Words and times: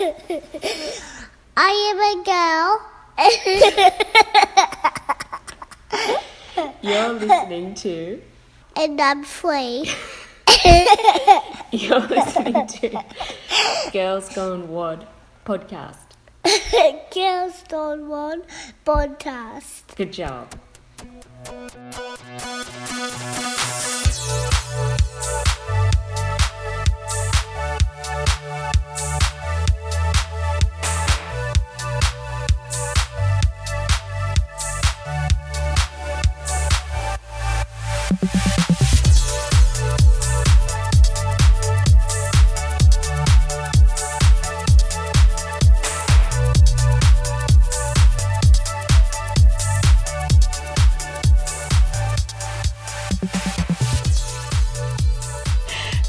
I 1.56 1.72
am 1.92 2.00
a 2.00 2.14
girl. 2.24 2.80
You're 6.82 7.12
listening 7.12 7.74
to. 7.74 8.22
and 8.76 8.98
I'm 8.98 9.24
free. 9.24 9.90
You're 11.70 12.00
listening 12.00 12.66
to 12.66 13.04
Girls 13.92 14.34
Gone 14.34 14.70
WOD 14.70 15.06
podcast. 15.44 15.98
Girls 17.14 17.62
Gone 17.68 18.08
WOD 18.08 18.46
podcast. 18.86 19.94
Good 19.96 20.14
job. 20.14 20.48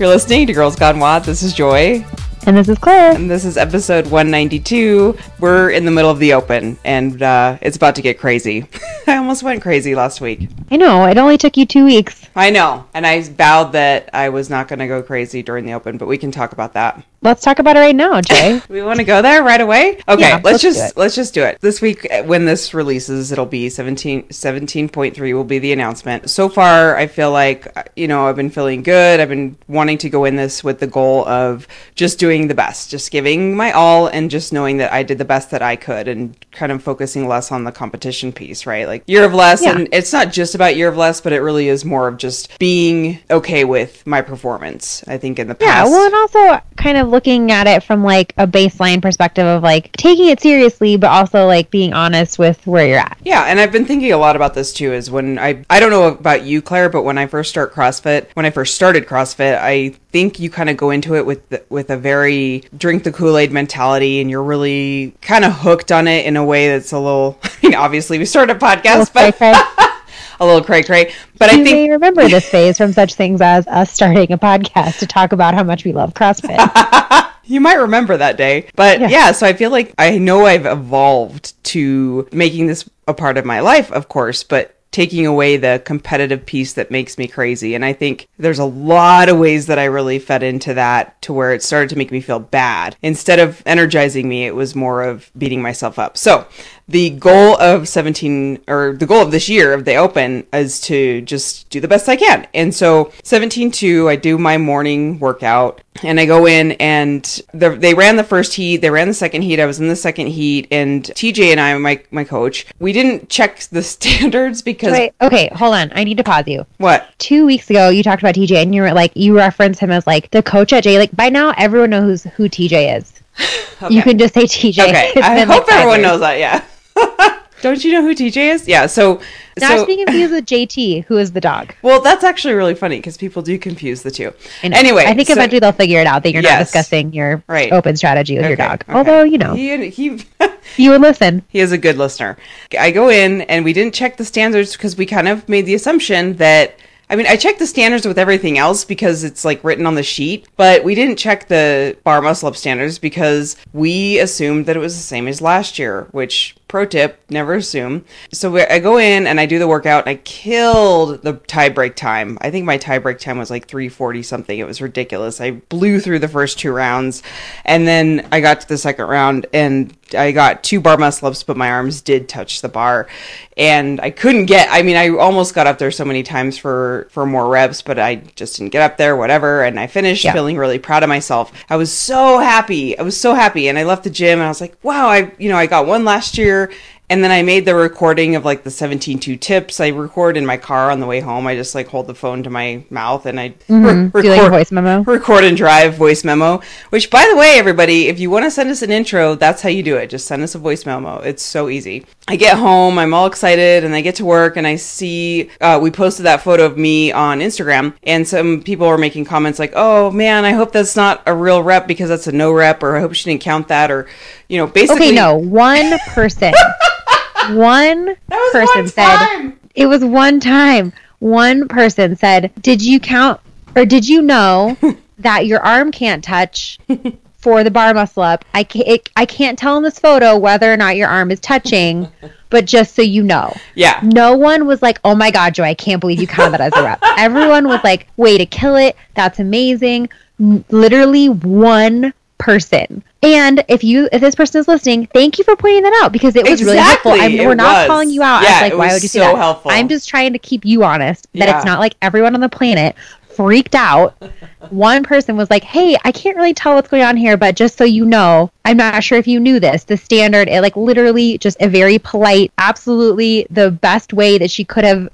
You're 0.02 0.10
listening 0.10 0.48
to 0.48 0.54
Girls 0.54 0.76
Gone 0.76 0.98
Wild. 0.98 1.26
This 1.26 1.44
is 1.44 1.54
Joy, 1.54 2.04
And 2.48 2.58
this 2.58 2.68
is 2.68 2.80
Claire. 2.80 3.12
and 3.12 3.30
this 3.30 3.46
is 3.46 3.56
episode 3.56 4.06
192. 4.06 5.16
We're 5.40 5.70
in 5.70 5.86
the 5.86 5.92
middle 5.92 6.10
of 6.10 6.18
the 6.18 6.34
open, 6.34 6.80
and 6.84 7.22
uh, 7.22 7.60
it's 7.62 7.78
about 7.78 7.94
to 7.98 8.02
get 8.02 8.18
crazy. 8.18 8.66
I 9.08 9.18
almost 9.18 9.44
went 9.44 9.62
crazy 9.62 9.94
last 9.94 10.20
week. 10.20 10.50
I 10.72 10.78
know, 10.78 11.06
it 11.06 11.20
only 11.20 11.38
took 11.38 11.56
you 11.56 11.68
two 11.68 11.86
weeks. 11.86 12.28
I 12.36 12.50
know, 12.50 12.86
and 12.94 13.06
I 13.06 13.22
vowed 13.22 13.74
that 13.74 14.10
I 14.14 14.30
was 14.30 14.50
not 14.50 14.68
going 14.68 14.80
to 14.80 14.88
go 14.88 15.02
crazy 15.04 15.44
during 15.44 15.66
the 15.66 15.74
open, 15.74 15.98
but 15.98 16.08
we 16.08 16.18
can 16.18 16.32
talk 16.32 16.54
about 16.54 16.74
that. 16.74 17.04
Let's 17.24 17.44
talk 17.44 17.60
about 17.60 17.78
it 17.78 17.82
right 17.82 17.96
now, 17.96 18.20
Jay. 18.20 18.62
We 18.70 18.82
want 18.82 18.98
to 18.98 19.04
go 19.04 19.22
there 19.22 19.44
right 19.44 19.62
away? 19.62 20.00
Okay, 20.08 20.22
Yeah, 20.22 20.36
let's, 20.44 20.46
let's 20.46 20.62
just 20.64 20.98
let's 20.98 21.16
just 21.16 21.34
do 21.36 21.44
it. 21.44 21.60
This 21.62 21.80
week 21.80 22.08
uh, 22.12 22.24
when 22.24 22.46
this 22.46 22.74
releases, 22.74 23.32
it'll 23.32 23.46
be 23.46 23.70
17 23.70 24.24
17.3 24.30 25.34
will 25.36 25.44
be 25.44 25.60
the 25.60 25.72
announcement. 25.72 26.32
So 26.32 26.50
far, 26.50 26.96
I 26.96 27.06
feel 27.06 27.32
like 27.32 27.78
uh, 27.78 27.84
you 27.96 28.08
know, 28.08 28.28
I've 28.28 28.36
been 28.36 28.50
feeling 28.50 28.82
good. 28.82 29.20
I've 29.20 29.30
been 29.30 29.56
wanting 29.68 30.00
to 30.00 30.10
go 30.10 30.26
in 30.26 30.36
this 30.36 30.64
with 30.64 30.80
the 30.80 30.88
goal 30.88 31.28
of 31.28 31.68
just 31.94 32.18
doing 32.18 32.48
the 32.48 32.56
best, 32.56 32.90
just 32.90 33.12
giving 33.12 33.56
my 33.56 33.72
all 33.72 34.08
and 34.08 34.32
just 34.32 34.52
knowing 34.52 34.78
that 34.78 34.92
I 34.92 35.04
did 35.04 35.20
the 35.20 35.26
best 35.26 35.52
that 35.52 35.62
I 35.62 35.76
could 35.76 36.08
and 36.08 36.36
kind 36.52 36.72
of 36.72 36.82
focusing 36.82 37.28
less 37.28 37.52
on 37.52 37.66
the 37.66 37.72
competition 37.72 38.32
piece, 38.32 38.66
right? 38.66 38.88
Like 38.88 39.04
year 39.06 39.26
of 39.26 39.34
less 39.36 39.62
Yeah. 39.62 39.76
and 39.76 39.88
it's 39.92 40.12
not 40.12 40.32
just 40.32 40.56
about 40.56 40.76
year 40.76 40.88
of 40.88 40.98
less, 40.98 41.22
but 41.22 41.34
it 41.34 41.42
really 41.42 41.68
is 41.68 41.86
more 41.86 42.08
of 42.08 42.18
just 42.22 42.58
being 42.60 43.20
okay 43.30 43.66
with 43.66 44.06
my 44.06 44.22
performance. 44.22 45.04
I 45.08 45.18
think 45.18 45.40
in 45.40 45.48
the 45.48 45.58
yeah, 45.60 45.82
past. 45.82 45.92
well, 45.92 46.06
and 46.06 46.16
also 46.16 46.66
kind 46.78 46.98
of 46.98 47.10
looking 47.10 47.52
at 47.52 47.68
it 47.68 47.84
from 47.84 48.04
like 48.04 48.34
a 48.38 48.48
baseline 48.48 49.02
perspective 49.02 49.46
of 49.46 49.64
like 49.64 49.92
taking 49.94 50.28
it 50.28 50.40
seriously, 50.40 50.96
but 50.98 51.08
also 51.08 51.48
like 51.48 51.72
being 51.72 51.94
honest 51.94 52.40
with 52.40 52.66
where 52.66 52.88
you're 52.88 53.00
at. 53.00 53.18
Yeah, 53.24 53.44
and 53.44 53.60
I've 53.60 53.72
been 53.72 53.86
thinking 53.86 54.12
a 54.12 54.18
lot 54.18 54.36
about 54.36 54.54
this 54.54 54.72
too. 54.72 54.94
Is 54.94 55.10
when 55.12 55.40
I 55.40 55.66
I 55.70 55.80
don't 55.80 55.90
know 55.90 56.08
about 56.08 56.44
you, 56.44 56.62
Claire, 56.62 56.90
but 56.90 57.04
when 57.04 57.18
I 57.18 57.26
first 57.26 57.50
start 57.50 57.74
CrossFit, 57.74 58.28
when 58.36 58.46
I 58.46 58.52
first 58.52 58.76
started 58.76 59.08
CrossFit, 59.08 59.58
I 59.60 59.96
think 60.12 60.40
you 60.40 60.50
kind 60.50 60.70
of 60.70 60.78
go 60.78 60.92
into 60.92 61.16
it 61.16 61.26
with 61.26 61.48
the, 61.50 61.64
with 61.70 61.90
a 61.90 61.98
very 61.98 62.64
drink 62.78 63.04
the 63.04 63.12
Kool 63.12 63.38
Aid 63.38 63.52
mentality, 63.52 64.22
and 64.22 64.30
you're 64.30 64.44
really 64.44 65.16
kind 65.22 65.44
of 65.44 65.54
hooked 65.54 65.92
on 65.92 66.08
it 66.08 66.26
in 66.26 66.38
a 66.38 66.46
way 66.46 66.70
that's 66.70 66.92
a 66.92 67.00
little. 67.00 67.40
I 67.44 67.52
mean, 67.64 67.76
obviously, 67.76 68.20
we 68.20 68.26
started 68.26 68.56
a 68.56 68.60
podcast, 68.60 69.12
but. 69.14 69.88
a 70.42 70.46
little 70.46 70.64
cray 70.64 70.84
cray. 70.84 71.14
But 71.38 71.54
you 71.54 71.62
I 71.62 71.64
think 71.64 71.76
may 71.76 71.90
remember 71.92 72.28
this 72.28 72.50
phase 72.50 72.78
from 72.78 72.92
such 72.92 73.14
things 73.14 73.40
as 73.40 73.66
us 73.68 73.94
starting 73.94 74.32
a 74.32 74.38
podcast 74.38 75.00
to 75.00 75.08
talk 75.08 75.32
about 75.32 75.54
how 75.54 75.64
much 75.64 75.86
we 75.86 75.94
love 75.94 76.14
CrossFit. 76.14 76.58
You 77.44 77.60
might 77.60 77.74
remember 77.74 78.16
that 78.16 78.38
day. 78.38 78.70
But 78.76 79.02
yeah. 79.02 79.10
Yeah. 79.10 79.32
so 79.32 79.46
I 79.46 79.54
feel 79.54 79.72
like 79.72 79.94
I 79.98 80.18
know 80.20 80.46
I've 80.46 80.66
evolved 80.66 81.62
to 81.66 82.30
making 82.32 82.68
this 82.68 82.90
a 83.08 83.14
part 83.14 83.38
of 83.38 83.46
my 83.46 83.60
life, 83.60 83.92
of 83.92 84.08
course, 84.08 84.44
but 84.44 84.78
taking 84.92 85.26
away 85.26 85.56
the 85.56 85.82
competitive 85.86 86.46
piece 86.46 86.74
that 86.74 86.92
makes 86.92 87.18
me 87.18 87.28
crazy. 87.28 87.76
And 87.76 87.84
I 87.84 87.94
think 87.94 88.28
there's 88.38 88.60
a 88.60 88.66
lot 88.66 89.30
of 89.30 89.40
ways 89.40 89.68
that 89.68 89.80
I 89.80 89.86
really 89.86 90.20
fed 90.20 90.44
into 90.44 90.74
that 90.74 91.22
to 91.24 91.34
where 91.34 91.54
it 91.54 91.64
started 91.64 91.90
to 91.92 91.98
make 91.98 92.12
me 92.12 92.20
feel 92.20 92.40
bad. 92.40 92.98
Instead 93.02 93.40
of 93.40 93.64
energizing 93.66 94.28
me, 94.28 94.46
it 94.46 94.56
was 94.56 94.76
more 94.76 95.02
of 95.02 95.32
beating 95.38 95.62
myself 95.62 95.98
up. 95.98 96.18
So 96.18 96.46
the 96.92 97.12
goal 97.12 97.60
of 97.60 97.88
17 97.88 98.64
or 98.68 98.94
the 98.98 99.06
goal 99.06 99.22
of 99.22 99.32
this 99.32 99.50
year 99.50 99.74
of 99.74 99.86
the 99.86 99.96
open 99.96 100.46
is 100.54 100.80
to 100.82 101.22
just 101.22 101.70
do 101.70 101.80
the 101.80 101.88
best 101.88 102.08
I 102.10 102.16
can. 102.16 102.48
And 102.54 102.74
so 102.74 103.06
17.2, 103.24 104.10
I 104.10 104.16
do 104.16 104.38
my 104.38 104.58
morning 104.58 105.20
workout 105.20 105.82
and 106.04 106.20
I 106.20 106.26
go 106.26 106.46
in 106.48 106.74
and 106.74 107.24
the, 107.54 107.70
they 107.72 107.94
ran 107.94 108.16
the 108.16 108.24
first 108.24 108.54
heat, 108.54 108.78
they 108.78 108.90
ran 108.90 109.08
the 109.08 109.14
second 109.14 109.42
heat. 109.44 109.60
I 109.60 109.66
was 109.66 109.80
in 109.80 109.88
the 109.88 109.96
second 109.96 110.28
heat 110.28 110.68
and 110.72 111.04
TJ 111.04 111.52
and 111.52 111.60
I, 111.60 111.78
my, 111.78 112.02
my 112.12 112.24
coach, 112.24 112.66
we 112.80 112.94
didn't 112.94 113.30
check 113.30 113.60
the 113.60 113.84
standards 113.84 114.62
because 114.62 114.92
Wait, 114.92 115.14
okay, 115.22 115.50
hold 115.54 115.76
on. 115.76 115.92
I 115.96 116.04
need 116.04 116.18
to 116.18 116.24
pause 116.24 116.48
you. 116.48 116.66
what? 116.78 117.08
Two 117.20 117.46
weeks 117.46 117.70
ago, 117.70 117.90
you 117.90 118.04
talked 118.04 118.22
about 118.22 118.36
TJ, 118.36 118.64
and 118.64 118.74
you 118.74 118.82
were 118.82 118.94
like, 118.94 119.12
you 119.16 119.36
referenced 119.36 119.80
him 119.80 119.92
as 119.92 120.06
like 120.08 120.32
the 120.32 120.42
coach 120.44 120.74
at 120.74 120.84
Jay. 120.84 120.98
Like 120.98 121.16
by 121.16 121.30
now, 121.30 121.54
everyone 121.58 121.92
knows 121.92 122.24
who 122.24 122.50
TJ 122.50 122.98
is. 122.98 123.14
Okay. 123.82 123.96
You 123.96 124.04
can 124.04 124.20
just 124.20 124.36
say 124.36 124.44
TJ. 124.44 124.90
Okay. 124.90 125.12
I 125.24 125.40
hope 125.40 125.68
like, 125.68 125.76
everyone 125.76 126.02
years. 126.02 126.12
knows 126.12 126.20
that. 126.20 126.38
Yeah. 126.38 126.64
Don't 127.62 127.84
you 127.84 127.94
know 127.94 128.02
who 128.02 128.16
TJ 128.16 128.38
is? 128.56 128.68
Yeah. 128.68 128.88
So, 128.88 129.22
Now 129.60 129.78
so 129.78 129.86
being 129.86 130.04
confused 130.04 130.34
with 130.34 130.48
JT, 130.48 131.06
who 131.06 131.20
is 131.20 131.32
the 131.34 131.42
dog. 131.42 131.76
well, 131.84 132.02
that's 132.02 132.24
actually 132.24 132.56
really 132.56 132.74
funny 132.74 132.98
because 132.98 133.18
people 133.18 133.44
do 133.44 133.60
confuse 133.60 134.02
the 134.02 134.10
two. 134.10 134.34
Anyway, 134.64 135.04
I 135.06 135.14
think 135.14 135.28
so- 135.28 135.34
eventually 135.34 135.60
they'll 135.60 135.72
figure 135.72 136.00
it 136.00 136.08
out 136.08 136.24
that 136.24 136.32
you're 136.34 136.42
Yes. 136.42 136.52
not 136.60 136.60
discussing 136.66 137.14
your 137.14 137.44
Right. 137.48 137.72
open 137.72 137.96
strategy 137.98 138.36
with 138.36 138.48
your 138.48 138.56
dog. 138.56 138.84
okay. 138.90 138.98
Although, 138.98 139.22
you 139.24 139.38
know, 139.38 139.54
he 139.54 139.90
he 139.90 140.24
you 140.78 140.90
would 140.90 141.02
listen. 141.02 141.44
he 141.50 141.60
is 141.60 141.72
a 141.72 141.78
good 141.78 141.98
listener. 142.00 142.36
I 142.80 142.90
go 142.90 143.10
in 143.10 143.42
and 143.42 143.64
we 143.64 143.74
didn't 143.74 143.94
check 143.94 144.18
the 144.18 144.26
standards 144.26 144.72
because 144.76 144.98
we 144.98 145.06
kind 145.06 145.28
of 145.28 145.48
made 145.48 145.68
the 145.68 145.76
assumption 145.76 146.38
that 146.38 146.80
I 147.12 147.16
mean, 147.18 147.28
I 147.28 147.36
checked 147.36 147.60
the 147.60 147.68
standards 147.68 148.08
with 148.08 148.18
everything 148.18 148.58
else 148.58 148.86
because 148.86 149.26
it's 149.26 149.44
like 149.44 149.62
written 149.66 149.86
on 149.86 149.96
the 149.96 150.02
sheet, 150.04 150.48
but 150.56 150.86
we 150.86 150.96
didn't 150.96 151.18
check 151.18 151.50
the 151.50 151.98
bar 152.06 152.22
muscle 152.22 152.48
up 152.48 152.56
standards 152.56 153.00
because 153.00 153.58
we 153.74 154.18
assumed 154.18 154.66
that 154.68 154.78
it 154.78 154.80
was 154.80 154.96
the 154.96 155.04
same 155.04 155.28
as 155.28 155.42
last 155.42 155.78
year, 155.78 156.08
which 156.12 156.56
pro 156.72 156.86
tip, 156.86 157.20
never 157.30 157.54
assume. 157.56 158.06
So 158.32 158.56
I 158.56 158.80
go 158.80 158.96
in 158.98 159.28
and 159.28 159.42
I 159.42 159.46
do 159.46 159.60
the 159.60 159.68
workout 159.68 160.08
and 160.08 160.10
I 160.18 160.22
killed 160.24 161.22
the 161.22 161.34
tie 161.34 161.68
break 161.68 161.98
time. 161.98 162.38
I 162.40 162.50
think 162.50 162.66
my 162.66 162.78
tie 162.78 162.98
break 162.98 163.20
time 163.20 163.38
was 163.38 163.50
like 163.52 163.68
340 163.68 164.24
something. 164.24 164.58
It 164.58 164.66
was 164.66 164.82
ridiculous. 164.82 165.42
I 165.42 165.52
blew 165.52 166.00
through 166.00 166.20
the 166.20 166.30
first 166.30 166.60
two 166.60 166.72
rounds 166.72 167.24
and 167.66 167.86
then 167.86 168.26
I 168.32 168.40
got 168.40 168.62
to 168.62 168.68
the 168.70 168.78
second 168.78 169.08
round 169.08 169.48
and 169.52 169.94
I 170.18 170.32
got 170.32 170.64
two 170.64 170.82
bar 170.82 170.98
muscle 170.98 171.28
ups, 171.30 171.44
but 171.44 171.56
my 171.58 171.72
arms 171.72 172.02
did 172.02 172.28
touch 172.28 172.62
the 172.62 172.68
bar, 172.68 173.08
and 173.56 174.02
I 174.02 174.10
couldn't 174.10 174.46
get. 174.48 174.68
I 174.70 174.82
mean, 174.82 174.98
I 174.98 175.08
almost 175.08 175.56
got 175.56 175.68
up 175.68 175.78
there 175.78 175.90
so 175.90 176.04
many 176.04 176.22
times 176.22 176.58
for 176.58 177.08
for 177.12 177.26
more 177.26 177.48
reps, 177.48 177.82
but 177.82 177.98
I 177.98 178.16
just 178.36 178.58
didn't 178.58 178.74
get 178.74 178.82
up 178.82 178.98
there. 178.98 179.16
Whatever, 179.16 179.64
and 179.64 179.80
I 179.80 179.88
finished 179.88 180.26
Yeah. 180.26 180.34
feeling 180.34 180.58
really 180.58 180.80
proud 180.80 181.04
of 181.04 181.08
myself. 181.08 181.54
I 181.70 181.78
was 181.78 181.94
so 181.94 182.40
happy. 182.40 183.00
I 183.00 183.04
was 183.04 183.18
so 183.18 183.34
happy, 183.36 183.70
and 183.70 183.80
I 183.80 183.84
left 183.84 184.04
the 184.04 184.10
gym, 184.10 184.40
and 184.40 184.46
I 184.46 184.50
was 184.50 184.60
like, 184.60 184.76
wow, 184.84 185.08
I 185.08 185.32
you 185.38 185.48
know 185.48 185.56
I 185.56 185.66
got 185.66 185.86
one 185.88 186.04
last 186.04 186.38
year. 186.38 186.61
And 187.10 187.22
then 187.22 187.32
I 187.32 187.42
made 187.44 187.66
the 187.66 187.76
recording 187.76 188.36
of 188.38 188.46
like 188.46 188.64
the 188.64 188.70
17.2 188.70 189.38
tips. 189.38 189.82
I 189.82 189.90
record 189.90 190.38
in 190.38 190.46
my 190.46 190.56
car 190.56 190.90
on 190.90 191.02
the 191.02 191.06
way 191.06 191.20
home. 191.20 191.46
I 191.46 191.56
just 191.56 191.76
like 191.76 191.88
hold 191.88 192.08
the 192.08 192.16
phone 192.16 192.42
to 192.44 192.50
my 192.50 192.86
mouth 192.90 193.26
and 193.26 193.38
I 193.38 193.54
re- 193.68 194.22
Do 194.22 194.30
like 194.30 194.50
voice 194.50 194.72
memo. 194.72 195.04
record 195.04 195.44
and 195.44 195.58
drive 195.58 195.96
voice 195.96 196.24
memo 196.24 196.62
which 196.90 197.10
by 197.10 197.28
the 197.30 197.36
way 197.36 197.56
everybody 197.60 198.08
if 198.08 198.18
you 198.20 198.30
want 198.30 198.46
to 198.46 198.52
send 198.52 198.70
us 198.70 198.82
an 198.82 198.92
intro 198.92 199.36
that's 199.36 199.62
how 199.62 199.68
you 199.70 199.84
do 199.84 199.98
it 199.98 200.10
just 200.10 200.26
send 200.26 200.42
us 200.42 200.56
a 200.56 200.58
voice 200.58 200.86
memo 200.86 201.20
it's 201.20 201.44
so 201.44 201.68
easy 201.68 202.06
i 202.30 202.36
get 202.38 202.58
home 202.58 202.98
i'm 202.98 203.14
all 203.14 203.26
excited 203.26 203.84
and 203.84 203.94
i 203.94 204.00
get 204.02 204.16
to 204.16 204.26
work 204.26 204.56
and 204.58 204.66
i 204.66 204.76
see 204.78 205.50
uh, 205.60 205.78
we 205.82 205.92
posted 205.92 206.26
that 206.26 206.42
photo 206.42 206.66
of 206.66 206.78
me 206.78 207.12
on 207.12 207.40
instagram 207.40 207.94
and 208.04 208.26
some 208.28 208.62
people 208.64 208.88
were 208.88 208.98
making 208.98 209.26
comments 209.26 209.60
like 209.60 209.74
oh 209.76 210.10
man 210.12 210.46
i 210.46 210.52
hope 210.52 210.72
that's 210.72 210.96
not 210.96 211.22
a 211.26 211.34
real 211.36 211.62
rep 211.62 211.88
because 211.88 212.08
that's 212.10 212.28
a 212.28 212.32
no 212.32 212.52
rep 212.54 212.82
or 212.84 212.96
i 212.96 213.00
hope 213.02 213.14
she 213.14 213.30
didn't 213.30 213.42
count 213.42 213.68
that 213.68 213.92
or 213.92 214.08
you 214.52 214.58
know 214.58 214.68
basically 214.68 215.08
Okay, 215.08 215.16
no, 215.16 215.36
one 215.36 215.98
person, 216.10 216.54
one 217.52 218.16
person 218.28 218.76
one 218.76 218.88
said 218.88 219.54
it 219.74 219.86
was 219.86 220.04
one 220.04 220.40
time. 220.42 220.92
One 221.20 221.70
person 221.70 222.18
said, 222.18 222.52
"Did 222.62 222.82
you 222.82 223.00
count 223.00 223.40
or 223.76 223.86
did 223.86 224.08
you 224.08 224.22
know 224.22 224.76
that 225.20 225.46
your 225.48 225.62
arm 225.62 225.92
can't 225.92 226.22
touch 226.22 226.80
for 227.38 227.64
the 227.64 227.72
bar 227.72 227.94
muscle 227.94 228.24
up? 228.24 228.44
I 228.54 228.64
can't. 228.66 228.88
It, 228.88 229.10
I 229.16 229.26
can't 229.26 229.58
tell 229.58 229.78
in 229.78 229.84
this 229.84 230.00
photo 230.00 230.38
whether 230.38 230.72
or 230.72 230.78
not 230.78 230.98
your 230.98 231.08
arm 231.08 231.32
is 231.32 231.40
touching, 231.40 232.10
but 232.50 232.66
just 232.66 232.94
so 232.94 233.02
you 233.02 233.24
know." 233.24 233.56
yeah 233.76 234.02
No 234.04 234.36
one 234.36 234.68
was 234.68 234.82
like, 234.82 235.00
"Oh 235.06 235.16
my 235.16 235.32
god, 235.32 235.56
Joy, 235.56 235.64
I 235.64 235.76
can't 235.76 236.02
believe 236.02 236.20
you 236.20 236.28
counted 236.28 236.60
that 236.60 236.62
as 236.62 236.74
a 236.76 236.84
rep." 236.84 237.00
Everyone 237.18 237.70
was 237.70 237.82
like, 237.86 238.08
"Way 238.18 238.38
to 238.38 238.46
kill 238.46 238.76
it! 238.76 238.98
That's 239.14 239.40
amazing!" 239.40 240.10
Literally 240.40 241.30
one 241.30 242.14
person. 242.42 243.04
And 243.22 243.64
if 243.68 243.84
you 243.84 244.10
if 244.12 244.20
this 244.20 244.34
person 244.34 244.60
is 244.60 244.68
listening, 244.68 245.06
thank 245.08 245.38
you 245.38 245.44
for 245.44 245.56
pointing 245.56 245.84
that 245.84 246.02
out 246.04 246.12
because 246.12 246.36
it 246.36 246.50
was 246.50 246.64
really 246.64 246.78
helpful. 246.78 247.12
I'm, 247.12 247.38
we're 247.38 247.54
not 247.54 247.82
was. 247.84 247.88
calling 247.88 248.10
you 248.10 248.24
out 248.24 248.42
Yeah, 248.42 248.50
as 248.50 248.62
like 248.64 248.72
it 248.74 248.78
why 248.78 248.86
was 248.88 248.94
would 248.96 249.04
you 249.04 249.10
say 249.10 249.20
so 249.20 249.26
that? 249.26 249.38
helpful. 249.38 249.72
I'm 249.72 249.88
just 249.88 250.10
trying 250.10 250.34
to 250.34 250.40
keep 250.40 250.66
you 250.66 250.84
honest 250.84 251.28
that 251.36 251.48
Yeah. 251.48 251.58
it's 251.58 251.66
not 251.66 251.80
like 251.80 251.96
everyone 252.02 252.34
on 252.34 252.42
the 252.42 252.50
planet 252.50 252.96
freaked 253.30 253.76
out. 253.76 254.16
One 254.72 255.04
person 255.04 255.38
was 255.38 255.50
like, 255.50 255.64
"Hey, 255.64 255.98
I 256.04 256.12
can't 256.12 256.36
really 256.36 256.54
tell 256.54 256.76
what's 256.76 256.90
going 256.90 257.04
on 257.04 257.16
here, 257.16 257.38
but 257.38 257.56
just 257.56 257.78
so 257.78 257.84
you 257.84 258.06
know, 258.06 258.52
I'm 258.66 258.78
not 258.78 259.04
sure 259.04 259.18
if 259.18 259.28
you 259.28 259.40
knew 259.40 259.60
this. 259.60 259.84
The 259.84 259.98
standard, 259.98 260.48
it 260.50 260.62
like 260.62 260.76
literally 260.76 261.38
just 261.38 261.58
a 261.62 261.68
very 261.70 262.00
polite, 262.00 262.52
absolutely 262.58 263.46
the 263.50 263.70
best 263.72 264.14
way 264.14 264.38
that 264.40 264.50
she 264.52 264.64
could 264.64 264.84
have 264.84 265.10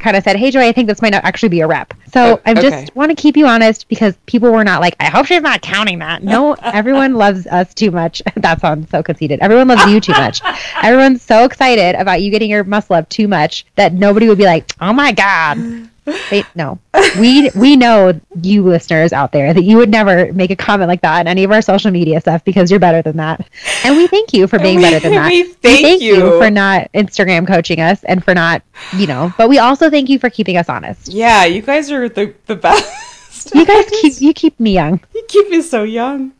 kind 0.00 0.16
of 0.16 0.24
said, 0.24 0.36
"Hey, 0.36 0.50
Joy, 0.50 0.66
I 0.66 0.72
think 0.72 0.88
this 0.88 1.00
might 1.00 1.12
not 1.12 1.24
actually 1.24 1.50
be 1.50 1.60
a 1.60 1.66
rep." 1.66 1.94
So 2.12 2.38
oh, 2.38 2.40
I 2.44 2.52
okay. 2.52 2.62
just 2.62 2.96
want 2.96 3.10
to 3.10 3.14
keep 3.14 3.36
you 3.36 3.46
honest 3.46 3.88
because 3.88 4.16
people 4.26 4.50
were 4.50 4.64
not 4.64 4.80
like, 4.80 4.96
"I 4.98 5.04
hope 5.04 5.26
she's 5.26 5.42
not 5.42 5.62
counting 5.62 6.00
that." 6.00 6.22
No, 6.22 6.54
everyone 6.62 7.14
loves 7.14 7.46
us 7.46 7.72
too 7.74 7.90
much. 7.90 8.22
that 8.36 8.60
sounds 8.60 8.90
so 8.90 9.02
conceited. 9.02 9.40
Everyone 9.40 9.68
loves 9.68 9.90
you 9.90 10.00
too 10.00 10.12
much. 10.12 10.40
Everyone's 10.82 11.22
so 11.22 11.44
excited 11.44 11.94
about 11.94 12.22
you 12.22 12.30
getting 12.30 12.50
your 12.50 12.64
muscle 12.64 12.96
up 12.96 13.08
too 13.08 13.28
much 13.28 13.66
that 13.76 13.92
nobody 13.92 14.28
would 14.28 14.38
be 14.38 14.44
like, 14.44 14.72
"Oh 14.80 14.92
my 14.92 15.12
god." 15.12 15.88
Wait, 16.30 16.46
no. 16.54 16.78
We 17.18 17.50
we 17.54 17.76
know 17.76 18.20
you 18.42 18.62
listeners 18.62 19.12
out 19.12 19.32
there 19.32 19.52
that 19.54 19.62
you 19.62 19.76
would 19.78 19.90
never 19.90 20.32
make 20.32 20.50
a 20.50 20.56
comment 20.56 20.88
like 20.88 21.00
that 21.02 21.20
on 21.20 21.26
any 21.28 21.44
of 21.44 21.50
our 21.52 21.62
social 21.62 21.90
media 21.90 22.20
stuff 22.20 22.44
because 22.44 22.70
you're 22.70 22.80
better 22.80 23.02
than 23.02 23.16
that. 23.16 23.48
And 23.84 23.96
we 23.96 24.06
thank 24.06 24.32
you 24.32 24.46
for 24.46 24.58
being 24.58 24.76
we- 24.76 24.82
better 24.82 25.00
than 25.00 25.12
that. 25.12 25.28
we 25.28 25.44
thank 25.44 26.02
you. 26.02 26.38
for 26.38 26.50
not 26.50 26.90
Instagram 26.92 27.46
coaching 27.46 27.80
us 27.80 28.04
and 28.04 28.24
for 28.24 28.34
not, 28.34 28.62
you 28.96 29.06
know, 29.06 29.32
but 29.38 29.48
we 29.48 29.58
also 29.58 29.90
thank 29.90 30.08
you 30.08 30.18
for 30.18 30.30
keeping 30.30 30.56
us 30.56 30.68
honest. 30.68 31.08
Yeah, 31.08 31.44
you 31.44 31.62
guys 31.62 31.90
are 31.90 32.08
the 32.08 32.34
the 32.46 32.56
best. 32.56 33.54
You 33.54 33.64
guys 33.64 33.86
keep 34.00 34.20
you 34.20 34.32
keep 34.34 34.58
me 34.60 34.74
young. 34.74 35.00
You 35.14 35.24
keep 35.28 35.48
me 35.48 35.62
so 35.62 35.82
young. 35.82 36.32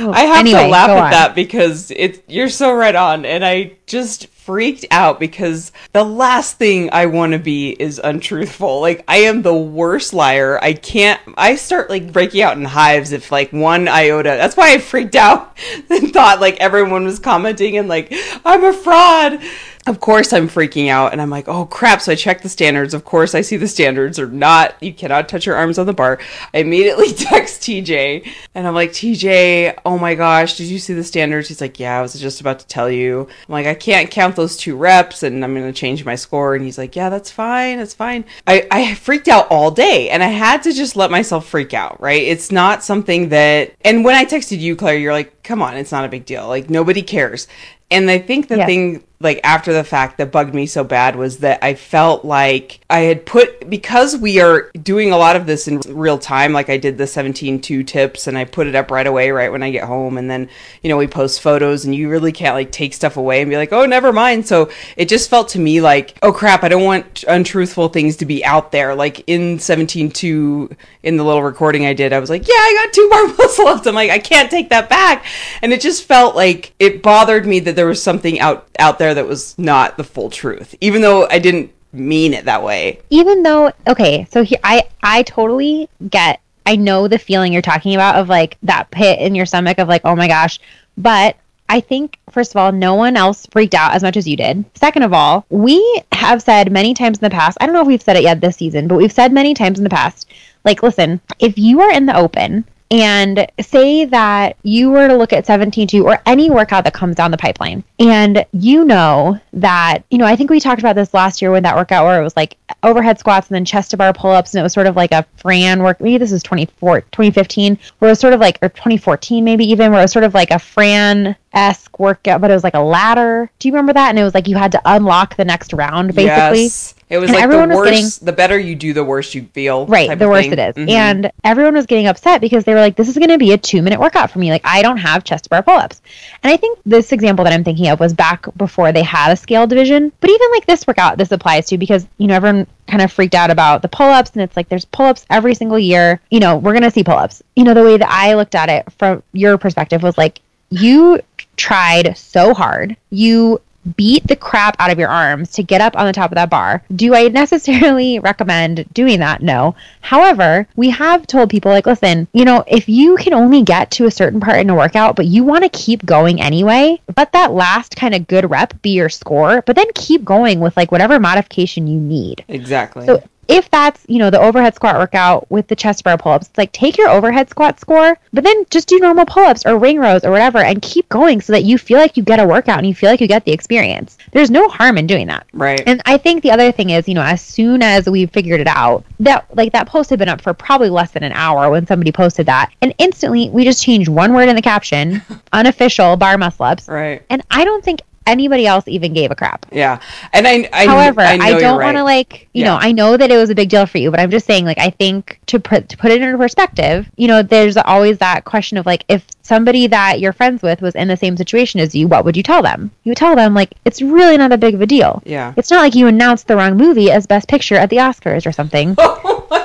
Oh, 0.00 0.12
I 0.12 0.20
have 0.20 0.38
anyway, 0.38 0.64
to 0.64 0.68
laugh 0.68 0.90
at 0.90 1.04
on. 1.04 1.10
that 1.10 1.34
because 1.34 1.90
it 1.90 2.22
you're 2.28 2.48
so 2.48 2.72
right 2.72 2.94
on 2.94 3.24
and 3.24 3.44
I 3.44 3.72
just 3.86 4.28
freaked 4.28 4.86
out 4.90 5.18
because 5.18 5.72
the 5.92 6.04
last 6.04 6.56
thing 6.56 6.88
I 6.92 7.06
want 7.06 7.32
to 7.32 7.38
be 7.38 7.70
is 7.70 8.00
untruthful. 8.02 8.80
Like 8.80 9.04
I 9.08 9.18
am 9.18 9.42
the 9.42 9.54
worst 9.54 10.14
liar. 10.14 10.58
I 10.62 10.72
can't 10.74 11.20
I 11.36 11.56
start 11.56 11.90
like 11.90 12.12
breaking 12.12 12.42
out 12.42 12.56
in 12.56 12.64
hives 12.64 13.12
if 13.12 13.32
like 13.32 13.52
one 13.52 13.88
iota. 13.88 14.30
That's 14.30 14.56
why 14.56 14.72
I 14.72 14.78
freaked 14.78 15.16
out 15.16 15.56
and 15.90 16.12
thought 16.12 16.40
like 16.40 16.58
everyone 16.60 17.04
was 17.04 17.18
commenting 17.18 17.76
and 17.76 17.88
like 17.88 18.14
I'm 18.44 18.64
a 18.64 18.72
fraud. 18.72 19.40
Of 19.88 20.00
course 20.00 20.34
I'm 20.34 20.50
freaking 20.50 20.88
out 20.88 21.12
and 21.12 21.22
I'm 21.22 21.30
like, 21.30 21.48
"Oh 21.48 21.64
crap." 21.64 22.02
So 22.02 22.12
I 22.12 22.14
check 22.14 22.42
the 22.42 22.48
standards. 22.50 22.92
Of 22.92 23.06
course 23.06 23.34
I 23.34 23.40
see 23.40 23.56
the 23.56 23.66
standards 23.66 24.18
are 24.18 24.26
not 24.26 24.74
you 24.82 24.92
cannot 24.92 25.30
touch 25.30 25.46
your 25.46 25.56
arms 25.56 25.78
on 25.78 25.86
the 25.86 25.94
bar. 25.94 26.18
I 26.52 26.58
immediately 26.58 27.10
text 27.14 27.62
TJ 27.62 28.30
and 28.54 28.66
I'm 28.66 28.74
like, 28.74 28.92
"TJ, 28.92 29.78
oh 29.86 29.98
my 29.98 30.14
gosh, 30.14 30.58
did 30.58 30.66
you 30.66 30.78
see 30.78 30.92
the 30.92 31.02
standards?" 31.02 31.48
He's 31.48 31.62
like, 31.62 31.80
"Yeah, 31.80 31.98
I 31.98 32.02
was 32.02 32.20
just 32.20 32.42
about 32.42 32.58
to 32.58 32.66
tell 32.66 32.90
you." 32.90 33.22
I'm 33.22 33.52
like, 33.52 33.66
"I 33.66 33.72
can't 33.72 34.10
count 34.10 34.36
those 34.36 34.58
two 34.58 34.76
reps 34.76 35.22
and 35.22 35.42
I'm 35.42 35.54
going 35.54 35.66
to 35.66 35.72
change 35.72 36.04
my 36.04 36.16
score." 36.16 36.54
And 36.54 36.62
he's 36.62 36.76
like, 36.76 36.94
"Yeah, 36.94 37.08
that's 37.08 37.30
fine. 37.30 37.78
That's 37.78 37.94
fine." 37.94 38.26
I 38.46 38.66
I 38.70 38.94
freaked 38.94 39.28
out 39.28 39.46
all 39.50 39.70
day 39.70 40.10
and 40.10 40.22
I 40.22 40.28
had 40.28 40.62
to 40.64 40.72
just 40.74 40.96
let 40.96 41.10
myself 41.10 41.48
freak 41.48 41.72
out, 41.72 41.98
right? 41.98 42.22
It's 42.22 42.52
not 42.52 42.84
something 42.84 43.30
that 43.30 43.72
and 43.80 44.04
when 44.04 44.14
I 44.14 44.26
texted 44.26 44.58
you, 44.58 44.76
Claire, 44.76 44.98
you're 44.98 45.14
like, 45.14 45.32
"Come 45.48 45.62
on, 45.62 45.76
it's 45.76 45.90
not 45.90 46.04
a 46.04 46.08
big 46.08 46.26
deal. 46.26 46.46
Like 46.46 46.68
nobody 46.68 47.02
cares." 47.02 47.48
And 47.90 48.10
I 48.10 48.18
think 48.18 48.48
the 48.48 48.58
Yes. 48.58 48.66
thing 48.66 49.04
like 49.20 49.40
after 49.42 49.72
the 49.72 49.82
fact 49.82 50.18
that 50.18 50.30
bugged 50.30 50.54
me 50.54 50.64
so 50.66 50.84
bad 50.84 51.16
was 51.16 51.38
that 51.38 51.58
I 51.64 51.74
felt 51.74 52.24
like 52.24 52.78
I 52.88 53.00
had 53.00 53.26
put 53.26 53.68
because 53.68 54.16
we 54.16 54.40
are 54.40 54.70
doing 54.80 55.10
a 55.10 55.16
lot 55.16 55.34
of 55.34 55.44
this 55.46 55.66
in 55.66 55.80
real 55.88 56.18
time 56.18 56.52
like 56.52 56.68
I 56.70 56.76
did 56.76 56.98
the 56.98 57.06
17-2 57.08 57.84
tips 57.84 58.28
and 58.28 58.38
I 58.38 58.44
put 58.44 58.68
it 58.68 58.76
up 58.76 58.92
right 58.92 59.06
away 59.08 59.32
right 59.32 59.50
when 59.50 59.64
I 59.64 59.70
get 59.72 59.84
home 59.84 60.18
and 60.18 60.30
then 60.30 60.48
you 60.84 60.88
know 60.88 60.96
we 60.96 61.08
post 61.08 61.40
photos 61.40 61.84
and 61.84 61.96
you 61.96 62.08
really 62.08 62.30
can't 62.30 62.54
like 62.54 62.70
take 62.70 62.94
stuff 62.94 63.16
away 63.16 63.40
and 63.40 63.50
be 63.50 63.56
like 63.56 63.72
oh 63.72 63.86
never 63.86 64.12
mind 64.12 64.46
so 64.46 64.70
it 64.96 65.08
just 65.08 65.28
felt 65.28 65.48
to 65.48 65.58
me 65.58 65.80
like 65.80 66.16
oh 66.22 66.32
crap 66.32 66.62
I 66.62 66.68
don't 66.68 66.84
want 66.84 67.24
untruthful 67.26 67.88
things 67.88 68.16
to 68.18 68.24
be 68.26 68.44
out 68.44 68.70
there 68.70 68.94
like 68.94 69.24
in 69.26 69.56
17-2 69.58 70.76
in 71.02 71.16
the 71.16 71.24
little 71.24 71.42
recording 71.42 71.86
I 71.86 71.92
did 71.92 72.12
I 72.12 72.20
was 72.20 72.30
like 72.30 72.46
yeah 72.46 72.54
I 72.54 72.84
got 72.84 72.92
two 72.92 73.08
more 73.08 73.28
muscle 73.36 73.66
ups 73.66 73.86
I'm 73.88 73.96
like 73.96 74.10
I 74.10 74.20
can't 74.20 74.48
take 74.50 74.68
that 74.70 74.88
back 74.88 75.24
and 75.62 75.72
it 75.72 75.80
just 75.80 76.04
felt 76.04 76.36
like 76.36 76.72
it 76.78 77.02
bothered 77.02 77.46
me 77.46 77.60
that 77.60 77.76
there 77.76 77.86
was 77.86 78.02
something 78.02 78.40
out 78.40 78.68
out 78.78 78.98
there 78.98 79.14
that 79.14 79.26
was 79.26 79.58
not 79.58 79.96
the 79.96 80.04
full 80.04 80.30
truth 80.30 80.74
even 80.80 81.02
though 81.02 81.26
I 81.28 81.38
didn't 81.38 81.72
mean 81.92 82.34
it 82.34 82.44
that 82.44 82.62
way 82.62 83.00
Even 83.10 83.42
though 83.42 83.72
okay, 83.86 84.26
so 84.30 84.42
here 84.42 84.58
I 84.62 84.84
I 85.02 85.22
totally 85.22 85.88
get 86.08 86.40
I 86.68 86.76
know 86.76 87.08
the 87.08 87.18
feeling 87.18 87.54
you're 87.54 87.62
talking 87.62 87.94
about 87.94 88.16
of 88.16 88.28
like 88.28 88.58
that 88.62 88.90
pit 88.90 89.20
in 89.20 89.34
your 89.34 89.46
stomach 89.46 89.78
of 89.78 89.88
like, 89.88 90.02
oh 90.04 90.14
my 90.14 90.28
gosh. 90.28 90.60
But 90.98 91.36
I 91.66 91.80
think, 91.80 92.18
first 92.30 92.52
of 92.52 92.58
all, 92.58 92.72
no 92.72 92.94
one 92.94 93.16
else 93.16 93.46
freaked 93.46 93.72
out 93.72 93.94
as 93.94 94.02
much 94.02 94.18
as 94.18 94.28
you 94.28 94.36
did. 94.36 94.66
Second 94.74 95.02
of 95.02 95.14
all, 95.14 95.46
we 95.48 96.02
have 96.12 96.42
said 96.42 96.70
many 96.70 96.92
times 96.92 97.18
in 97.18 97.24
the 97.24 97.30
past, 97.30 97.56
I 97.58 97.64
don't 97.64 97.74
know 97.74 97.80
if 97.80 97.86
we've 97.86 98.02
said 98.02 98.18
it 98.18 98.22
yet 98.22 98.42
this 98.42 98.56
season, 98.56 98.86
but 98.86 98.96
we've 98.96 99.12
said 99.12 99.32
many 99.32 99.54
times 99.54 99.78
in 99.78 99.84
the 99.84 99.88
past, 99.88 100.28
like, 100.62 100.82
listen, 100.82 101.22
if 101.38 101.56
you 101.56 101.80
are 101.80 101.90
in 101.90 102.04
the 102.04 102.16
open 102.16 102.66
and 102.90 103.46
say 103.60 104.06
that 104.06 104.56
you 104.62 104.90
were 104.90 105.08
to 105.08 105.16
look 105.16 105.32
at 105.32 105.46
17.2 105.46 106.04
or 106.04 106.20
any 106.24 106.50
workout 106.50 106.84
that 106.84 106.94
comes 106.94 107.16
down 107.16 107.30
the 107.30 107.36
pipeline, 107.36 107.84
and 107.98 108.44
you 108.52 108.84
know 108.84 109.38
that, 109.52 110.04
you 110.10 110.18
know, 110.18 110.24
I 110.24 110.36
think 110.36 110.50
we 110.50 110.60
talked 110.60 110.80
about 110.80 110.94
this 110.94 111.12
last 111.12 111.42
year 111.42 111.50
with 111.50 111.64
that 111.64 111.76
workout 111.76 112.04
where 112.04 112.20
it 112.20 112.24
was 112.24 112.36
like 112.36 112.56
overhead 112.82 113.18
squats 113.18 113.48
and 113.48 113.54
then 113.54 113.64
chest 113.64 113.90
to 113.90 113.96
bar 113.96 114.12
pull 114.12 114.30
ups, 114.30 114.54
and 114.54 114.60
it 114.60 114.62
was 114.62 114.72
sort 114.72 114.86
of 114.86 114.96
like 114.96 115.12
a 115.12 115.26
Fran 115.36 115.82
work. 115.82 116.00
Maybe 116.00 116.18
this 116.18 116.32
is 116.32 116.42
24, 116.42 117.02
2015, 117.02 117.78
where 117.98 118.08
it 118.08 118.12
was 118.12 118.20
sort 118.20 118.32
of 118.32 118.40
like, 118.40 118.58
or 118.62 118.68
2014 118.68 119.44
maybe 119.44 119.64
even, 119.70 119.90
where 119.90 120.00
it 120.00 120.04
was 120.04 120.12
sort 120.12 120.24
of 120.24 120.34
like 120.34 120.50
a 120.50 120.58
Fran 120.58 121.36
esque 121.52 121.98
workout, 121.98 122.40
but 122.40 122.50
it 122.50 122.54
was 122.54 122.64
like 122.64 122.74
a 122.74 122.80
ladder. 122.80 123.50
Do 123.58 123.68
you 123.68 123.72
remember 123.72 123.92
that? 123.92 124.10
And 124.10 124.18
it 124.18 124.24
was 124.24 124.34
like 124.34 124.48
you 124.48 124.56
had 124.56 124.72
to 124.72 124.82
unlock 124.84 125.36
the 125.36 125.44
next 125.44 125.72
round, 125.72 126.14
basically. 126.14 126.62
yes 126.62 126.94
it 127.10 127.18
was 127.18 127.30
And 127.30 127.36
like 127.36 127.40
the 127.40 127.44
everyone 127.44 127.68
was 127.70 127.76
worse 127.76 127.90
getting- 128.18 128.26
the 128.26 128.32
better 128.32 128.58
you 128.58 128.74
do 128.74 128.92
the 128.92 129.02
worse 129.04 129.34
you 129.34 129.48
feel 129.54 129.86
Right, 129.86 130.08
type 130.08 130.18
the 130.18 130.26
of 130.26 130.30
worse 130.30 130.42
thing. 130.44 130.52
it 130.52 130.58
is. 130.58 130.74
Mhm. 130.86 130.90
And 130.90 131.32
everyone 131.44 131.74
was 131.74 131.86
getting 131.86 132.06
upset 132.06 132.40
because 132.40 132.64
they 132.64 132.74
were 132.74 132.80
like, 132.80 132.96
this 132.96 133.08
is 133.08 133.16
going 133.16 133.30
to 133.30 133.38
be 133.38 133.52
a 133.52 133.58
two 133.58 133.80
minute 133.82 133.98
workout 134.00 134.30
for 134.30 134.38
me. 134.38 134.50
Like, 134.50 134.62
I 134.64 134.82
don't 134.82 134.98
have 134.98 135.24
chest 135.24 135.44
to 135.44 135.50
bar 135.50 135.62
pull 135.62 135.74
ups. 135.74 136.00
And 136.42 136.52
I 136.52 136.56
think 136.56 136.78
this 136.84 137.12
example 137.12 137.44
that 137.44 137.52
I'm 137.54 137.64
thinking 137.64 137.88
of 137.88 137.98
was 138.00 138.12
back 138.12 138.46
before 138.56 138.92
they 138.92 139.02
had 139.02 139.32
a 139.32 139.36
scale 139.36 139.66
division. 139.66 140.12
But 140.20 140.30
even 140.30 140.50
like 140.52 140.66
this 140.66 140.86
workout, 140.86 141.16
this 141.18 141.32
applies 141.32 141.66
to 141.68 141.78
because, 141.78 142.06
you 142.18 142.26
know, 142.26 142.34
everyone 142.34 142.66
kind 142.86 143.02
of 143.02 143.12
freaked 143.12 143.34
out 143.34 143.50
about 143.50 143.82
the 143.82 143.88
pull 143.88 144.06
ups 144.08 144.30
and 144.34 144.42
it's 144.42 144.56
like 144.56 144.68
there's 144.68 144.84
pull 144.86 145.06
ups 145.06 145.24
every 145.30 145.54
single 145.54 145.78
year. 145.78 146.20
You 146.30 146.40
know, 146.40 146.56
we're 146.56 146.72
going 146.72 146.82
to 146.82 146.90
see 146.90 147.04
pull 147.04 147.16
ups. 147.18 147.42
You 147.56 147.64
know, 147.64 147.74
the 147.74 147.84
way 147.84 147.96
that 147.96 148.08
I 148.10 148.34
looked 148.34 148.54
at 148.54 148.68
it 148.68 148.90
from 148.98 149.22
your 149.32 149.56
perspective 149.58 150.02
was 150.02 150.16
like, 150.18 150.40
you 150.70 151.20
tried 151.56 152.16
so 152.16 152.52
hard. 152.54 152.96
You 153.10 153.60
beat 153.96 154.26
the 154.26 154.36
crap 154.36 154.76
out 154.78 154.90
of 154.90 154.98
your 154.98 155.08
arms 155.08 155.52
to 155.52 155.62
get 155.62 155.80
up 155.80 155.96
on 155.96 156.06
the 156.06 156.12
top 156.12 156.30
of 156.30 156.36
that 156.36 156.50
bar. 156.50 156.82
Do 156.94 157.14
I 157.14 157.28
necessarily 157.28 158.18
recommend 158.30 158.92
doing 158.92 159.20
that? 159.20 159.42
No. 159.42 159.74
However, 160.00 160.66
we 160.76 160.90
have 160.90 161.26
told 161.26 161.50
people 161.50 161.70
like, 161.70 161.86
listen, 161.86 162.28
you 162.32 162.44
know, 162.44 162.64
if 162.66 162.88
you 162.88 163.16
can 163.16 163.34
only 163.34 163.62
get 163.62 163.90
to 163.92 164.06
a 164.06 164.10
certain 164.10 164.40
part 164.40 164.58
in 164.58 164.70
a 164.70 164.74
workout, 164.74 165.16
but 165.16 165.26
you 165.26 165.44
want 165.44 165.64
to 165.64 165.70
keep 165.70 166.04
going 166.04 166.40
anyway, 166.40 167.00
let 167.16 167.32
that 167.32 167.52
last 167.52 167.96
kind 167.96 168.14
of 168.14 168.26
good 168.26 168.48
rep 168.50 168.80
be 168.82 168.90
your 168.90 169.08
score, 169.08 169.62
but 169.62 169.76
then 169.76 169.86
keep 169.94 170.24
going 170.24 170.60
with 170.60 170.76
like 170.76 170.92
whatever 170.92 171.18
modification 171.18 171.86
you 171.86 172.00
need. 172.00 172.44
exactly 172.48 173.06
So 173.06 173.22
if 173.48 173.70
that's, 173.70 174.04
you 174.08 174.18
know, 174.18 174.28
the 174.28 174.38
overhead 174.38 174.74
squat 174.74 174.96
workout 174.96 175.50
with 175.50 175.66
the 175.68 175.74
chest 175.76 176.04
bar 176.04 176.18
pull-ups, 176.18 176.48
it's 176.48 176.58
like 176.58 176.70
take 176.72 176.98
your 176.98 177.08
overhead 177.08 177.48
squat 177.48 177.80
score, 177.80 178.18
but 178.32 178.44
then 178.44 178.66
just 178.70 178.88
do 178.88 178.98
normal 178.98 179.24
pull-ups 179.24 179.64
or 179.64 179.78
ring 179.78 179.98
rows 179.98 180.22
or 180.22 180.30
whatever 180.30 180.58
and 180.58 180.82
keep 180.82 181.08
going 181.08 181.40
so 181.40 181.54
that 181.54 181.64
you 181.64 181.78
feel 181.78 181.98
like 181.98 182.16
you 182.16 182.22
get 182.22 182.38
a 182.38 182.46
workout 182.46 182.78
and 182.78 182.86
you 182.86 182.94
feel 182.94 183.10
like 183.10 183.22
you 183.22 183.26
get 183.26 183.46
the 183.46 183.52
experience. 183.52 184.18
There's 184.32 184.50
no 184.50 184.68
harm 184.68 184.98
in 184.98 185.06
doing 185.06 185.26
that. 185.28 185.46
right 185.54 185.82
And 185.86 186.02
I 186.04 186.18
think 186.18 186.42
the 186.42 186.50
other 186.50 186.70
thing 186.70 186.90
is, 186.90 187.08
you 187.08 187.14
know, 187.14 187.22
as 187.22 187.40
soon 187.40 187.82
as 187.82 188.08
we 188.08 188.26
figured 188.26 188.60
it 188.60 188.66
out, 188.66 189.04
that 189.20 189.46
like 189.56 189.72
that 189.72 189.88
post 189.88 190.10
had 190.10 190.18
been 190.18 190.28
up 190.28 190.42
for 190.42 190.52
probably 190.52 190.90
less 190.90 191.12
than 191.12 191.22
an 191.22 191.32
hour 191.32 191.70
when 191.70 191.86
somebody 191.86 192.12
posted 192.12 192.46
that. 192.46 192.70
And 192.82 192.94
instantly 192.98 193.48
we 193.48 193.64
just 193.64 193.82
changed 193.82 194.10
one 194.10 194.34
word 194.34 194.50
in 194.50 194.56
the 194.56 194.62
caption, 194.62 195.22
unofficial 195.52 196.16
bar 196.16 196.36
muscle 196.36 196.66
ups. 196.66 196.86
right 196.86 197.24
And 197.30 197.42
I 197.50 197.64
don't 197.64 197.82
think 197.82 198.02
anybody 198.28 198.66
else 198.66 198.86
even 198.86 199.12
gave 199.12 199.30
a 199.30 199.34
crap. 199.34 199.66
yeah 199.72 200.00
and 200.32 200.46
i 200.46 200.68
i 200.72 200.86
However, 200.86 201.20
I, 201.22 201.32
I, 201.34 201.58
don't 201.58 201.78
right. 201.78 201.86
want 201.86 201.96
to 201.96 202.04
like 202.04 202.48
you 202.52 202.62
Yeah. 202.62 202.66
know 202.74 202.78
I 202.80 202.92
know 202.92 203.16
that 203.16 203.30
it 203.30 203.36
was 203.36 203.50
a 203.50 203.54
big 203.54 203.68
deal 203.68 203.86
for 203.86 203.98
you, 203.98 204.10
but 204.10 204.20
I'm 204.20 204.30
just 204.30 204.46
saying 204.46 204.64
like 204.64 204.78
I 204.78 204.90
think 204.90 205.38
to 205.46 205.58
put 205.58 205.88
to 205.90 205.96
put 205.96 206.10
it 206.12 206.20
into 206.22 206.38
perspective, 206.38 207.08
you 207.16 207.26
know, 207.28 207.42
there's 207.42 207.76
always 207.76 208.18
that 208.18 208.44
question 208.44 208.78
of 208.78 208.86
like 208.86 209.04
if 209.08 209.26
somebody 209.42 209.86
that 209.88 210.20
you're 210.20 210.32
friends 210.32 210.62
with 210.62 210.82
was 210.82 210.94
in 210.94 211.08
the 211.08 211.16
same 211.16 211.36
situation 211.36 211.80
as 211.80 211.94
you, 211.94 212.06
what 212.08 212.24
would 212.24 212.36
you 212.36 212.42
tell 212.42 212.62
them? 212.62 212.90
You 213.04 213.10
would 213.10 213.16
tell 213.18 213.34
them 213.36 213.54
like 213.54 213.74
it's 213.84 214.00
really 214.02 214.36
not 214.36 214.50
that 214.50 214.60
big 214.60 214.74
of 214.74 214.80
a 214.82 214.86
deal. 214.86 215.22
yeah 215.26 215.54
It's 215.56 215.70
not 215.70 215.80
like 215.80 215.94
you 215.94 216.06
announced 216.06 216.46
the 216.48 216.56
wrong 216.56 216.76
movie 216.76 217.10
as 217.10 217.26
best 217.26 217.48
picture 217.48 217.76
at 217.76 217.90
the 217.90 217.96
Oscars 217.96 218.46
or 218.46 218.52
something. 218.52 218.94
Oh 219.06 219.64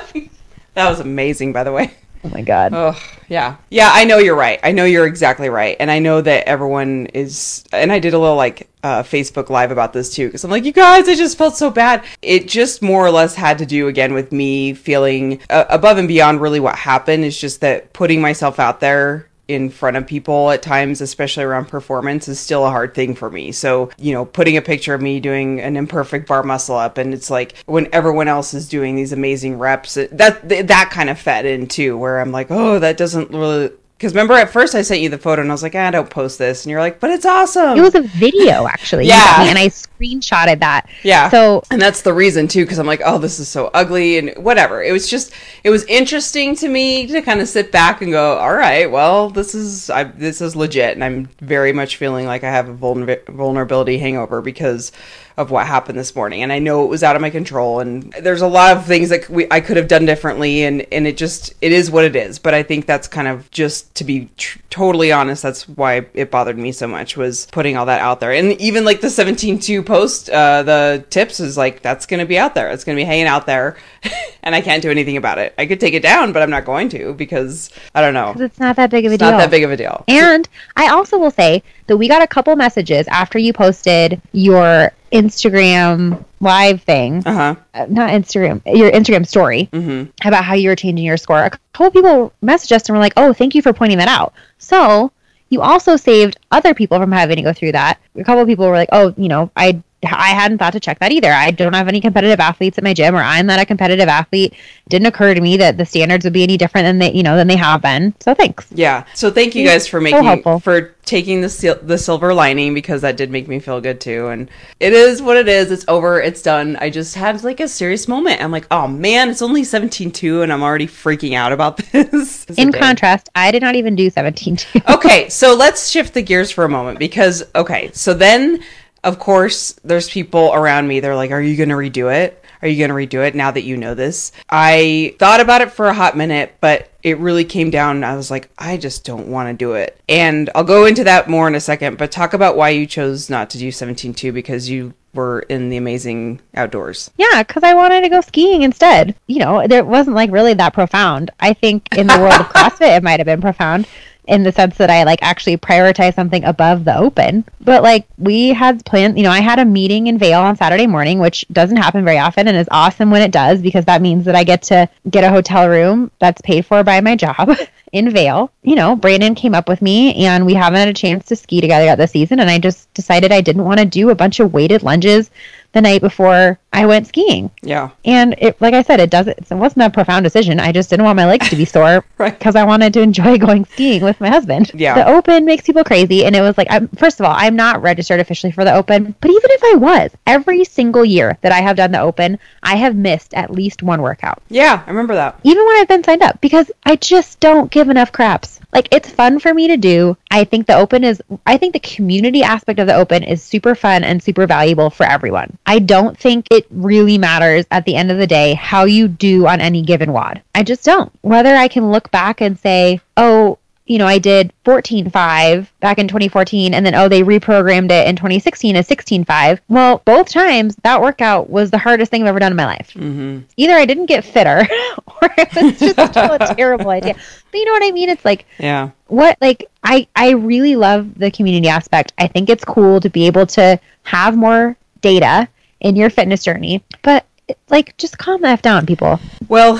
that 0.74 0.88
was 0.90 0.98
amazing 1.00 1.52
by 1.52 1.62
the 1.62 1.70
way 1.72 1.92
Oh 2.24 2.30
my 2.30 2.40
god. 2.40 2.72
Oh, 2.74 2.98
yeah. 3.28 3.56
Yeah, 3.68 3.90
I 3.92 4.04
know 4.04 4.16
you're 4.16 4.34
right. 4.34 4.58
I 4.62 4.72
know 4.72 4.86
you're 4.86 5.06
exactly 5.06 5.50
right. 5.50 5.76
And 5.78 5.90
I 5.90 5.98
know 5.98 6.22
that 6.22 6.48
everyone 6.48 7.06
is 7.06 7.64
and 7.70 7.92
I 7.92 7.98
did 7.98 8.14
a 8.14 8.18
little 8.18 8.36
like 8.36 8.68
uh, 8.82 9.02
Facebook 9.02 9.50
live 9.50 9.70
about 9.70 9.92
this 9.92 10.14
too 10.14 10.30
cuz 10.30 10.42
I'm 10.42 10.50
like, 10.50 10.64
"You 10.64 10.72
guys, 10.72 11.08
I 11.08 11.14
just 11.14 11.36
felt 11.36 11.56
so 11.56 11.70
bad." 11.70 12.02
It 12.22 12.48
just 12.48 12.80
more 12.82 13.04
or 13.04 13.10
less 13.10 13.34
had 13.34 13.58
to 13.58 13.66
do 13.66 13.88
again 13.88 14.14
with 14.14 14.32
me 14.32 14.72
feeling 14.72 15.40
uh, 15.50 15.64
above 15.68 15.98
and 15.98 16.08
beyond 16.08 16.40
really 16.40 16.60
what 16.60 16.76
happened 16.76 17.24
is 17.24 17.38
just 17.38 17.60
that 17.60 17.92
putting 17.92 18.20
myself 18.20 18.58
out 18.58 18.80
there 18.80 19.28
in 19.48 19.70
front 19.70 19.96
of 19.96 20.06
people 20.06 20.50
at 20.50 20.62
times, 20.62 21.00
especially 21.00 21.44
around 21.44 21.66
performance, 21.66 22.28
is 22.28 22.40
still 22.40 22.66
a 22.66 22.70
hard 22.70 22.94
thing 22.94 23.14
for 23.14 23.30
me. 23.30 23.52
So, 23.52 23.90
you 23.98 24.12
know, 24.12 24.24
putting 24.24 24.56
a 24.56 24.62
picture 24.62 24.94
of 24.94 25.02
me 25.02 25.20
doing 25.20 25.60
an 25.60 25.76
imperfect 25.76 26.26
bar 26.26 26.42
muscle 26.42 26.76
up, 26.76 26.98
and 26.98 27.12
it's 27.12 27.30
like 27.30 27.54
when 27.66 27.88
everyone 27.92 28.28
else 28.28 28.54
is 28.54 28.68
doing 28.68 28.96
these 28.96 29.12
amazing 29.12 29.58
reps, 29.58 29.94
that 29.94 30.48
that 30.48 30.90
kind 30.90 31.10
of 31.10 31.18
fed 31.18 31.46
in 31.46 31.66
too, 31.66 31.98
where 31.98 32.20
I'm 32.20 32.32
like, 32.32 32.50
oh, 32.50 32.78
that 32.78 32.96
doesn't 32.96 33.30
really. 33.30 33.70
Because 34.04 34.12
remember, 34.12 34.34
at 34.34 34.50
first 34.50 34.74
I 34.74 34.82
sent 34.82 35.00
you 35.00 35.08
the 35.08 35.16
photo 35.16 35.40
and 35.40 35.50
I 35.50 35.54
was 35.54 35.62
like, 35.62 35.74
ah, 35.74 35.90
don't 35.90 36.10
post 36.10 36.36
this. 36.36 36.66
And 36.66 36.70
you're 36.70 36.80
like, 36.80 37.00
but 37.00 37.08
it's 37.08 37.24
awesome. 37.24 37.78
It 37.78 37.80
was 37.80 37.94
a 37.94 38.02
video 38.02 38.66
actually. 38.66 39.06
Yeah. 39.06 39.44
And 39.44 39.56
I 39.56 39.68
screenshotted 39.68 40.60
that. 40.60 40.90
Yeah. 41.02 41.30
So 41.30 41.62
and 41.70 41.80
that's 41.80 42.02
the 42.02 42.12
reason 42.12 42.46
too, 42.46 42.66
because 42.66 42.78
I'm 42.78 42.86
like, 42.86 43.00
oh, 43.02 43.16
this 43.16 43.40
is 43.40 43.48
so 43.48 43.70
ugly 43.72 44.18
and 44.18 44.34
whatever. 44.36 44.82
It 44.82 44.92
was 44.92 45.08
just, 45.08 45.32
it 45.62 45.70
was 45.70 45.86
interesting 45.86 46.54
to 46.56 46.68
me 46.68 47.06
to 47.06 47.22
kind 47.22 47.40
of 47.40 47.48
sit 47.48 47.72
back 47.72 48.02
and 48.02 48.12
go, 48.12 48.36
all 48.36 48.52
right, 48.52 48.90
well, 48.90 49.30
this 49.30 49.54
is, 49.54 49.88
I, 49.88 50.04
this 50.04 50.42
is 50.42 50.54
legit, 50.54 50.92
and 50.92 51.02
I'm 51.02 51.30
very 51.40 51.72
much 51.72 51.96
feeling 51.96 52.26
like 52.26 52.44
I 52.44 52.50
have 52.50 52.68
a 52.68 52.74
vulner- 52.74 53.26
vulnerability 53.28 53.96
hangover 53.96 54.42
because 54.42 54.92
of 55.36 55.50
what 55.50 55.66
happened 55.66 55.98
this 55.98 56.14
morning, 56.14 56.42
and 56.42 56.52
I 56.52 56.58
know 56.60 56.84
it 56.84 56.88
was 56.88 57.02
out 57.02 57.16
of 57.16 57.22
my 57.22 57.30
control, 57.30 57.80
and 57.80 58.12
there's 58.20 58.42
a 58.42 58.46
lot 58.46 58.76
of 58.76 58.86
things 58.86 59.08
that 59.08 59.28
we, 59.28 59.46
I 59.50 59.60
could 59.60 59.76
have 59.76 59.88
done 59.88 60.04
differently, 60.04 60.62
and 60.62 60.86
and 60.92 61.06
it 61.06 61.16
just, 61.16 61.54
it 61.60 61.72
is 61.72 61.90
what 61.90 62.04
it 62.04 62.14
is. 62.14 62.38
But 62.38 62.54
I 62.54 62.62
think 62.62 62.86
that's 62.86 63.08
kind 63.08 63.26
of 63.26 63.50
just 63.50 63.94
to 63.96 64.04
be 64.04 64.28
tr- 64.36 64.58
totally 64.70 65.10
honest, 65.10 65.42
that's 65.42 65.68
why 65.68 66.06
it 66.14 66.30
bothered 66.30 66.58
me 66.58 66.70
so 66.72 66.86
much 66.86 67.16
was 67.16 67.46
putting 67.46 67.76
all 67.76 67.86
that 67.86 68.00
out 68.00 68.20
there, 68.20 68.32
and 68.32 68.52
even 68.60 68.84
like 68.84 69.00
the 69.00 69.08
17.2 69.08 69.84
post, 69.84 70.30
uh, 70.30 70.62
the 70.62 71.04
tips 71.10 71.40
is 71.40 71.56
like 71.56 71.82
that's 71.82 72.06
going 72.06 72.20
to 72.20 72.26
be 72.26 72.38
out 72.38 72.54
there. 72.54 72.70
It's 72.70 72.84
going 72.84 72.96
to 72.96 73.00
be 73.00 73.06
hanging 73.06 73.26
out 73.26 73.46
there, 73.46 73.76
and 74.42 74.54
I 74.54 74.60
can't 74.60 74.82
do 74.82 74.90
anything 74.90 75.16
about 75.16 75.38
it. 75.38 75.54
I 75.58 75.66
could 75.66 75.80
take 75.80 75.94
it 75.94 76.02
down, 76.02 76.32
but 76.32 76.42
I'm 76.42 76.50
not 76.50 76.64
going 76.64 76.88
to 76.90 77.14
because 77.14 77.70
I 77.94 78.00
don't 78.00 78.14
know. 78.14 78.34
it's 78.38 78.60
not 78.60 78.76
that 78.76 78.90
big 78.90 79.06
of 79.06 79.12
a 79.12 79.14
It's 79.14 79.20
deal. 79.22 79.30
not 79.30 79.38
that 79.38 79.50
big 79.50 79.62
of 79.64 79.70
a 79.70 79.76
deal. 79.76 80.04
And 80.08 80.48
I 80.76 80.88
also 80.88 81.18
will 81.18 81.30
say 81.30 81.62
that 81.86 81.96
we 81.96 82.08
got 82.08 82.22
a 82.22 82.26
couple 82.26 82.54
messages 82.56 83.06
after 83.08 83.38
you 83.38 83.52
posted 83.52 84.20
your 84.32 84.92
Instagram 85.12 86.24
live 86.40 86.82
thing, 86.82 87.22
Uh 87.26 87.32
huh. 87.32 87.54
uh, 87.74 87.86
not 87.88 88.10
Instagram, 88.10 88.60
your 88.66 88.90
Instagram 88.90 89.26
story 89.26 89.68
Mm-hmm. 89.72 90.28
about 90.28 90.44
how 90.44 90.54
you 90.54 90.68
were 90.68 90.76
changing 90.76 91.04
your 91.04 91.16
score. 91.16 91.44
A 91.44 91.50
couple 91.72 91.90
people 91.90 92.32
messaged 92.42 92.72
us 92.72 92.88
and 92.88 92.96
were 92.96 93.00
like, 93.02 93.14
"Oh, 93.16 93.32
thank 93.32 93.54
you 93.54 93.62
for 93.62 93.72
pointing 93.72 93.98
that 93.98 94.08
out." 94.08 94.34
So 94.58 95.12
you 95.50 95.62
also 95.62 95.96
saved 95.96 96.36
other 96.50 96.74
people 96.74 96.98
from 96.98 97.12
having 97.12 97.36
to 97.36 97.42
go 97.42 97.52
through 97.52 97.72
that. 97.72 97.98
A 98.16 98.24
couple 98.24 98.44
people 98.46 98.66
were 98.66 98.74
like, 98.76 98.88
"Oh, 98.92 99.14
you 99.16 99.28
know, 99.28 99.50
I." 99.56 99.82
I 100.06 100.28
hadn't 100.28 100.58
thought 100.58 100.72
to 100.72 100.80
check 100.80 100.98
that 101.00 101.12
either. 101.12 101.32
I 101.32 101.50
don't 101.50 101.74
have 101.74 101.88
any 101.88 102.00
competitive 102.00 102.40
athletes 102.40 102.78
at 102.78 102.84
my 102.84 102.94
gym, 102.94 103.14
or 103.14 103.22
I'm 103.22 103.46
not 103.46 103.60
a 103.60 103.66
competitive 103.66 104.08
athlete. 104.08 104.54
Didn't 104.88 105.06
occur 105.06 105.34
to 105.34 105.40
me 105.40 105.56
that 105.58 105.78
the 105.78 105.86
standards 105.86 106.24
would 106.24 106.32
be 106.32 106.42
any 106.42 106.56
different 106.56 106.84
than 106.84 106.98
they, 106.98 107.12
you 107.12 107.22
know, 107.22 107.36
than 107.36 107.46
they 107.46 107.56
have 107.56 107.82
been. 107.82 108.14
So 108.20 108.34
thanks. 108.34 108.66
Yeah. 108.70 109.04
So 109.14 109.30
thank 109.30 109.54
you 109.54 109.66
guys 109.66 109.86
for 109.86 109.98
so 110.00 110.04
making 110.04 110.24
helpful. 110.24 110.60
for 110.60 110.94
taking 111.04 111.40
the 111.42 111.48
sil- 111.52 111.80
the 111.82 111.98
silver 111.98 112.32
lining 112.32 112.74
because 112.74 113.02
that 113.02 113.16
did 113.16 113.30
make 113.30 113.46
me 113.48 113.58
feel 113.58 113.80
good 113.80 114.00
too. 114.00 114.28
And 114.28 114.50
it 114.80 114.92
is 114.92 115.22
what 115.22 115.36
it 115.36 115.48
is. 115.48 115.70
It's 115.70 115.84
over. 115.88 116.20
It's 116.20 116.42
done. 116.42 116.76
I 116.76 116.90
just 116.90 117.14
had 117.14 117.42
like 117.44 117.60
a 117.60 117.68
serious 117.68 118.08
moment. 118.08 118.42
I'm 118.42 118.50
like, 118.50 118.66
oh 118.70 118.86
man, 118.88 119.30
it's 119.30 119.42
only 119.42 119.62
17-2 119.62 120.42
and 120.42 120.52
I'm 120.52 120.62
already 120.62 120.86
freaking 120.86 121.34
out 121.34 121.52
about 121.52 121.76
this. 121.92 122.44
In 122.56 122.72
contrast, 122.72 123.28
I 123.34 123.50
did 123.50 123.62
not 123.62 123.76
even 123.76 123.94
do 123.96 124.10
17 124.10 124.56
2. 124.56 124.80
okay, 124.88 125.28
so 125.28 125.54
let's 125.54 125.88
shift 125.88 126.14
the 126.14 126.22
gears 126.22 126.50
for 126.50 126.64
a 126.64 126.68
moment 126.68 126.98
because 126.98 127.44
okay, 127.54 127.90
so 127.92 128.14
then 128.14 128.62
of 129.04 129.18
course 129.18 129.74
there's 129.84 130.08
people 130.08 130.52
around 130.52 130.88
me. 130.88 131.00
They're 131.00 131.14
like, 131.14 131.30
"Are 131.30 131.40
you 131.40 131.56
going 131.56 131.68
to 131.68 131.74
redo 131.76 132.12
it? 132.12 132.42
Are 132.62 132.68
you 132.68 132.78
going 132.78 133.08
to 133.08 133.16
redo 133.16 133.26
it 133.26 133.34
now 133.34 133.50
that 133.50 133.62
you 133.62 133.76
know 133.76 133.94
this?" 133.94 134.32
I 134.50 135.14
thought 135.18 135.40
about 135.40 135.60
it 135.60 135.70
for 135.70 135.86
a 135.86 135.94
hot 135.94 136.16
minute, 136.16 136.54
but 136.60 136.90
it 137.02 137.18
really 137.18 137.44
came 137.44 137.70
down. 137.70 138.02
I 138.02 138.16
was 138.16 138.30
like, 138.30 138.50
I 138.58 138.76
just 138.78 139.04
don't 139.04 139.28
want 139.28 139.48
to 139.48 139.54
do 139.54 139.74
it, 139.74 140.00
and 140.08 140.50
I'll 140.54 140.64
go 140.64 140.86
into 140.86 141.04
that 141.04 141.28
more 141.28 141.46
in 141.46 141.54
a 141.54 141.60
second. 141.60 141.98
But 141.98 142.10
talk 142.10 142.34
about 142.34 142.56
why 142.56 142.70
you 142.70 142.86
chose 142.86 143.30
not 143.30 143.50
to 143.50 143.58
do 143.58 143.68
17-2 143.68 144.32
because 144.32 144.68
you 144.68 144.94
were 145.14 145.40
in 145.40 145.68
the 145.68 145.76
amazing 145.76 146.40
outdoors. 146.54 147.10
Yeah, 147.16 147.42
because 147.42 147.62
I 147.62 147.74
wanted 147.74 148.02
to 148.02 148.08
go 148.08 148.20
skiing 148.20 148.62
instead. 148.62 149.14
You 149.26 149.38
know, 149.40 149.66
there 149.66 149.84
wasn't 149.84 150.16
like 150.16 150.30
really 150.32 150.54
that 150.54 150.74
profound. 150.74 151.30
I 151.40 151.52
think 151.52 151.86
in 151.96 152.06
the 152.06 152.18
world 152.18 152.40
of 152.40 152.48
CrossFit, 152.48 152.96
it 152.96 153.02
might 153.02 153.20
have 153.20 153.26
been 153.26 153.40
profound 153.40 153.86
in 154.26 154.42
the 154.42 154.52
sense 154.52 154.76
that 154.78 154.90
I 154.90 155.04
like 155.04 155.22
actually 155.22 155.56
prioritize 155.56 156.14
something 156.14 156.44
above 156.44 156.84
the 156.84 156.96
open. 156.96 157.44
But 157.60 157.82
like 157.82 158.06
we 158.18 158.48
had 158.48 158.84
planned, 158.84 159.16
you 159.16 159.24
know, 159.24 159.30
I 159.30 159.40
had 159.40 159.58
a 159.58 159.64
meeting 159.64 160.06
in 160.06 160.18
Vail 160.18 160.40
on 160.40 160.56
Saturday 160.56 160.86
morning, 160.86 161.18
which 161.18 161.44
doesn't 161.52 161.76
happen 161.76 162.04
very 162.04 162.18
often 162.18 162.48
and 162.48 162.56
is 162.56 162.68
awesome 162.70 163.10
when 163.10 163.22
it 163.22 163.30
does 163.30 163.60
because 163.60 163.84
that 163.84 164.02
means 164.02 164.24
that 164.24 164.34
I 164.34 164.44
get 164.44 164.62
to 164.64 164.88
get 165.10 165.24
a 165.24 165.30
hotel 165.30 165.68
room 165.68 166.10
that's 166.18 166.40
paid 166.42 166.66
for 166.66 166.82
by 166.82 167.00
my 167.00 167.16
job. 167.16 167.56
In 167.92 168.10
Vail, 168.10 168.50
you 168.64 168.74
know, 168.74 168.96
Brandon 168.96 169.36
came 169.36 169.54
up 169.54 169.68
with 169.68 169.80
me 169.80 170.26
and 170.26 170.44
we 170.44 170.54
haven't 170.54 170.80
had 170.80 170.88
a 170.88 170.92
chance 170.92 171.26
to 171.26 171.36
ski 171.36 171.60
together 171.60 171.84
yet 171.84 171.96
this 171.96 172.10
season. 172.10 172.40
And 172.40 172.50
I 172.50 172.58
just 172.58 172.92
decided 172.92 173.30
I 173.30 173.40
didn't 173.40 173.62
want 173.62 173.78
to 173.78 173.86
do 173.86 174.10
a 174.10 174.16
bunch 174.16 174.40
of 174.40 174.52
weighted 174.52 174.82
lunges 174.82 175.30
the 175.74 175.80
night 175.82 176.00
before 176.00 176.58
I 176.72 176.86
went 176.86 177.06
skiing. 177.06 177.50
Yeah. 177.62 177.90
And 178.04 178.34
it, 178.38 178.60
like 178.60 178.74
I 178.74 178.82
said, 178.82 178.98
it 179.00 179.10
doesn't. 179.10 179.38
It 179.50 179.54
wasn't 179.54 179.84
a 179.86 179.90
profound 179.90 180.24
decision. 180.24 180.58
I 180.58 180.72
just 180.72 180.90
didn't 180.90 181.04
want 181.04 181.16
my 181.16 181.26
legs 181.26 181.48
to 181.50 181.56
be 181.56 181.64
sore 181.74 182.04
Right. 182.18 182.36
because 182.36 182.56
I 182.56 182.64
wanted 182.64 182.92
to 182.94 183.00
enjoy 183.00 183.38
going 183.46 183.64
skiing 183.66 184.02
with 184.02 184.20
my 184.20 184.28
husband. 184.28 184.70
Yeah. 184.74 184.94
The 184.94 185.06
Open 185.08 185.44
makes 185.44 185.64
people 185.64 185.84
crazy, 185.84 186.24
and 186.24 186.34
it 186.34 186.40
was 186.40 186.56
like, 186.58 186.68
I'm, 186.70 186.88
first 186.88 187.20
of 187.20 187.26
all, 187.26 187.34
I'm 187.36 187.54
not 187.56 187.82
registered 187.82 188.20
officially 188.20 188.52
for 188.52 188.64
the 188.64 188.74
Open, 188.74 189.14
but 189.20 189.30
even 189.30 189.42
if 189.50 189.62
I 189.64 189.74
was, 189.76 190.10
every 190.26 190.64
single 190.64 191.04
year 191.04 191.38
that 191.42 191.52
I 191.52 191.60
have 191.60 191.76
done 191.76 191.92
the 191.92 192.00
Open, 192.00 192.38
I 192.62 192.76
have 192.76 192.96
missed 192.96 193.34
at 193.34 193.50
least 193.50 193.82
one 193.82 194.00
workout, 194.02 194.42
Yeah, 194.48 194.82
I 194.86 194.90
remember 194.90 195.14
that. 195.14 195.38
even 195.44 195.64
when 195.66 195.76
I've 195.76 195.88
been 195.88 196.02
signed 196.04 196.22
up, 196.22 196.40
because 196.40 196.70
I 196.84 196.96
just 196.96 197.38
don't 197.40 197.70
give 197.70 197.88
enough 197.88 198.10
craps. 198.12 198.60
Like 198.74 198.88
it's 198.90 199.08
fun 199.08 199.38
for 199.38 199.54
me 199.54 199.68
to 199.68 199.76
do. 199.76 200.16
I 200.30 200.42
think 200.44 200.66
the 200.66 200.76
Open 200.76 201.04
is. 201.04 201.22
I 201.46 201.56
think 201.56 201.72
the 201.72 201.80
community 201.80 202.42
aspect 202.42 202.80
of 202.80 202.88
the 202.88 202.96
Open 202.96 203.22
is 203.22 203.40
super 203.40 203.76
fun 203.76 204.02
and 204.02 204.20
super 204.20 204.46
valuable 204.46 204.90
for 204.90 205.06
everyone. 205.06 205.56
I 205.64 205.78
don't 205.78 206.18
think 206.18 206.48
it 206.50 206.66
really 206.70 207.16
matters 207.16 207.66
at 207.70 207.84
the 207.84 207.94
end 207.94 208.10
of 208.10 208.18
the 208.18 208.26
day 208.26 208.54
how 208.54 208.84
you 208.84 209.06
do 209.06 209.46
on 209.46 209.60
any 209.60 209.82
given 209.82 210.12
WOD. 210.12 210.42
I 210.54 210.64
just 210.64 210.84
don't. 210.84 211.12
Whether 211.22 211.54
I 211.54 211.68
can 211.68 211.92
look 211.92 212.10
back 212.10 212.40
and 212.40 212.58
say, 212.58 213.00
oh, 213.16 213.58
you 213.86 213.98
know, 213.98 214.06
I 214.06 214.18
did 214.18 214.52
14.5 214.64 215.68
back 215.80 215.98
in 215.98 216.08
2014, 216.08 216.72
and 216.72 216.86
then, 216.86 216.94
oh, 216.94 217.08
they 217.08 217.22
reprogrammed 217.22 217.90
it 217.90 218.08
in 218.08 218.16
2016 218.16 218.76
as 218.76 218.88
16.5. 218.88 219.60
Well, 219.68 220.00
both 220.04 220.28
times 220.30 220.76
that 220.82 221.00
workout 221.02 221.50
was 221.50 221.70
the 221.70 221.78
hardest 221.78 222.10
thing 222.10 222.22
I've 222.22 222.28
ever 222.28 222.38
done 222.38 222.52
in 222.52 222.56
my 222.56 222.64
life. 222.64 222.92
Mm-hmm. 222.94 223.40
Either 223.56 223.74
I 223.74 223.84
didn't 223.84 224.06
get 224.06 224.24
fitter 224.24 224.60
or 225.06 225.28
it 225.36 225.54
was 225.54 225.78
just 225.78 225.98
a 225.98 226.54
terrible 226.56 226.90
idea. 226.90 227.14
But 227.50 227.58
you 227.58 227.64
know 227.66 227.72
what 227.72 227.84
I 227.84 227.90
mean? 227.90 228.08
It's 228.08 228.24
like, 228.24 228.46
Yeah. 228.58 228.90
what 229.08 229.36
like 229.40 229.68
I 229.82 230.06
I 230.16 230.30
really 230.30 230.76
love 230.76 231.18
the 231.18 231.30
community 231.30 231.68
aspect. 231.68 232.12
I 232.18 232.26
think 232.26 232.48
it's 232.48 232.64
cool 232.64 233.00
to 233.00 233.10
be 233.10 233.26
able 233.26 233.46
to 233.48 233.78
have 234.04 234.36
more 234.36 234.76
data 235.02 235.46
in 235.80 235.94
your 235.96 236.08
fitness 236.08 236.42
journey, 236.42 236.82
but 237.02 237.26
like 237.68 237.96
just 237.96 238.18
calm 238.18 238.42
the 238.42 238.48
f 238.48 238.62
down, 238.62 238.86
people. 238.86 239.20
Well, 239.48 239.78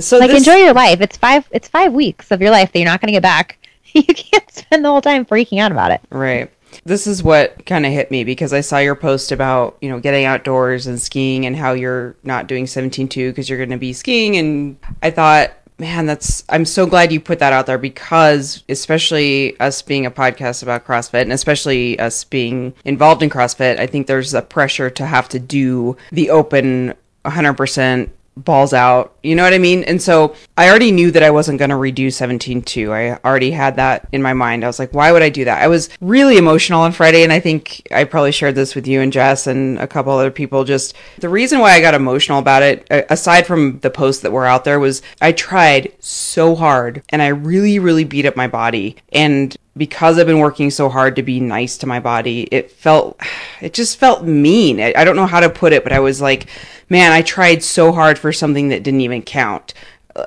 so 0.00 0.18
Like 0.18 0.30
this, 0.30 0.38
enjoy 0.38 0.56
your 0.56 0.74
life. 0.74 1.00
It's 1.00 1.16
five 1.16 1.48
it's 1.50 1.68
five 1.68 1.92
weeks 1.92 2.30
of 2.30 2.40
your 2.40 2.50
life 2.50 2.72
that 2.72 2.78
you're 2.78 2.88
not 2.88 3.00
going 3.00 3.08
to 3.08 3.12
get 3.12 3.22
back. 3.22 3.58
You 3.94 4.02
can't 4.02 4.50
spend 4.52 4.84
the 4.84 4.90
whole 4.90 5.00
time 5.00 5.24
freaking 5.24 5.58
out 5.58 5.72
about 5.72 5.90
it. 5.90 6.02
Right. 6.10 6.50
This 6.84 7.06
is 7.06 7.22
what 7.22 7.64
kind 7.64 7.86
of 7.86 7.92
hit 7.92 8.10
me 8.10 8.24
because 8.24 8.52
I 8.52 8.60
saw 8.60 8.76
your 8.76 8.94
post 8.94 9.32
about, 9.32 9.78
you 9.80 9.88
know, 9.88 10.00
getting 10.00 10.26
outdoors 10.26 10.86
and 10.86 11.00
skiing 11.00 11.46
and 11.46 11.56
how 11.56 11.72
you're 11.72 12.14
not 12.22 12.46
doing 12.46 12.66
17.2 12.66 13.30
because 13.30 13.48
you're 13.48 13.56
going 13.56 13.70
to 13.70 13.78
be 13.78 13.94
skiing. 13.94 14.36
And 14.36 14.76
I 15.02 15.10
thought, 15.10 15.52
man, 15.78 16.06
that's, 16.06 16.44
I'm 16.48 16.64
so 16.64 16.86
glad 16.86 17.12
you 17.12 17.20
put 17.20 17.38
that 17.38 17.52
out 17.52 17.66
there 17.66 17.78
because, 17.78 18.64
especially 18.68 19.58
us 19.60 19.82
being 19.82 20.04
a 20.04 20.10
podcast 20.10 20.62
about 20.62 20.86
CrossFit 20.86 21.22
and 21.22 21.32
especially 21.32 21.98
us 21.98 22.24
being 22.24 22.74
involved 22.84 23.22
in 23.22 23.30
CrossFit, 23.30 23.78
I 23.78 23.86
think 23.86 24.06
there's 24.06 24.34
a 24.34 24.42
pressure 24.42 24.90
to 24.90 25.06
have 25.06 25.28
to 25.30 25.38
do 25.38 25.96
the 26.12 26.30
open 26.30 26.94
100% 27.26 28.10
balls 28.36 28.74
out. 28.74 29.16
You 29.22 29.34
know 29.34 29.42
what 29.42 29.54
I 29.54 29.58
mean? 29.58 29.82
And 29.84 30.00
so 30.00 30.34
I 30.58 30.68
already 30.68 30.92
knew 30.92 31.10
that 31.10 31.22
I 31.22 31.30
wasn't 31.30 31.58
going 31.58 31.70
to 31.70 31.76
redo 31.76 32.08
17.2. 32.08 32.92
I 32.92 33.18
already 33.26 33.50
had 33.50 33.76
that 33.76 34.06
in 34.12 34.22
my 34.22 34.34
mind. 34.34 34.62
I 34.62 34.66
was 34.66 34.78
like, 34.78 34.92
why 34.92 35.10
would 35.10 35.22
I 35.22 35.30
do 35.30 35.46
that? 35.46 35.62
I 35.62 35.68
was 35.68 35.88
really 36.00 36.36
emotional 36.36 36.82
on 36.82 36.92
Friday. 36.92 37.22
And 37.22 37.32
I 37.32 37.40
think 37.40 37.86
I 37.90 38.04
probably 38.04 38.32
shared 38.32 38.54
this 38.54 38.74
with 38.74 38.86
you 38.86 39.00
and 39.00 39.12
Jess 39.12 39.46
and 39.46 39.78
a 39.78 39.86
couple 39.86 40.12
other 40.12 40.30
people. 40.30 40.64
Just 40.64 40.94
the 41.18 41.30
reason 41.30 41.60
why 41.60 41.72
I 41.72 41.80
got 41.80 41.94
emotional 41.94 42.38
about 42.38 42.62
it, 42.62 42.86
uh, 42.90 43.02
aside 43.08 43.46
from 43.46 43.78
the 43.80 43.90
posts 43.90 44.22
that 44.22 44.32
were 44.32 44.46
out 44.46 44.64
there, 44.64 44.78
was 44.78 45.02
I 45.20 45.32
tried 45.32 45.92
so 45.98 46.54
hard 46.54 47.02
and 47.08 47.22
I 47.22 47.28
really, 47.28 47.78
really 47.78 48.04
beat 48.04 48.26
up 48.26 48.36
my 48.36 48.48
body. 48.48 48.96
And 49.12 49.56
because 49.76 50.18
I've 50.18 50.26
been 50.26 50.38
working 50.38 50.70
so 50.70 50.88
hard 50.88 51.16
to 51.16 51.22
be 51.22 51.40
nice 51.40 51.76
to 51.78 51.86
my 51.86 52.00
body, 52.00 52.48
it 52.50 52.70
felt, 52.70 53.20
it 53.60 53.74
just 53.74 53.98
felt 53.98 54.24
mean. 54.24 54.80
I, 54.80 55.04
don't 55.04 55.16
know 55.16 55.26
how 55.26 55.40
to 55.40 55.50
put 55.50 55.72
it, 55.72 55.82
but 55.82 55.92
I 55.92 56.00
was 56.00 56.20
like, 56.20 56.48
man, 56.88 57.12
I 57.12 57.22
tried 57.22 57.62
so 57.62 57.92
hard 57.92 58.18
for 58.18 58.32
something 58.32 58.68
that 58.68 58.82
didn't 58.82 59.02
even 59.02 59.22
count. 59.22 59.74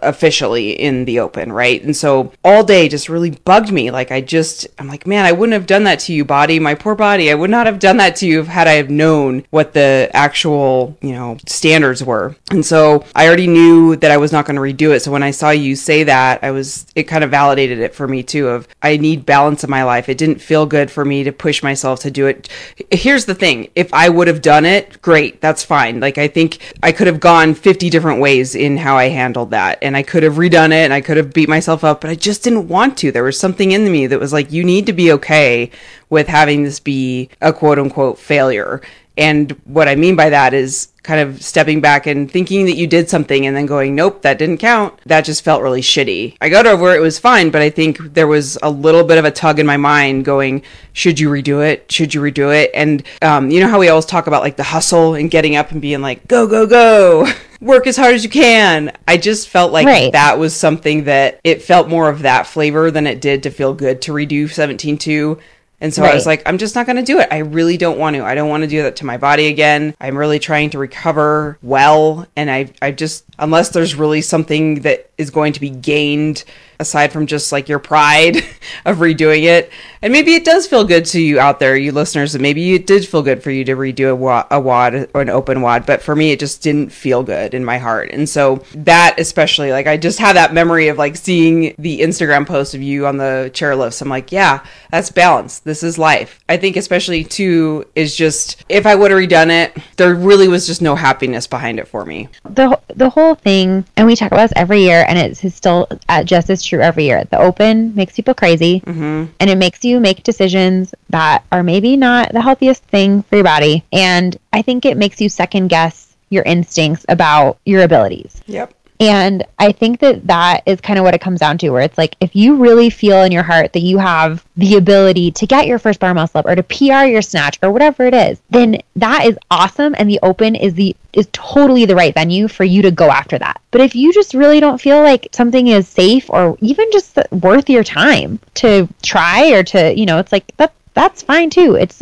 Officially 0.02 0.72
in 0.72 1.06
the 1.06 1.20
open, 1.20 1.52
right? 1.52 1.82
And 1.84 1.96
so 1.96 2.32
all 2.44 2.64
day 2.64 2.90
just 2.90 3.10
really 3.10 3.32
bugged 3.32 3.72
me. 3.72 3.92
Like 3.92 4.12
I 4.12 4.22
just, 4.22 4.68
I'm 4.78 4.88
like, 4.88 5.08
man, 5.08 5.26
I 5.26 5.32
wouldn't 5.32 5.54
have 5.54 5.68
done 5.68 5.84
that 5.86 6.00
to 6.00 6.14
you, 6.14 6.26
body, 6.26 6.60
my 6.60 6.76
poor 6.76 6.96
body. 6.96 7.32
I 7.32 7.36
would 7.36 7.50
not 7.50 7.66
have 7.66 7.80
done 7.80 7.98
that 7.98 8.16
to 8.18 8.28
you 8.28 8.44
had 8.44 8.68
I 8.68 8.74
have 8.74 8.90
known 8.90 9.46
what 9.50 9.74
the 9.74 10.10
actual, 10.14 10.98
you 11.02 11.12
know, 11.12 11.38
standards 11.48 12.04
were. 12.04 12.36
And 12.52 12.66
so 12.66 13.06
I 13.16 13.28
already 13.28 13.48
knew 13.48 13.96
that 13.98 14.12
I 14.12 14.18
was 14.18 14.32
not 14.32 14.46
going 14.46 14.56
to 14.56 14.62
redo 14.62 14.96
it. 14.96 15.02
So 15.02 15.12
when 15.12 15.24
I 15.24 15.32
saw 15.32 15.50
you 15.50 15.76
say 15.76 16.04
that, 16.04 16.44
I 16.44 16.52
was, 16.52 16.86
it 16.96 17.04
kind 17.04 17.24
of 17.24 17.32
validated 17.32 17.80
it 17.80 17.96
for 17.96 18.08
me 18.08 18.24
too. 18.24 18.48
Of 18.48 18.68
I 18.82 18.98
need 18.98 19.26
balance 19.26 19.64
in 19.64 19.70
my 19.70 19.84
life. 19.84 20.10
It 20.10 20.18
didn't 20.18 20.42
feel 20.42 20.66
good 20.66 20.90
for 20.92 21.06
me 21.06 21.24
to 21.24 21.32
push 21.32 21.64
myself 21.64 22.00
to 22.02 22.12
do 22.12 22.28
it. 22.28 22.50
Here's 22.92 23.26
the 23.26 23.36
thing: 23.36 23.70
if 23.76 23.94
I 23.94 24.10
would 24.10 24.28
have 24.28 24.42
done 24.42 24.66
it, 24.66 25.02
great, 25.02 25.42
that's 25.42 25.64
fine. 25.64 26.00
Like 26.00 26.18
I 26.18 26.28
think 26.28 26.60
I 26.84 26.92
could 26.92 27.08
have 27.08 27.20
gone 27.20 27.54
50 27.54 27.90
different 27.90 28.22
ways 28.22 28.56
in 28.56 28.78
how 28.78 28.98
I 28.98 29.10
handled 29.10 29.52
that, 29.52 29.79
and 29.82 29.96
I 29.96 30.04
could 30.04 30.24
have 30.24 30.36
redone 30.36 30.72
it, 30.72 30.86
and 30.86 30.94
I 30.94 31.02
could 31.02 31.18
have 31.18 31.34
beat 31.34 31.50
myself 31.50 31.84
up, 31.84 32.02
but 32.02 32.10
I 32.10 32.16
just 32.16 32.44
didn't 32.44 32.68
want 32.68 32.98
to. 33.00 33.12
There 33.12 33.24
was 33.24 33.40
something 33.40 33.72
in 33.72 33.92
me 33.92 34.08
that 34.08 34.20
was 34.20 34.34
like, 34.34 34.52
you 34.52 34.64
need 34.64 34.86
to 34.86 34.94
be 34.94 35.12
okay 35.14 35.72
with 36.10 36.28
having 36.28 36.64
this 36.64 36.80
be 36.80 37.30
a 37.42 37.54
quote 37.54 37.80
unquote 37.80 38.18
failure. 38.18 38.82
And 39.20 39.52
what 39.66 39.90
I 39.90 39.96
mean 39.96 40.16
by 40.16 40.30
that 40.30 40.54
is 40.54 40.94
kind 41.04 41.20
of 41.20 41.44
stepping 41.44 41.82
back 41.82 42.08
and 42.08 42.32
thinking 42.32 42.66
that 42.68 42.78
you 42.78 42.88
did 42.88 43.10
something 43.10 43.46
and 43.46 43.54
then 43.54 43.66
going, 43.66 43.94
nope, 43.94 44.22
that 44.22 44.38
didn't 44.38 44.60
count. 44.60 44.98
That 45.08 45.26
just 45.26 45.44
felt 45.44 45.62
really 45.62 45.82
shitty. 45.82 46.38
I 46.40 46.48
got 46.48 46.66
over 46.66 46.94
it, 46.94 47.00
it 47.00 47.02
was 47.02 47.20
fine, 47.20 47.50
but 47.50 47.62
I 47.62 47.70
think 47.70 47.98
there 48.14 48.28
was 48.28 48.58
a 48.64 48.70
little 48.70 49.04
bit 49.04 49.18
of 49.18 49.26
a 49.26 49.32
tug 49.32 49.60
in 49.60 49.66
my 49.66 49.76
mind 49.76 50.24
going, 50.24 50.64
should 50.94 51.20
you 51.20 51.30
redo 51.30 51.62
it? 51.62 51.92
Should 51.92 52.14
you 52.14 52.22
redo 52.22 52.56
it? 52.56 52.72
And 52.74 53.04
um, 53.22 53.52
you 53.52 53.60
know 53.60 53.68
how 53.68 53.80
we 53.80 53.90
always 53.90 54.06
talk 54.06 54.28
about 54.28 54.42
like 54.42 54.56
the 54.56 54.64
hustle 54.64 55.16
and 55.16 55.30
getting 55.30 55.58
up 55.58 55.72
and 55.72 55.82
being 55.82 56.02
like, 56.02 56.26
go, 56.28 56.48
go, 56.48 56.66
go. 56.66 57.30
Work 57.62 57.88
as 57.88 57.98
hard 57.98 58.16
as 58.16 58.24
you 58.24 58.30
can. 58.30 58.92
I 59.08 59.18
just 59.18 59.50
felt 59.50 59.74
like 59.74 59.86
Right. 59.86 60.12
that 60.14 60.40
was 60.40 60.56
something 60.56 61.04
that 61.06 61.40
it 61.44 61.62
felt 61.62 61.90
more 61.90 62.10
of 62.10 62.22
that 62.22 62.48
flavor 62.48 62.90
than 62.90 63.06
it 63.06 63.20
did 63.20 63.44
to 63.44 63.50
feel 63.50 63.74
good 63.74 64.02
to 64.04 64.14
redo 64.14 64.46
17.2. 64.50 65.38
And 65.82 65.94
so 65.94 66.04
I 66.04 66.14
was 66.14 66.26
like, 66.26 66.42
I'm 66.46 66.58
just 66.58 66.76
not 66.76 66.86
going 66.86 66.98
to 66.98 67.04
do 67.04 67.20
it. 67.20 67.30
I 67.32 67.38
really 67.38 67.78
don't 67.78 67.98
want 67.98 68.18
to. 68.18 68.24
I 68.26 68.36
don't 68.36 68.50
want 68.50 68.64
to 68.64 68.68
do 68.70 68.84
that 68.84 68.98
to 68.98 69.06
my 69.06 69.16
body 69.16 69.48
again. 69.48 69.96
I'm 70.02 70.18
really 70.18 70.38
trying 70.40 70.70
to 70.72 70.78
recover 70.78 71.58
well. 71.62 72.28
And 72.36 72.52
I, 72.52 72.72
I 72.82 72.92
just, 72.92 73.24
unless 73.38 73.70
there's 73.70 73.96
really 73.96 74.20
something 74.22 74.82
that 74.82 75.10
is 75.18 75.30
going 75.30 75.54
to 75.54 75.62
be 75.62 75.70
gained 75.70 76.44
aside 76.80 77.12
from 77.12 77.28
just 77.28 77.52
like 77.52 77.70
your 77.70 77.80
pride 77.80 78.38
of 78.86 78.98
redoing 78.98 79.44
it. 79.44 79.72
And 80.02 80.14
maybe 80.14 80.34
it 80.34 80.46
does 80.46 80.66
feel 80.66 80.86
good 80.86 81.04
to 81.08 81.22
you 81.22 81.40
out 81.42 81.60
there, 81.60 81.76
you 81.76 81.92
listeners, 81.92 82.34
and 82.34 82.42
maybe 82.42 82.74
it 82.74 82.88
did 82.88 83.06
feel 83.06 83.22
good 83.22 83.44
for 83.44 83.52
you 83.52 83.66
to 83.66 83.76
redo 83.76 84.12
a, 84.12 84.16
wa- 84.16 84.48
a 84.50 84.60
WOD 84.60 85.10
or 85.14 85.22
an 85.22 85.30
open 85.30 85.62
WOD. 85.62 85.86
But 85.86 86.02
for 86.02 86.16
me, 86.16 86.32
it 86.32 86.40
just 86.40 86.62
didn't 86.64 86.90
feel 86.92 87.22
good 87.22 87.54
in 87.54 87.66
my 87.66 87.78
heart. 87.80 88.10
And 88.14 88.28
so 88.30 88.64
that 88.76 89.16
especially, 89.20 89.72
like, 89.72 89.88
I 89.88 89.98
just 89.98 90.20
have 90.20 90.36
that 90.36 90.54
memory 90.54 90.88
of 90.88 90.98
like 90.98 91.18
seeing 91.18 91.76
the 91.78 92.00
Instagram 92.00 92.48
post 92.48 92.74
of 92.74 92.82
you 92.82 93.08
on 93.08 93.18
the 93.18 93.52
chairlifts. 93.54 94.02
I'm 94.02 94.08
like, 94.08 94.32
yeah, 94.32 94.64
that's 94.90 95.12
balance. 95.12 95.60
This 95.60 95.84
is 95.84 95.98
life. 95.98 96.40
I 96.48 96.56
think 96.56 96.78
especially 96.78 97.26
too 97.26 97.86
is 97.96 98.16
just 98.16 98.64
if 98.70 98.86
I 98.86 98.96
would 98.96 99.12
have 99.12 99.20
redone 99.20 99.50
it, 99.52 99.78
there 99.98 100.16
really 100.16 100.48
was 100.48 100.66
just 100.66 100.82
no 100.82 100.96
happiness 100.96 101.46
behind 101.46 101.78
it 101.78 101.88
for 101.90 102.06
me. 102.06 102.30
the 102.46 102.80
the 102.96 103.10
whole 103.10 103.36
thing, 103.36 103.86
and 103.98 104.08
we 104.08 104.16
talk 104.16 104.32
about 104.32 104.50
this 104.50 104.54
every 104.56 104.82
year, 104.82 105.06
and 105.08 105.18
it's 105.20 105.54
still 105.54 105.88
uh, 106.08 106.24
just 106.24 106.50
as 106.50 106.64
true 106.70 106.82
every 106.82 107.06
year. 107.06 107.24
The 107.26 107.40
open 107.40 107.96
makes 107.96 108.16
people 108.16 108.34
crazy, 108.34 108.82
mm-hmm. 108.82 109.26
and 109.40 109.50
it 109.50 109.58
makes 109.58 109.84
you 109.84 110.00
make 110.00 110.24
decisions 110.24 110.94
that 111.10 111.44
are 111.52 111.64
maybe 111.64 111.98
not 111.98 112.32
the 112.32 112.42
healthiest 112.42 112.84
thing 112.84 113.24
for 113.24 113.36
your 113.36 113.44
body. 113.44 113.84
And 113.92 114.38
I 114.54 114.62
think 114.62 114.86
it 114.86 114.98
makes 114.98 115.20
you 115.20 115.30
second 115.30 115.68
guess 115.68 116.16
your 116.30 116.44
instincts 116.44 117.06
about 117.10 117.58
your 117.66 117.84
abilities. 117.84 118.42
Yep. 118.46 118.74
And 119.00 119.46
I 119.58 119.72
think 119.72 120.02
that 120.02 120.28
that 120.28 120.64
is 120.66 120.82
kind 120.82 121.00
of 121.00 121.06
what 121.06 121.14
it 121.14 121.22
comes 121.22 121.40
down 121.40 121.58
to, 121.60 121.70
where 121.70 121.82
it's 121.82 121.98
like 121.98 122.18
if 122.20 122.36
you 122.36 122.56
really 122.56 122.90
feel 122.90 123.24
in 123.24 123.32
your 123.32 123.44
heart 123.44 123.72
that 123.74 123.80
you 123.80 123.98
have 123.98 124.46
the 124.58 124.76
ability 124.76 125.32
to 125.32 125.48
get 125.48 125.68
your 125.68 125.80
first 125.80 126.02
bar 126.02 126.14
muscle 126.14 126.40
up 126.40 126.46
or 126.46 126.56
to 126.56 126.64
PR 126.64 127.06
your 127.06 127.22
snatch 127.22 127.58
or 127.64 127.72
whatever 127.72 128.06
it 128.06 128.14
is, 128.14 128.42
then 128.50 128.82
that 128.98 129.26
is 129.26 129.38
awesome. 129.50 129.96
And 129.98 130.10
the 130.10 130.20
open 130.22 130.56
is 130.56 130.74
the 130.74 130.96
is 131.14 131.30
totally 131.32 131.86
the 131.86 131.96
right 131.96 132.14
venue 132.14 132.48
for 132.48 132.66
you 132.66 132.82
to 132.82 132.92
go 132.92 133.10
after 133.10 133.40
that. 133.40 133.62
But 133.72 133.82
if 133.82 133.96
you 133.96 134.14
just 134.14 134.34
really 134.34 134.60
don't 134.60 134.80
feel 134.80 135.02
like 135.02 135.30
something 135.32 135.68
is 135.68 135.88
safe 135.88 136.30
or 136.30 136.58
even 136.60 136.92
just 136.92 137.18
worth 137.32 137.70
your 137.70 137.84
time 137.84 138.40
to 138.56 138.88
try 139.02 139.52
or 139.52 139.64
to, 139.64 139.98
you 139.98 140.06
know, 140.06 140.20
it's 140.20 140.32
like 140.32 140.56
that 140.58 140.74
that's 140.94 141.22
fine 141.22 141.50
too. 141.50 141.76
It's 141.76 142.02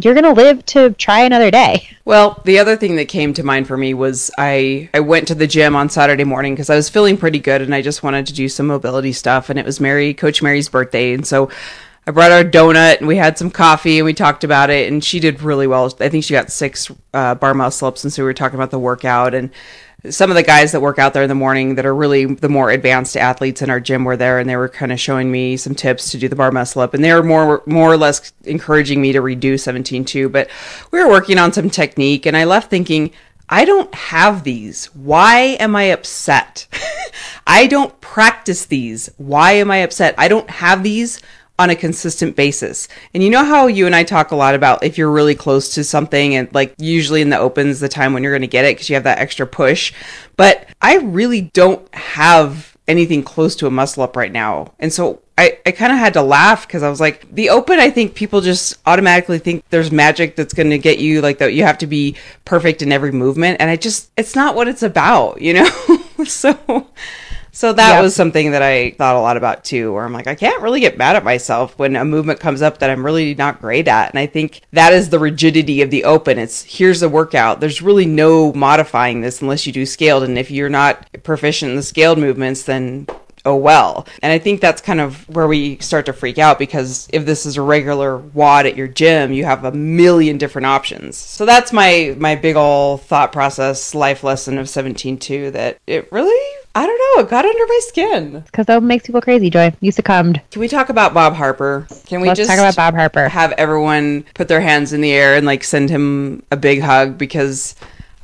you're 0.00 0.14
gonna 0.14 0.32
live 0.32 0.64
to 0.66 0.90
try 0.92 1.20
another 1.20 1.50
day. 1.50 1.88
Well, 2.06 2.40
the 2.44 2.60
other 2.60 2.76
thing 2.76 2.94
that 2.96 3.08
came 3.08 3.34
to 3.34 3.42
mind 3.42 3.66
for 3.66 3.76
me 3.76 3.92
was 3.92 4.30
I 4.38 4.88
I 4.94 5.00
went 5.00 5.26
to 5.26 5.34
the 5.34 5.48
gym 5.48 5.74
on 5.74 5.88
Saturday 5.88 6.22
morning 6.22 6.54
because 6.54 6.70
I 6.70 6.76
was 6.76 6.88
feeling 6.88 7.16
pretty 7.16 7.40
good 7.40 7.60
and 7.62 7.74
I 7.74 7.82
just 7.82 8.04
wanted 8.04 8.28
to 8.28 8.32
do 8.32 8.48
some 8.48 8.68
mobility 8.68 9.12
stuff 9.12 9.50
and 9.50 9.58
it 9.58 9.64
was 9.64 9.80
Mary 9.80 10.14
Coach 10.14 10.40
Mary's 10.40 10.68
birthday 10.68 11.14
and 11.14 11.26
so 11.26 11.50
I 12.06 12.12
brought 12.12 12.30
our 12.30 12.44
donut 12.44 12.98
and 12.98 13.08
we 13.08 13.16
had 13.16 13.36
some 13.36 13.50
coffee 13.50 13.98
and 13.98 14.04
we 14.04 14.14
talked 14.14 14.44
about 14.44 14.70
it 14.70 14.92
and 14.92 15.02
she 15.02 15.18
did 15.18 15.42
really 15.42 15.66
well. 15.66 15.92
I 15.98 16.08
think 16.08 16.22
she 16.22 16.32
got 16.32 16.52
six 16.52 16.92
uh, 17.12 17.34
bar 17.34 17.54
muscle 17.54 17.88
ups 17.88 18.04
and 18.04 18.12
so 18.12 18.22
we 18.22 18.26
were 18.26 18.34
talking 18.34 18.54
about 18.54 18.70
the 18.70 18.78
workout 18.78 19.34
and 19.34 19.50
some 20.10 20.30
of 20.30 20.36
the 20.36 20.42
guys 20.42 20.72
that 20.72 20.80
work 20.80 20.98
out 20.98 21.14
there 21.14 21.22
in 21.22 21.28
the 21.28 21.34
morning 21.34 21.74
that 21.76 21.86
are 21.86 21.94
really 21.94 22.26
the 22.26 22.48
more 22.48 22.70
advanced 22.70 23.16
athletes 23.16 23.62
in 23.62 23.70
our 23.70 23.80
gym 23.80 24.04
were 24.04 24.16
there 24.16 24.38
and 24.38 24.48
they 24.48 24.56
were 24.56 24.68
kind 24.68 24.92
of 24.92 25.00
showing 25.00 25.30
me 25.30 25.56
some 25.56 25.74
tips 25.74 26.10
to 26.10 26.18
do 26.18 26.28
the 26.28 26.36
bar 26.36 26.50
muscle 26.50 26.82
up 26.82 26.94
and 26.94 27.04
they 27.04 27.12
were 27.12 27.22
more 27.22 27.62
more 27.66 27.92
or 27.92 27.96
less 27.96 28.32
encouraging 28.44 29.00
me 29.00 29.12
to 29.12 29.20
redo 29.20 29.54
17.2 29.54 30.30
but 30.30 30.48
we 30.90 31.02
were 31.02 31.08
working 31.08 31.38
on 31.38 31.52
some 31.52 31.70
technique 31.70 32.26
and 32.26 32.36
i 32.36 32.44
left 32.44 32.70
thinking 32.70 33.10
i 33.48 33.64
don't 33.64 33.94
have 33.94 34.42
these. 34.42 34.86
Why 34.86 35.56
am 35.60 35.76
i 35.76 35.84
upset? 35.84 36.66
I 37.46 37.68
don't 37.68 38.00
practice 38.00 38.66
these. 38.66 39.08
Why 39.18 39.52
am 39.52 39.70
i 39.70 39.78
upset? 39.78 40.14
I 40.18 40.28
don't 40.28 40.50
have 40.50 40.82
these 40.82 41.22
on 41.58 41.70
a 41.70 41.76
consistent 41.76 42.36
basis. 42.36 42.88
And 43.14 43.22
you 43.22 43.30
know 43.30 43.44
how 43.44 43.66
you 43.66 43.86
and 43.86 43.94
I 43.94 44.04
talk 44.04 44.30
a 44.30 44.36
lot 44.36 44.54
about 44.54 44.84
if 44.84 44.98
you're 44.98 45.10
really 45.10 45.34
close 45.34 45.74
to 45.74 45.84
something 45.84 46.34
and 46.34 46.52
like 46.54 46.74
usually 46.78 47.22
in 47.22 47.30
the 47.30 47.38
opens 47.38 47.80
the 47.80 47.88
time 47.88 48.12
when 48.12 48.22
you're 48.22 48.32
going 48.32 48.42
to 48.42 48.46
get 48.46 48.64
it 48.64 48.76
because 48.76 48.88
you 48.88 48.94
have 48.94 49.04
that 49.04 49.18
extra 49.18 49.46
push. 49.46 49.92
But 50.36 50.68
I 50.82 50.96
really 50.96 51.42
don't 51.42 51.92
have 51.94 52.76
anything 52.88 53.22
close 53.22 53.56
to 53.56 53.66
a 53.66 53.70
muscle 53.70 54.02
up 54.02 54.16
right 54.16 54.30
now. 54.30 54.72
And 54.78 54.92
so 54.92 55.22
I, 55.38 55.58
I 55.66 55.72
kind 55.72 55.92
of 55.92 55.98
had 55.98 56.14
to 56.14 56.22
laugh 56.22 56.66
because 56.66 56.82
I 56.82 56.88
was 56.88 57.00
like, 57.00 57.34
the 57.34 57.50
open, 57.50 57.80
I 57.80 57.90
think 57.90 58.14
people 58.14 58.40
just 58.40 58.76
automatically 58.86 59.38
think 59.38 59.64
there's 59.70 59.90
magic 59.90 60.36
that's 60.36 60.54
going 60.54 60.70
to 60.70 60.78
get 60.78 60.98
you 60.98 61.20
like 61.20 61.38
that. 61.38 61.52
You 61.52 61.64
have 61.64 61.78
to 61.78 61.86
be 61.86 62.16
perfect 62.44 62.82
in 62.82 62.92
every 62.92 63.12
movement. 63.12 63.60
And 63.60 63.68
I 63.68 63.76
just, 63.76 64.10
it's 64.16 64.36
not 64.36 64.54
what 64.54 64.68
it's 64.68 64.82
about, 64.82 65.42
you 65.42 65.54
know? 65.54 65.68
so. 66.24 66.86
So 67.56 67.72
that 67.72 67.94
Yep. 67.94 68.02
was 68.02 68.14
something 68.14 68.50
that 68.50 68.60
I 68.60 68.90
thought 68.90 69.16
a 69.16 69.20
lot 69.20 69.38
about 69.38 69.64
too, 69.64 69.90
where 69.90 70.04
I'm 70.04 70.12
like, 70.12 70.26
I 70.26 70.34
can't 70.34 70.60
really 70.60 70.78
get 70.78 70.98
mad 70.98 71.16
at 71.16 71.24
myself 71.24 71.72
when 71.78 71.96
a 71.96 72.04
movement 72.04 72.38
comes 72.38 72.60
up 72.60 72.80
that 72.80 72.90
I'm 72.90 73.02
really 73.02 73.34
not 73.34 73.62
great 73.62 73.88
at. 73.88 74.10
And 74.10 74.18
I 74.18 74.26
think 74.26 74.60
that 74.72 74.92
is 74.92 75.08
the 75.08 75.18
rigidity 75.18 75.80
of 75.80 75.88
the 75.88 76.04
open. 76.04 76.38
It's 76.38 76.64
here's 76.64 77.00
a 77.02 77.08
workout. 77.08 77.60
There's 77.60 77.80
really 77.80 78.04
no 78.04 78.52
modifying 78.52 79.22
this 79.22 79.40
unless 79.40 79.66
you 79.66 79.72
do 79.72 79.86
scaled. 79.86 80.22
And 80.24 80.36
if 80.36 80.50
you're 80.50 80.68
not 80.68 81.06
proficient 81.22 81.70
in 81.70 81.76
the 81.76 81.82
scaled 81.82 82.18
movements, 82.18 82.64
then 82.64 83.06
oh 83.46 83.56
well. 83.56 84.06
And 84.22 84.32
I 84.32 84.38
think 84.38 84.60
that's 84.60 84.82
kind 84.82 85.00
of 85.00 85.28
where 85.28 85.46
we 85.46 85.78
start 85.78 86.06
to 86.06 86.12
freak 86.12 86.38
out 86.38 86.58
because 86.58 87.08
if 87.12 87.24
this 87.24 87.46
is 87.46 87.56
a 87.56 87.62
regular 87.62 88.18
WOD 88.18 88.66
at 88.66 88.76
your 88.76 88.88
gym, 88.88 89.32
you 89.32 89.44
have 89.44 89.64
a 89.64 89.72
million 89.72 90.36
different 90.36 90.66
options. 90.66 91.16
So 91.16 91.46
that's 91.46 91.72
my 91.72 92.14
my 92.18 92.34
big 92.34 92.56
ol' 92.56 92.98
thought 92.98 93.32
process 93.32 93.94
life 93.94 94.22
lesson 94.22 94.58
of 94.58 94.66
17.2 94.66 95.52
that 95.52 95.78
it 95.86 96.10
really 96.12 96.56
I 96.74 96.84
don't 96.84 97.16
know, 97.16 97.22
it 97.22 97.30
got 97.30 97.46
under 97.46 97.66
my 97.66 97.80
skin. 97.84 98.40
Because 98.44 98.66
that 98.66 98.82
makes 98.82 99.06
people 99.06 99.22
crazy, 99.22 99.48
Joy. 99.48 99.72
You 99.80 99.90
succumbed. 99.90 100.42
Can 100.50 100.60
we 100.60 100.68
talk 100.68 100.90
about 100.90 101.14
Bob 101.14 101.32
Harper? 101.32 101.86
Can 102.04 102.20
we 102.20 102.28
Let's 102.28 102.36
just 102.36 102.50
talk 102.50 102.58
about 102.58 102.76
Bob 102.76 102.92
Harper. 102.92 103.30
have 103.30 103.52
everyone 103.52 104.26
put 104.34 104.48
their 104.48 104.60
hands 104.60 104.92
in 104.92 105.00
the 105.00 105.10
air 105.12 105.36
and 105.36 105.46
like 105.46 105.64
send 105.64 105.88
him 105.88 106.42
a 106.50 106.56
big 106.56 106.82
hug 106.82 107.16
because 107.16 107.76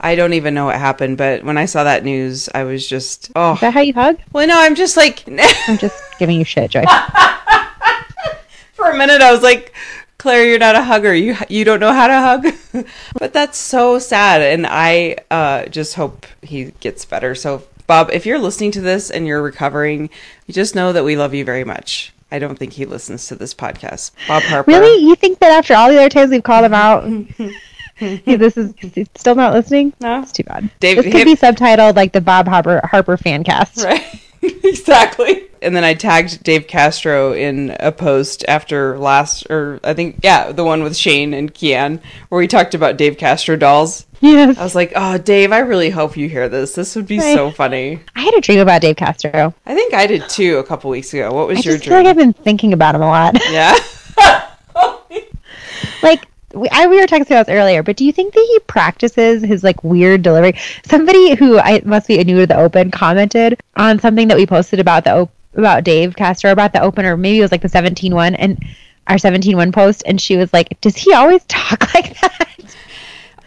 I 0.03 0.15
don't 0.17 0.33
even 0.33 0.55
know 0.55 0.65
what 0.67 0.77
happened, 0.79 1.17
but 1.17 1.45
when 1.45 1.57
I 1.57 1.67
saw 1.67 1.85
that 1.85 2.05
news, 2.05 2.49
I 2.55 2.65
was 2.65 2.87
just 2.87 3.31
oh 3.37 3.55
Is 3.55 3.61
that 3.61 3.75
how 3.75 3.81
you 3.81 3.95
hug? 3.95 4.19
well 4.33 4.47
no, 4.47 4.59
I'm 4.59 4.75
just 4.75 4.97
like 4.97 5.25
I'm 5.69 5.79
just 5.79 6.03
giving 6.19 6.39
you 6.39 6.45
shit, 6.45 6.71
Joy. 6.71 6.85
for 8.75 8.91
a 8.91 8.97
minute 8.97 9.21
I 9.23 9.33
was 9.33 9.43
like 9.43 9.75
Claire, 10.19 10.47
you're 10.47 10.59
not 10.59 10.77
a 10.77 10.83
hugger. 10.83 11.15
You 11.15 11.37
you 11.49 11.65
don't 11.65 11.81
know 11.81 11.93
how 11.93 12.07
to 12.07 12.21
hug. 12.21 12.87
but 13.19 13.33
that's 13.33 13.59
so 13.59 13.99
sad 13.99 14.43
and 14.43 14.67
I 14.69 15.17
uh 15.31 15.67
just 15.67 15.95
hope 15.95 16.27
he 16.43 16.73
gets 16.81 17.05
better. 17.05 17.35
So 17.35 17.65
Bob, 17.87 18.11
if 18.13 18.25
you're 18.27 18.39
listening 18.39 18.71
to 18.73 18.81
this 18.81 19.11
and 19.11 19.27
you're 19.27 19.43
recovering, 19.43 20.11
you 20.47 20.55
just 20.55 20.75
know 20.75 20.93
that 20.93 21.05
we 21.05 21.17
love 21.17 21.35
you 21.35 21.45
very 21.45 21.65
much. 21.65 22.13
I 22.31 22.39
don't 22.39 22.59
think 22.59 22.73
he 22.73 22.87
listens 22.87 23.27
to 23.27 23.35
this 23.35 23.53
podcast. 23.53 24.13
Bob 24.27 24.43
Harper. 24.45 24.71
Really? 24.71 25.05
You 25.05 25.15
think 25.17 25.39
that 25.41 25.51
after 25.51 25.75
all 25.75 25.91
the 25.91 25.99
other 25.99 26.09
times 26.09 26.31
we've 26.31 26.43
called 26.43 26.65
him 26.65 26.73
out, 26.73 27.05
this 28.27 28.57
is 28.57 28.75
still 29.15 29.35
not 29.35 29.53
listening? 29.53 29.93
No. 30.01 30.21
It's 30.23 30.33
too 30.33 30.43
bad. 30.45 30.71
Dave- 30.81 30.97
this 30.97 31.07
could 31.07 31.15
him- 31.23 31.25
be 31.27 31.37
subtitled 31.37 31.97
like 31.97 32.13
the 32.13 32.21
Bob 32.21 32.49
Harper 32.49 32.81
Harper 32.85 33.17
fan 33.17 33.45
cast. 33.45 33.85
Right. 33.85 34.05
exactly. 34.43 35.45
And 35.63 35.77
then 35.77 35.85
I 35.85 35.95
tagged 35.95 36.43
Dave 36.43 36.67
Castro 36.67 37.33
in 37.33 37.77
a 37.79 37.93
post 37.93 38.45
after 38.49 38.99
last, 38.99 39.47
or 39.49 39.79
I 39.85 39.95
think, 39.95 40.19
yeah, 40.25 40.51
the 40.51 40.65
one 40.65 40.83
with 40.83 40.97
Shane 40.97 41.33
and 41.33 41.55
Kian, 41.55 42.01
where 42.29 42.41
we 42.41 42.49
talked 42.49 42.75
about 42.75 42.97
Dave 42.97 43.17
Castro 43.17 43.55
dolls. 43.55 44.05
Yes. 44.21 44.59
I 44.59 44.65
was 44.65 44.75
like, 44.75 44.93
oh, 44.97 45.19
Dave, 45.19 45.53
I 45.53 45.61
really 45.61 45.91
hope 45.91 46.17
you 46.17 46.29
hear 46.29 46.49
this. 46.49 46.75
This 46.75 46.97
would 46.97 47.07
be 47.07 47.19
Right. 47.21 47.37
so 47.37 47.53
funny. 47.53 48.01
I 48.17 48.23
had 48.23 48.35
a 48.35 48.41
dream 48.41 48.59
about 48.59 48.81
Dave 48.83 48.97
Castro. 48.97 49.55
I 49.65 49.75
think 49.77 49.95
I 49.95 50.09
did 50.09 50.29
too 50.29 50.59
a 50.59 50.65
couple 50.65 50.91
weeks 50.91 51.15
ago. 51.15 51.33
What 51.33 51.47
was 51.47 51.59
I 51.59 51.63
your 51.63 51.75
just 51.75 51.85
feel 51.85 51.95
like 51.95 52.05
dream? 52.05 52.11
I've 52.11 52.17
been 52.17 52.33
thinking 52.33 52.73
about 52.73 52.97
him 52.97 53.03
a 53.03 53.07
lot. 53.07 53.37
yeah. 53.53 53.77
like 56.03 56.27
we, 56.55 56.69
I, 56.71 56.87
we 56.87 57.01
were 57.01 57.07
talking 57.07 57.23
about 57.23 57.47
this 57.47 57.55
earlier, 57.55 57.83
but 57.83 57.97
do 57.97 58.05
you 58.05 58.13
think 58.13 58.35
that 58.35 58.47
he 58.49 58.59
practices 58.61 59.43
his 59.43 59.63
like 59.63 59.83
weird 59.85 60.23
delivery? 60.23 60.55
Somebody 60.85 61.35
who 61.35 61.59
I 61.59 61.83
must 61.85 62.09
be 62.09 62.23
new 62.25 62.41
to 62.41 62.47
the 62.47 62.59
open 62.59 62.91
commented 62.91 63.61
on 63.77 63.99
something 63.99 64.29
that 64.29 64.37
we 64.37 64.47
posted 64.47 64.81
about 64.81 65.05
the 65.05 65.29
about 65.55 65.85
Dave 65.85 66.17
Castro 66.17 66.53
about 66.53 66.73
the 66.73 66.83
open, 66.83 67.05
or 67.05 67.17
maybe 67.17 67.39
it 67.39 67.43
was 67.43 67.53
like 67.53 67.63
the 67.63 67.69
17 67.69 68.15
one 68.15 68.35
and 68.35 68.65
our 69.07 69.19
17 69.19 69.57
one 69.57 69.73
post, 69.73 70.03
and 70.07 70.21
she 70.21 70.37
was 70.37 70.53
like, 70.53 70.81
"Does 70.81 70.97
he 70.97 71.13
always 71.13 71.45
talk 71.45 71.95
like 71.95 72.19
that?" 72.21 72.49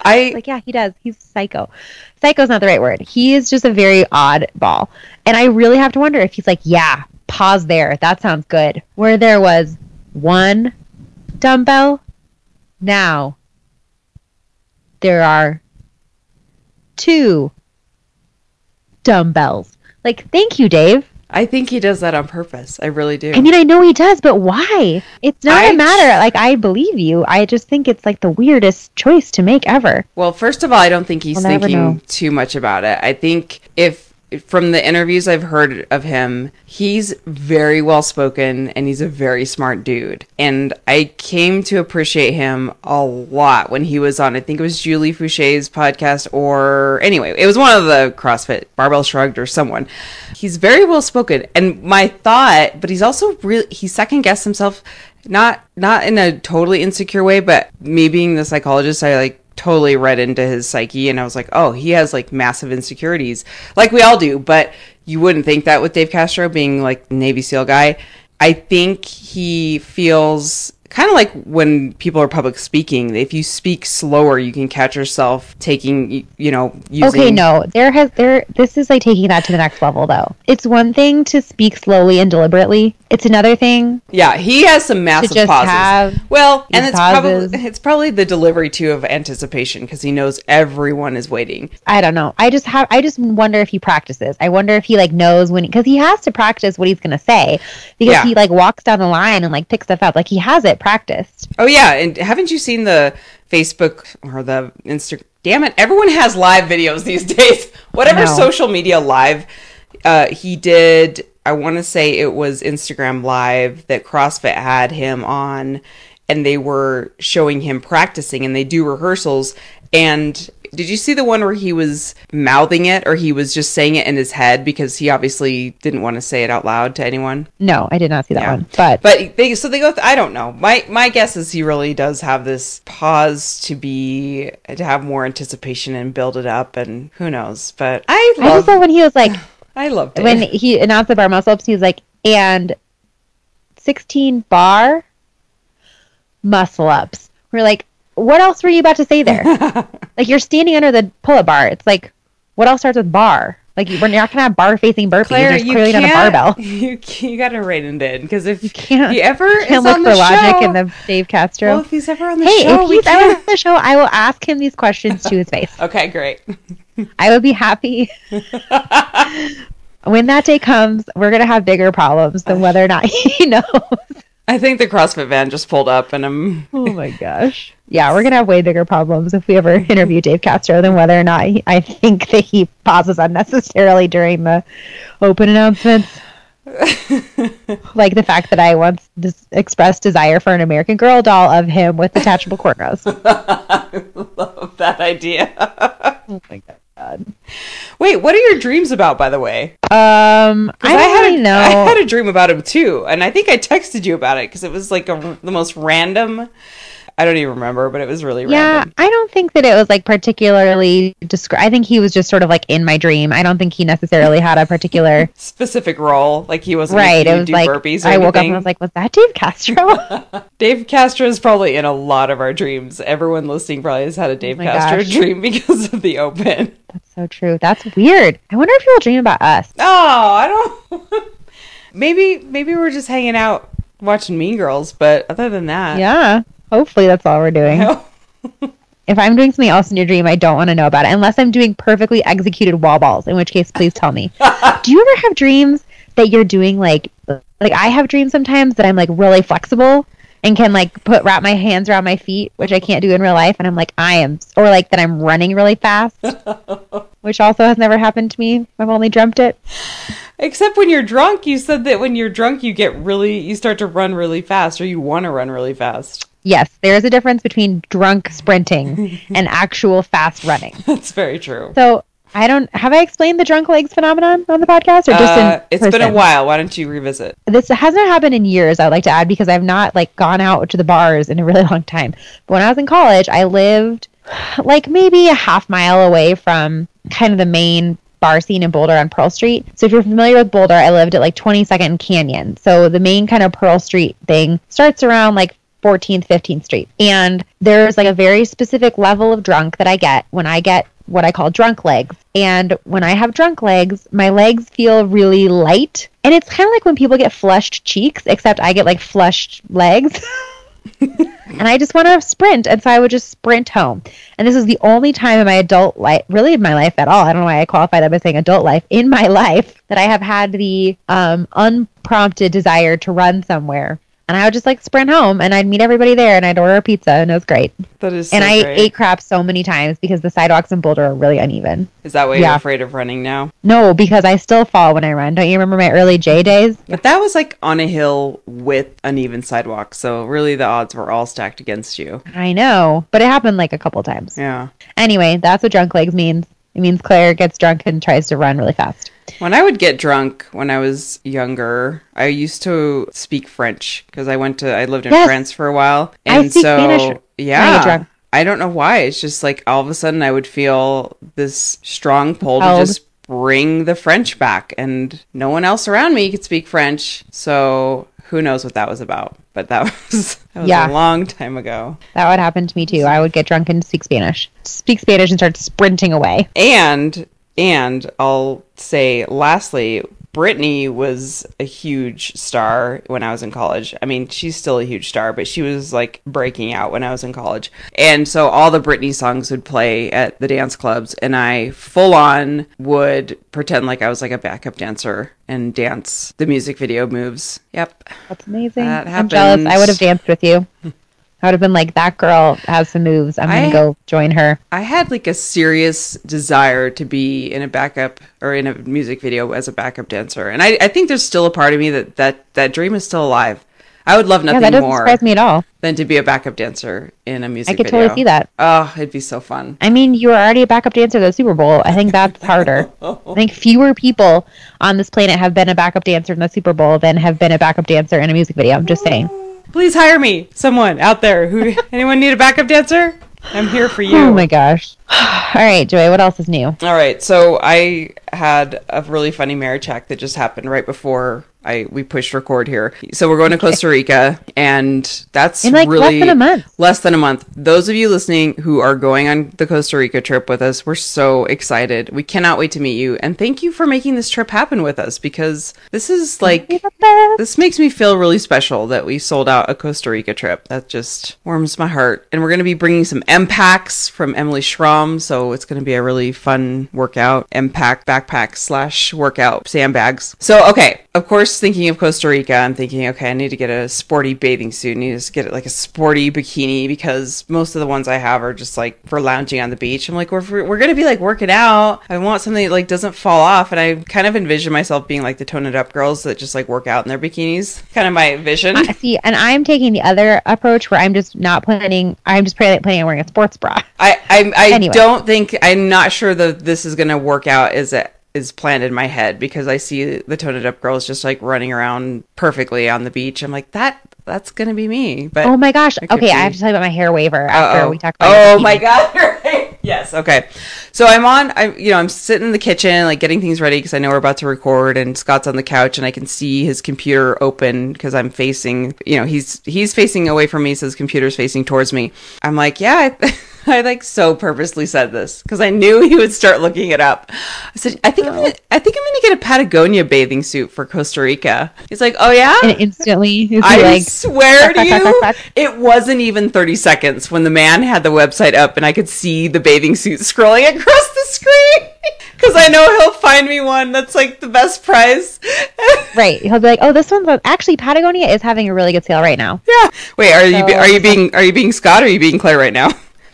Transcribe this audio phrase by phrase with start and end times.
[0.04, 0.94] I like, yeah, he does.
[1.02, 1.70] He's psycho.
[2.22, 3.02] Psycho's not the right word.
[3.02, 4.90] He is just a very odd ball,
[5.26, 7.98] and I really have to wonder if he's like, "Yeah, pause there.
[8.02, 9.78] That sounds good." Where there was
[10.14, 10.74] one
[11.40, 12.02] dumbbell
[12.80, 13.38] now
[15.00, 15.62] there are
[16.96, 17.52] two
[19.04, 19.78] dumbbells.
[20.04, 21.08] Like, thank you, Dave.
[21.30, 22.80] I think he does that on purpose.
[22.82, 23.34] I really do.
[23.34, 25.04] I mean, I know he does, but why?
[25.22, 26.20] It's not I- a matter.
[26.20, 27.26] Like, I believe you.
[27.28, 30.06] I just think it's like the weirdest choice to make ever.
[30.16, 33.00] Well, first of all, I don't think he's We'll thinking too much about it.
[33.02, 34.05] I think if
[34.40, 39.46] from the interviews I've heard of him, he's very well spoken and he's a very
[39.46, 40.26] smart dude.
[40.38, 44.64] And I came to appreciate him a lot when he was on I think it
[44.64, 49.46] was Julie Foucher's podcast or anyway, it was one of the CrossFit Barbell Shrugged or
[49.46, 49.88] someone.
[50.36, 51.46] He's very well spoken.
[51.56, 54.84] And my thought, but he's also really he second guessed himself
[55.28, 59.96] not not in a totally insecure way, but me being the psychologist, I like totally
[59.96, 63.92] read into his psyche and I was like, oh, he has like massive insecurities, like
[63.92, 64.40] we all do.
[64.40, 64.74] But
[65.06, 67.98] you wouldn't think that with Dave Castro being like Navy SEAL guy.
[68.40, 73.16] I think he feels kind of like when people are public speaking.
[73.16, 77.22] If you speak slower, you can catch yourself taking, you know, using.
[77.22, 78.46] Okay, no, there has there.
[78.56, 80.36] This is like taking that to the next level, though.
[80.48, 82.96] It's one thing to speak slowly and deliberately.
[83.10, 84.02] It's another thing.
[84.12, 86.20] Yeah, he has some massive pauses.
[86.30, 87.50] well, and it's pauses.
[87.52, 91.70] probably it's probably the delivery too of anticipation because he knows everyone is waiting.
[91.88, 92.34] I don't know.
[92.38, 92.88] I just have.
[92.92, 94.36] I just wonder if he practices.
[94.40, 97.20] I wonder if he like knows when because he has to practice what he's gonna
[97.20, 97.60] say
[98.00, 98.24] because Yeah.
[98.26, 100.16] he like walks down the line and like picks stuff up.
[100.16, 101.48] Like he has it practiced.
[101.58, 103.16] Oh yeah, and haven't you seen the
[103.52, 105.22] Facebook or the Insta?
[105.44, 105.74] Damn it!
[105.78, 107.72] Everyone has live videos these days.
[107.92, 109.46] Whatever social media live,
[110.04, 111.26] uh, he did.
[111.46, 115.82] I want to say it was Instagram Live that CrossFit had him on,
[116.28, 119.56] and they were showing him practicing, and they do rehearsals.
[119.94, 123.72] And did you see the one where he was mouthing it, or he was just
[123.74, 126.96] saying it in his head because he obviously didn't want to say it out loud
[126.96, 127.48] to anyone?
[127.60, 128.52] No, I did not see that Yeah.
[128.52, 128.66] one.
[128.76, 129.92] But But they so they go.
[129.92, 130.52] Th- I don't know.
[130.52, 135.26] My my guess is he really does have this pause to be to have more
[135.26, 137.72] anticipation and build it up, and who knows.
[137.72, 139.32] But I I just love love when he was like
[139.76, 140.24] I loved Dave.
[140.26, 141.66] when he announced the bar muscle ups.
[141.66, 142.76] He was like and
[143.78, 145.04] sixteen bar
[146.44, 147.30] muscle ups.
[147.52, 147.86] We're like,
[148.16, 149.44] what else were you about to say there?
[150.18, 151.68] like you're standing under the pull-up bar.
[151.68, 152.12] It's like,
[152.56, 153.58] what else starts with bar?
[153.78, 155.26] Like you- we're not gonna have bar facing burpees.
[155.28, 156.56] Claire, There's you clearly not a barbell.
[156.64, 159.84] You you got to write it in because if you can't- he ever Can't is
[159.84, 161.68] look for the logic show, in the Dave Castro.
[161.70, 163.76] well, if he's ever on the hey, show, if we he's ever on the show,
[163.76, 165.76] I will ask him these questions to his face.
[165.82, 166.40] Okay, great.
[167.20, 168.10] I would be happy.
[170.06, 173.62] when that day comes, we're gonna have bigger problems than whether or not he knows.
[174.48, 177.74] I think the CrossFit van just pulled up, and I'm Oh my gosh.
[177.88, 181.20] Yeah, we're gonna have way bigger problems if we ever interview Dave Castro than whether
[181.20, 184.64] or not he, I think that he pauses unnecessarily during the
[185.22, 186.08] open announcements.
[187.94, 191.68] like the fact that I once dis- expressed desire for an American Girl doll of
[191.68, 193.04] him with detachable cornrows.
[193.24, 194.04] I
[194.36, 195.54] love that idea.
[196.28, 196.78] oh my god.
[198.00, 199.78] Wait, what are your dreams about, by the way?
[199.92, 201.58] Um, I don't had really a, know.
[201.58, 204.50] I had a dream about him too, and I think I texted you about it
[204.50, 206.50] because it was like a, the most random.
[207.18, 208.60] I don't even remember, but it was really random.
[208.60, 208.94] Yeah, random.
[208.98, 212.44] I don't think that it was like particularly descri I think he was just sort
[212.44, 213.32] of like in my dream.
[213.32, 217.26] I don't think he necessarily had a particular Specific role, like he wasn't right.
[217.26, 218.04] It was do like burpees.
[218.04, 221.76] Or I woke up and was like, "Was that Dave Castro?" Dave Castro is probably
[221.78, 223.00] in a lot of our dreams.
[223.00, 225.12] Everyone listening probably has had a oh Dave Oh Castro gosh.
[225.14, 226.76] dream because of the open.
[226.92, 227.58] That's so true.
[227.60, 228.40] That's weird.
[228.52, 229.72] I wonder if people dream about us.
[229.80, 229.84] Oh,
[230.34, 230.48] I
[230.92, 231.32] don't.
[231.94, 233.70] maybe maybe we're just hanging out
[234.02, 236.44] watching Mean Girls, but other than that, Yeah.
[236.72, 237.86] Hopefully that's all we're doing.
[239.08, 241.12] If I'm doing something else in your dream, I don't want to know about it
[241.12, 244.32] unless I'm doing perfectly executed wall balls, in which case please tell me.
[244.84, 248.86] Do you ever have dreams that you're doing like like I have dreams sometimes that
[248.88, 250.08] I'm like really flexible
[250.44, 253.22] and can like put wrap my hands around my feet, which I can't do in
[253.22, 256.18] real life and I'm like I am or like that I'm running really fast.
[257.22, 258.68] which also has never happened to me.
[258.80, 259.60] I've only dreamt it.
[260.38, 263.78] Except when you're drunk, you said that when you're drunk, you get really, you start
[263.80, 266.28] to run really fast, or you want to run really fast.
[266.46, 270.76] Yes, there is a difference between drunk sprinting and actual fast running.
[270.86, 271.72] That's very true.
[271.74, 272.04] So
[272.36, 275.62] I don't have I explained the drunk legs phenomenon on the podcast or just Uh,
[275.72, 276.46] in it's been a while.
[276.46, 277.36] Why don't you revisit?
[277.46, 278.80] This hasn't happened in years.
[278.80, 281.46] I'd like to add because I've not like gone out to the bars in a
[281.46, 282.12] really long time.
[282.46, 284.08] But when I was in college, I lived
[284.64, 288.94] like maybe a half mile away from kind of the main bar scene in Boulder
[288.94, 289.66] on Pearl Street.
[289.76, 292.58] So if you're familiar with Boulder, I lived at like 22nd Canyon.
[292.58, 296.90] So the main kind of Pearl Street thing starts around like 14th, 15th Street.
[297.00, 300.88] And there's like a very specific level of drunk that I get when I get
[301.06, 302.16] what I call drunk legs.
[302.34, 306.10] And when I have drunk legs, my legs feel really light.
[306.24, 309.62] And it's kind of like when people get flushed cheeks, except I get like flushed
[309.70, 310.26] legs.
[311.02, 312.66] and I just want to sprint.
[312.66, 314.02] And so I would just sprint home.
[314.40, 317.08] And this is the only time in my adult life, really in my life at
[317.08, 319.84] all, I don't know why I qualify that by saying adult life, in my life,
[319.88, 324.00] that I have had the um, unprompted desire to run somewhere.
[324.28, 326.76] And I would just like sprint home and I'd meet everybody there and I'd order
[326.78, 327.74] a pizza and it was great.
[328.00, 328.34] That is.
[328.34, 328.80] and I great.
[328.80, 331.88] ate crap so many times because the sidewalks in Boulder are really uneven.
[332.04, 332.48] Is that why Yeah.
[332.48, 333.52] you're afraid of running now?
[333.62, 335.36] No, because I still fall when I run.
[335.36, 336.76] Don't you remember my early J days?
[336.90, 341.12] But that was like on a hill with uneven sidewalk, so really the odds were
[341.12, 342.24] all stacked against you.
[342.34, 344.38] I know, but it happened like a couple times.
[344.40, 344.70] Yeah.
[344.98, 346.48] Anyway, that's what drunk legs means.
[346.74, 349.12] It means Claire gets drunk and tries to run really fast.
[349.40, 354.28] When I would get drunk when I was younger, I used to speak French because
[354.28, 355.26] I went to I lived in Yes.
[355.26, 358.06] France for a while, I and speak so Spanish yeah.
[358.32, 359.00] I don't know why.
[359.00, 362.82] It's just like all of a sudden I would feel this strong pull Compelled.
[362.82, 367.24] to just bring the French back, and no one else around me could speak French.
[367.32, 369.38] So who knows what that was about?
[369.54, 370.90] But that was that was Yeah.
[370.90, 371.98] a long time ago.
[372.14, 373.04] That would happen to me too.
[373.04, 374.52] I would get drunk and speak Spanish.
[374.64, 376.48] Speak Spanish and start sprinting away.
[376.56, 377.26] And
[377.58, 380.04] and I'll say lastly,
[380.36, 383.96] Britney was a huge star when I was in college.
[384.02, 387.12] I mean, she's still a huge star, but she was like breaking out when I
[387.12, 387.72] was in college.
[387.98, 392.14] And so all the Britney songs would play at the dance clubs and I full
[392.14, 397.08] on would pretend like I was like a backup dancer and dance the music video
[397.08, 397.62] moves.
[397.72, 398.10] Yep.
[398.28, 398.84] That's amazing.
[398.84, 399.66] That I'm jealous.
[399.66, 400.68] I would have danced with you.
[401.42, 403.38] I would have been like, that girl has some moves.
[403.38, 404.60] I'm going to go join her.
[404.72, 409.22] I had like a serious desire to be in a backup or in a music
[409.22, 411.90] video as a backup dancer, and I, I think there's still a part of me
[411.92, 413.64] that that that dream is still alive.
[414.08, 415.64] I would love Yeah, nothing that doesn't more surprise me at all.
[415.82, 418.02] than to be a backup dancer in a music I could video.
[418.02, 418.50] totally see that.
[418.60, 419.78] Oh, it'd be so fun.
[419.82, 421.82] I mean, you were already a backup dancer at the Super Bowl.
[421.86, 422.90] I think that's harder.
[423.02, 424.46] I think fewer people
[424.80, 427.52] on this planet have been a backup dancer in the Super Bowl than have been
[427.52, 428.76] a backup dancer in a music video.
[428.76, 429.28] I'm just saying.
[429.76, 433.20] Please hire me, someone out there who anyone need a backup dancer?
[433.52, 434.16] I'm here for you.
[434.16, 434.96] Oh my gosh.
[435.10, 436.68] All right, Joy, what else is new?
[436.68, 441.46] All right, so I had a really funny marriage check that just happened right before
[441.66, 442.94] I we pushed record here.
[443.12, 446.74] So we're going to Costa Rica, and that's In, like, less really than a month.
[446.78, 447.46] Less than a month.
[447.56, 450.96] Those of you listening who are going on the Costa Rica trip with us, we're
[450.96, 452.10] so excited.
[452.10, 455.00] We cannot wait to meet you, and thank you for making this trip happen with
[455.00, 456.68] us because this is like
[457.38, 460.68] this makes me feel really special that we sold out a Costa Rica trip.
[460.68, 462.28] That just warms my heart.
[462.32, 464.86] And we're going to be bringing some M packs from Emily Schromm,
[465.20, 467.48] so it's going to be a really fun workout.
[467.52, 470.36] M pack backpack slash workout sandbags.
[470.40, 473.70] So okay, of course, thinking of Costa Rica, I'm thinking, okay, I need to get
[473.70, 474.98] a sporty bathing suit.
[474.98, 478.44] I need to get like a sporty bikini because most of the ones I have
[478.44, 480.10] are just like for lounging on the beach.
[480.10, 482.02] I'm like, we're we're going to be like working out.
[482.10, 485.22] I want something that like doesn't fall off, and I kind of envision myself being
[485.22, 487.82] like the tone it up girls that just like work out in their bikinis.
[487.94, 488.76] Kind of my vision.
[488.76, 492.18] I see, and I'm taking the other approach where I'm just not planning.
[492.26, 493.82] I'm just planning, planning on wearing a sports bra.
[494.00, 494.94] I I, I Anyway.
[494.94, 498.84] don't think I'm not sure that this is gonna work out as it is planned
[498.84, 502.24] in my head because I see the tone it up girls just like running around
[502.36, 503.42] perfectly on the beach.
[503.44, 505.28] I'm like that that's gonna be me.
[505.28, 505.98] But Oh my gosh.
[505.98, 506.32] Okay, be.
[506.32, 507.90] I have to tell you about my hair waiver after Uh-oh.
[507.90, 508.34] we talk about.
[508.34, 509.42] Oh my god!
[509.86, 510.16] Yes.
[510.16, 510.48] Okay.
[510.92, 511.54] So I'm on.
[511.56, 514.10] I'm you know I'm sitting in the kitchen like getting things ready because I know
[514.10, 517.42] we're about to record and Scott's on the couch and I can see his computer
[517.42, 521.36] open because I'm facing you know he's he's facing away from me so his computer's
[521.36, 522.12] facing towards me.
[522.42, 523.16] I'm like yeah.
[523.68, 527.32] I, like so purposely said this because I knew he would start looking it up.
[527.32, 528.44] I said, I think I'm oh.
[528.44, 531.74] gonna, I think I'm gonna get a Patagonia bathing suit for Costa Rica.
[531.90, 535.52] He's like, oh yeah, And instantly, I like, swear to "Fuck, fuck, you, fuck, fuck."
[535.56, 539.10] it wasn't even 30 seconds when the man had the website up and I could
[539.10, 541.90] see the bathing suit scrolling across the screen.
[542.36, 545.40] Because I know he'll find me one that's like the best price.
[546.16, 546.42] right?
[546.42, 549.38] He'll be like, "Oh, this one's actually Patagonia is having a really good sale right
[549.38, 549.90] now." yeah.
[550.18, 552.38] Wait, are you So- are you being are you being Scott or are you being
[552.38, 552.90] Claire right now?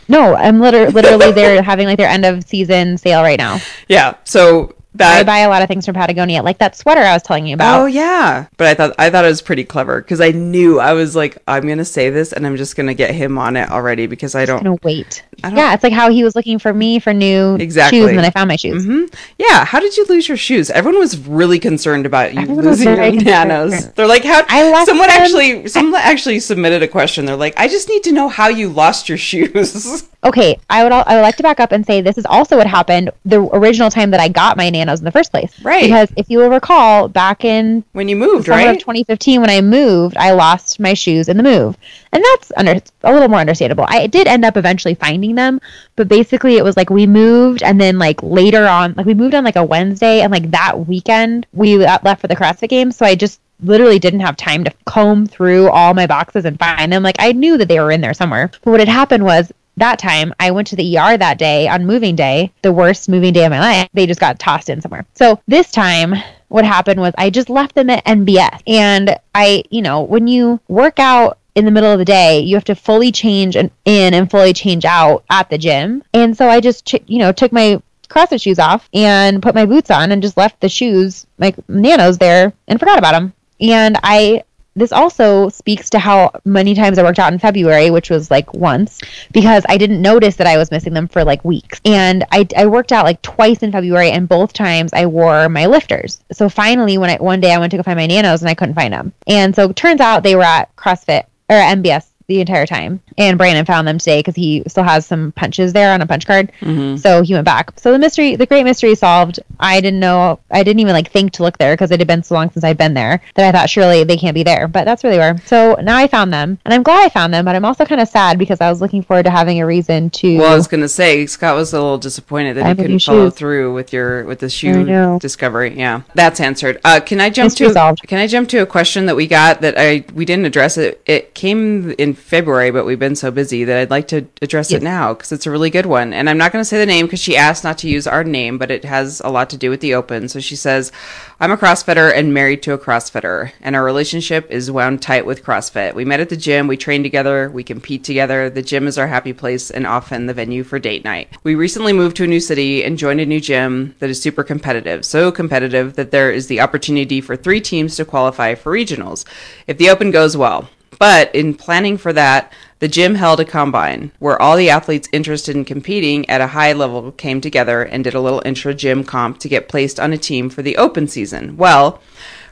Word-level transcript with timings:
No, 0.08 0.34
I'm 0.34 0.60
liter- 0.60 0.90
literally 0.90 1.32
they're 1.32 1.62
having 1.72 1.86
like 1.86 1.98
their 1.98 2.08
end 2.08 2.24
of 2.24 2.44
season 2.44 2.98
sale 2.98 3.22
right 3.22 3.38
now. 3.38 3.58
Yeah. 3.88 4.14
So 4.24 4.74
That- 4.94 5.18
I 5.18 5.22
buy 5.22 5.38
a 5.38 5.48
lot 5.48 5.62
of 5.62 5.68
things 5.68 5.86
from 5.86 5.94
Patagonia, 5.94 6.42
like 6.42 6.58
that 6.58 6.76
sweater 6.76 7.00
I 7.00 7.14
was 7.14 7.22
telling 7.22 7.46
you 7.46 7.54
about. 7.54 7.80
Oh 7.80 7.86
yeah, 7.86 8.46
but 8.58 8.66
I 8.66 8.74
thought 8.74 8.94
I 8.98 9.08
thought 9.10 9.24
it 9.24 9.28
was 9.28 9.40
pretty 9.42 9.64
clever 9.64 10.00
because 10.02 10.20
I 10.20 10.32
knew 10.32 10.80
I 10.80 10.92
was 10.92 11.16
like 11.16 11.38
I'm 11.48 11.66
gonna 11.66 11.84
say 11.84 12.10
this 12.10 12.32
and 12.32 12.46
I'm 12.46 12.56
just 12.56 12.76
gonna 12.76 12.94
get 12.94 13.14
him 13.14 13.38
on 13.38 13.56
it 13.56 13.70
already 13.70 14.06
because 14.06 14.34
I 14.34 14.44
don't 14.44 14.62
gonna 14.62 14.78
wait. 14.82 15.24
Yeah, 15.44 15.74
it's 15.74 15.82
like 15.82 15.92
how 15.92 16.10
he 16.10 16.22
was 16.24 16.34
looking 16.36 16.58
for 16.58 16.72
me 16.72 16.98
for 16.98 17.12
new 17.12 17.56
Exactly. 17.56 17.98
shoes, 18.00 18.08
and 18.10 18.18
then 18.18 18.24
I 18.24 18.30
found 18.30 18.48
my 18.48 18.56
shoes. 18.56 18.84
hmm 18.84 19.04
Yeah, 19.38 19.64
how 19.64 19.80
did 19.80 19.96
you 19.96 20.04
lose 20.08 20.28
your 20.28 20.36
shoes? 20.36 20.70
Everyone 20.70 20.98
was 21.00 21.18
really 21.26 21.58
concerned 21.58 22.06
about 22.06 22.34
you 22.34 22.40
Everyone 22.42 22.64
losing 22.64 22.88
your 22.88 23.12
nanos. 23.12 23.72
concerned. 23.72 23.94
They're 23.96 24.06
like, 24.06 24.24
how? 24.24 24.42
I 24.48 24.70
left 24.70 24.86
someone 24.88 25.08
them- 25.08 25.20
actually, 25.22 25.68
someone 25.68 26.00
actually 26.02 26.40
submitted 26.40 26.82
a 26.82 26.88
question. 26.88 27.24
They're 27.26 27.36
like, 27.36 27.54
I 27.56 27.68
just 27.68 27.88
need 27.88 28.02
to 28.04 28.12
know 28.12 28.28
how 28.28 28.48
you 28.48 28.68
lost 28.68 29.08
your 29.08 29.18
shoes. 29.18 30.08
Okay, 30.24 30.56
I 30.70 30.84
would 30.84 30.92
I 30.92 31.16
would 31.16 31.22
like 31.22 31.34
to 31.38 31.42
back 31.42 31.58
up 31.58 31.72
and 31.72 31.84
say 31.84 32.00
this 32.00 32.16
is 32.16 32.24
also 32.26 32.56
what 32.56 32.68
happened 32.68 33.10
the 33.24 33.40
original 33.40 33.90
time 33.90 34.12
that 34.12 34.20
I 34.20 34.28
got 34.28 34.56
my 34.56 34.70
nanos 34.70 35.00
in 35.00 35.04
the 35.04 35.10
first 35.10 35.32
place. 35.32 35.52
Right. 35.64 35.82
Because 35.82 36.12
if 36.16 36.30
you 36.30 36.38
will 36.38 36.48
recall, 36.48 37.08
back 37.08 37.44
in 37.44 37.82
when 37.90 38.08
you 38.08 38.14
moved, 38.14 38.46
right? 38.46 38.78
2015 38.78 39.40
when 39.40 39.50
I 39.50 39.60
moved, 39.62 40.16
I 40.16 40.30
lost 40.30 40.78
my 40.78 40.94
shoes 40.94 41.28
in 41.28 41.38
the 41.38 41.42
move. 41.42 41.76
And 42.12 42.22
that's 42.22 42.52
under 42.56 42.80
a 43.02 43.12
little 43.12 43.26
more 43.26 43.40
understandable. 43.40 43.84
I 43.88 44.06
did 44.06 44.28
end 44.28 44.44
up 44.44 44.56
eventually 44.56 44.94
finding 44.94 45.31
them, 45.34 45.60
but 45.96 46.08
basically 46.08 46.56
it 46.56 46.64
was 46.64 46.76
like 46.76 46.90
we 46.90 47.06
moved 47.06 47.62
and 47.62 47.80
then 47.80 47.98
like 47.98 48.22
later 48.22 48.66
on, 48.66 48.94
like 48.96 49.06
we 49.06 49.14
moved 49.14 49.34
on 49.34 49.44
like 49.44 49.56
a 49.56 49.64
Wednesday 49.64 50.20
and 50.20 50.32
like 50.32 50.50
that 50.50 50.86
weekend 50.86 51.46
we 51.52 51.76
left 51.76 52.20
for 52.20 52.26
the 52.26 52.36
CrossFit 52.36 52.68
games, 52.68 52.96
so 52.96 53.06
I 53.06 53.14
just 53.14 53.40
literally 53.62 53.98
didn't 53.98 54.20
have 54.20 54.36
time 54.36 54.64
to 54.64 54.72
comb 54.84 55.26
through 55.26 55.70
all 55.70 55.94
my 55.94 56.06
boxes 56.06 56.44
and 56.44 56.58
find 56.58 56.92
them. 56.92 57.02
Like 57.02 57.16
I 57.18 57.32
knew 57.32 57.56
that 57.58 57.68
they 57.68 57.80
were 57.80 57.92
in 57.92 58.00
there 58.00 58.14
somewhere. 58.14 58.50
But 58.62 58.70
what 58.70 58.80
had 58.80 58.88
happened 58.88 59.24
was 59.24 59.52
that 59.76 59.98
time 59.98 60.34
I 60.38 60.50
went 60.50 60.68
to 60.68 60.76
the 60.76 60.98
ER 60.98 61.16
that 61.16 61.38
day 61.38 61.68
on 61.68 61.86
moving 61.86 62.16
day, 62.16 62.52
the 62.62 62.72
worst 62.72 63.08
moving 63.08 63.32
day 63.32 63.44
of 63.44 63.50
my 63.50 63.60
life. 63.60 63.88
They 63.94 64.06
just 64.06 64.20
got 64.20 64.38
tossed 64.38 64.68
in 64.68 64.80
somewhere. 64.80 65.06
So 65.14 65.40
this 65.46 65.70
time 65.70 66.14
what 66.48 66.64
happened 66.66 67.00
was 67.00 67.14
I 67.16 67.30
just 67.30 67.48
left 67.48 67.74
them 67.74 67.88
at 67.88 68.04
NBS. 68.04 68.60
And 68.66 69.18
I, 69.34 69.64
you 69.70 69.80
know, 69.80 70.02
when 70.02 70.28
you 70.28 70.60
work 70.68 70.98
out 70.98 71.38
in 71.54 71.64
the 71.64 71.70
middle 71.70 71.92
of 71.92 71.98
the 71.98 72.04
day, 72.04 72.40
you 72.40 72.56
have 72.56 72.64
to 72.64 72.74
fully 72.74 73.12
change 73.12 73.56
in 73.56 73.70
and 73.84 74.30
fully 74.30 74.52
change 74.52 74.84
out 74.84 75.24
at 75.30 75.50
the 75.50 75.58
gym. 75.58 76.02
And 76.14 76.36
so 76.36 76.48
I 76.48 76.60
just, 76.60 76.92
you 77.06 77.18
know, 77.18 77.32
took 77.32 77.52
my 77.52 77.80
CrossFit 78.08 78.42
shoes 78.42 78.58
off 78.58 78.88
and 78.92 79.42
put 79.42 79.54
my 79.54 79.66
boots 79.66 79.90
on 79.90 80.12
and 80.12 80.22
just 80.22 80.36
left 80.36 80.60
the 80.60 80.68
shoes, 80.68 81.26
my 81.38 81.54
nanos 81.68 82.18
there 82.18 82.52
and 82.68 82.78
forgot 82.78 82.98
about 82.98 83.12
them. 83.12 83.32
And 83.60 83.98
I 84.02 84.44
this 84.74 84.92
also 84.92 85.50
speaks 85.50 85.90
to 85.90 85.98
how 85.98 86.30
many 86.46 86.74
times 86.74 86.96
I 86.96 87.02
worked 87.02 87.18
out 87.18 87.32
in 87.32 87.38
February, 87.38 87.90
which 87.90 88.08
was 88.08 88.30
like 88.30 88.54
once, 88.54 89.00
because 89.30 89.64
I 89.68 89.76
didn't 89.76 90.00
notice 90.00 90.36
that 90.36 90.46
I 90.46 90.56
was 90.56 90.70
missing 90.70 90.94
them 90.94 91.08
for 91.08 91.24
like 91.24 91.44
weeks. 91.44 91.78
And 91.84 92.24
I, 92.32 92.48
I 92.56 92.66
worked 92.66 92.90
out 92.90 93.04
like 93.04 93.20
twice 93.20 93.62
in 93.62 93.72
February, 93.72 94.10
and 94.10 94.28
both 94.28 94.54
times 94.54 94.94
I 94.94 95.06
wore 95.06 95.48
my 95.50 95.66
lifters. 95.66 96.20
So 96.32 96.48
finally, 96.48 96.96
when 96.96 97.10
I 97.10 97.16
one 97.16 97.40
day 97.40 97.52
I 97.52 97.58
went 97.58 97.72
to 97.72 97.76
go 97.76 97.82
find 97.82 97.98
my 97.98 98.06
nanos 98.06 98.40
and 98.40 98.48
I 98.48 98.54
couldn't 98.54 98.74
find 98.74 98.94
them, 98.94 99.12
and 99.26 99.54
so 99.54 99.68
it 99.68 99.76
turns 99.76 100.00
out 100.00 100.22
they 100.22 100.36
were 100.36 100.42
at 100.42 100.74
CrossFit 100.76 101.24
or 101.48 101.56
MBS 101.56 102.11
the 102.26 102.40
entire 102.40 102.66
time. 102.66 103.00
And 103.18 103.38
Brandon 103.38 103.64
found 103.64 103.86
them 103.86 103.98
today 103.98 104.20
because 104.20 104.36
he 104.36 104.62
still 104.66 104.84
has 104.84 105.06
some 105.06 105.32
punches 105.32 105.72
there 105.72 105.92
on 105.92 106.00
a 106.00 106.06
punch 106.06 106.26
card. 106.26 106.52
So 106.98 107.22
he 107.22 107.34
went 107.34 107.44
back. 107.44 107.78
So 107.78 107.92
the 107.92 107.98
mystery, 107.98 108.36
the 108.36 108.46
great 108.46 108.64
mystery 108.64 108.94
solved. 108.94 109.40
I 109.60 109.80
didn't 109.80 110.00
know. 110.00 110.40
I 110.50 110.62
didn't 110.62 110.80
even 110.80 110.92
like 110.92 111.10
think 111.10 111.32
to 111.32 111.42
look 111.42 111.58
there 111.58 111.74
because 111.74 111.90
it 111.90 112.00
had 112.00 112.08
been 112.08 112.22
so 112.22 112.34
long 112.34 112.50
since 112.50 112.64
I'd 112.64 112.78
been 112.78 112.94
there 112.94 113.22
that 113.34 113.48
I 113.48 113.56
thought 113.56 113.70
surely 113.70 114.04
they 114.04 114.16
can't 114.16 114.34
be 114.34 114.42
there. 114.42 114.68
But 114.68 114.84
that's 114.84 115.02
where 115.02 115.12
they 115.12 115.18
were. 115.18 115.38
So 115.46 115.76
now 115.82 115.96
I 115.96 116.06
found 116.06 116.32
them, 116.32 116.58
and 116.64 116.74
I'm 116.74 116.82
glad 116.82 117.04
I 117.04 117.08
found 117.08 117.32
them. 117.34 117.44
But 117.44 117.56
I'm 117.56 117.64
also 117.64 117.84
kind 117.84 118.00
of 118.00 118.08
sad 118.08 118.38
because 118.38 118.60
I 118.60 118.70
was 118.70 118.80
looking 118.80 119.02
forward 119.02 119.24
to 119.24 119.30
having 119.30 119.60
a 119.60 119.66
reason 119.66 120.10
to. 120.10 120.38
Well, 120.38 120.52
I 120.52 120.56
was 120.56 120.68
gonna 120.68 120.88
say 120.88 121.26
Scott 121.26 121.56
was 121.56 121.72
a 121.72 121.76
little 121.80 121.98
disappointed 121.98 122.56
that 122.56 122.66
he 122.66 122.82
couldn't 122.82 123.00
follow 123.00 123.26
shoes. 123.26 123.34
through 123.34 123.74
with 123.74 123.92
your 123.92 124.24
with 124.24 124.40
the 124.40 124.48
shoe 124.48 125.18
discovery. 125.18 125.76
Yeah, 125.76 126.02
that's 126.14 126.40
answered. 126.40 126.80
Uh, 126.84 127.00
can 127.00 127.20
I 127.20 127.30
jump 127.30 127.46
Mystery 127.46 127.68
to 127.68 127.72
solved. 127.72 128.02
Can 128.06 128.18
I 128.18 128.26
jump 128.26 128.48
to 128.50 128.58
a 128.58 128.66
question 128.66 129.06
that 129.06 129.16
we 129.16 129.26
got 129.26 129.60
that 129.60 129.74
I 129.78 130.04
we 130.14 130.24
didn't 130.24 130.46
address 130.46 130.76
it. 130.78 131.02
It 131.06 131.34
came 131.34 131.90
in 131.98 132.14
February, 132.22 132.70
but 132.70 132.86
we've 132.86 132.98
been 132.98 133.16
so 133.16 133.30
busy 133.30 133.64
that 133.64 133.76
I'd 133.76 133.90
like 133.90 134.08
to 134.08 134.26
address 134.40 134.70
Yes. 134.70 134.80
it 134.80 134.84
now 134.84 135.12
because 135.12 135.32
it's 135.32 135.46
a 135.46 135.50
really 135.50 135.70
good 135.70 135.86
one. 135.86 136.12
And 136.12 136.30
I'm 136.30 136.38
not 136.38 136.52
going 136.52 136.60
to 136.60 136.68
say 136.68 136.78
the 136.78 136.86
name 136.86 137.06
because 137.06 137.20
she 137.20 137.36
asked 137.36 137.64
not 137.64 137.78
to 137.78 137.88
use 137.88 138.06
our 138.06 138.24
name, 138.24 138.58
but 138.58 138.70
it 138.70 138.84
has 138.84 139.20
a 139.24 139.28
lot 139.30 139.50
to 139.50 139.56
do 139.56 139.70
with 139.70 139.80
the 139.80 139.94
Open. 139.94 140.28
So 140.28 140.40
she 140.40 140.56
says, 140.56 140.92
"I'm 141.40 141.50
a 141.50 141.56
CrossFitter 141.56 142.12
and 142.14 142.32
married 142.32 142.62
to 142.62 142.72
a 142.72 142.78
CrossFitter, 142.78 143.52
and 143.60 143.76
our 143.76 143.84
relationship 143.84 144.50
is 144.50 144.70
wound 144.70 145.02
tight 145.02 145.26
with 145.26 145.44
CrossFit. 145.44 145.94
We 145.94 146.04
met 146.04 146.20
at 146.20 146.28
the 146.28 146.36
gym, 146.36 146.68
we 146.68 146.76
train 146.76 147.02
together, 147.02 147.50
we 147.52 147.62
compete 147.64 148.04
together. 148.04 148.48
The 148.48 148.62
gym 148.62 148.86
is 148.86 148.98
our 148.98 149.08
happy 149.08 149.32
place 149.32 149.70
and 149.70 149.86
often 149.86 150.26
the 150.26 150.34
venue 150.34 150.62
for 150.64 150.78
date 150.78 151.04
night. 151.04 151.28
We 151.42 151.54
recently 151.54 151.92
moved 151.92 152.16
to 152.18 152.24
a 152.24 152.28
new 152.28 152.40
city 152.40 152.84
and 152.84 152.96
joined 152.96 153.20
a 153.20 153.26
new 153.26 153.40
gym 153.40 153.94
that 153.98 154.10
is 154.10 154.22
super 154.22 154.44
competitive, 154.44 155.04
so 155.04 155.32
competitive 155.32 155.96
that 155.96 156.10
there 156.10 156.30
is 156.30 156.46
the 156.46 156.60
opportunity 156.60 157.20
for 157.20 157.36
three 157.36 157.60
teams 157.60 157.96
to 157.96 158.04
qualify 158.04 158.54
for 158.54 158.72
regionals 158.72 159.24
if 159.66 159.78
the 159.78 159.90
Open 159.90 160.10
goes 160.10 160.36
well." 160.36 160.70
But 161.02 161.34
in 161.34 161.54
planning 161.54 161.98
for 161.98 162.12
that, 162.12 162.52
the 162.78 162.86
gym 162.86 163.16
held 163.16 163.40
a 163.40 163.44
combine 163.44 164.12
where 164.20 164.40
all 164.40 164.56
the 164.56 164.70
athletes 164.70 165.08
interested 165.10 165.56
in 165.56 165.64
competing 165.64 166.30
at 166.30 166.40
a 166.40 166.46
high 166.46 166.74
level 166.74 167.10
came 167.10 167.40
together 167.40 167.82
and 167.82 168.04
did 168.04 168.14
a 168.14 168.20
little 168.20 168.40
intra 168.44 168.72
gym 168.72 169.02
comp 169.02 169.40
to 169.40 169.48
get 169.48 169.68
placed 169.68 169.98
on 169.98 170.12
a 170.12 170.16
team 170.16 170.48
for 170.48 170.62
the 170.62 170.76
open 170.76 171.08
season. 171.08 171.56
Well, 171.56 172.00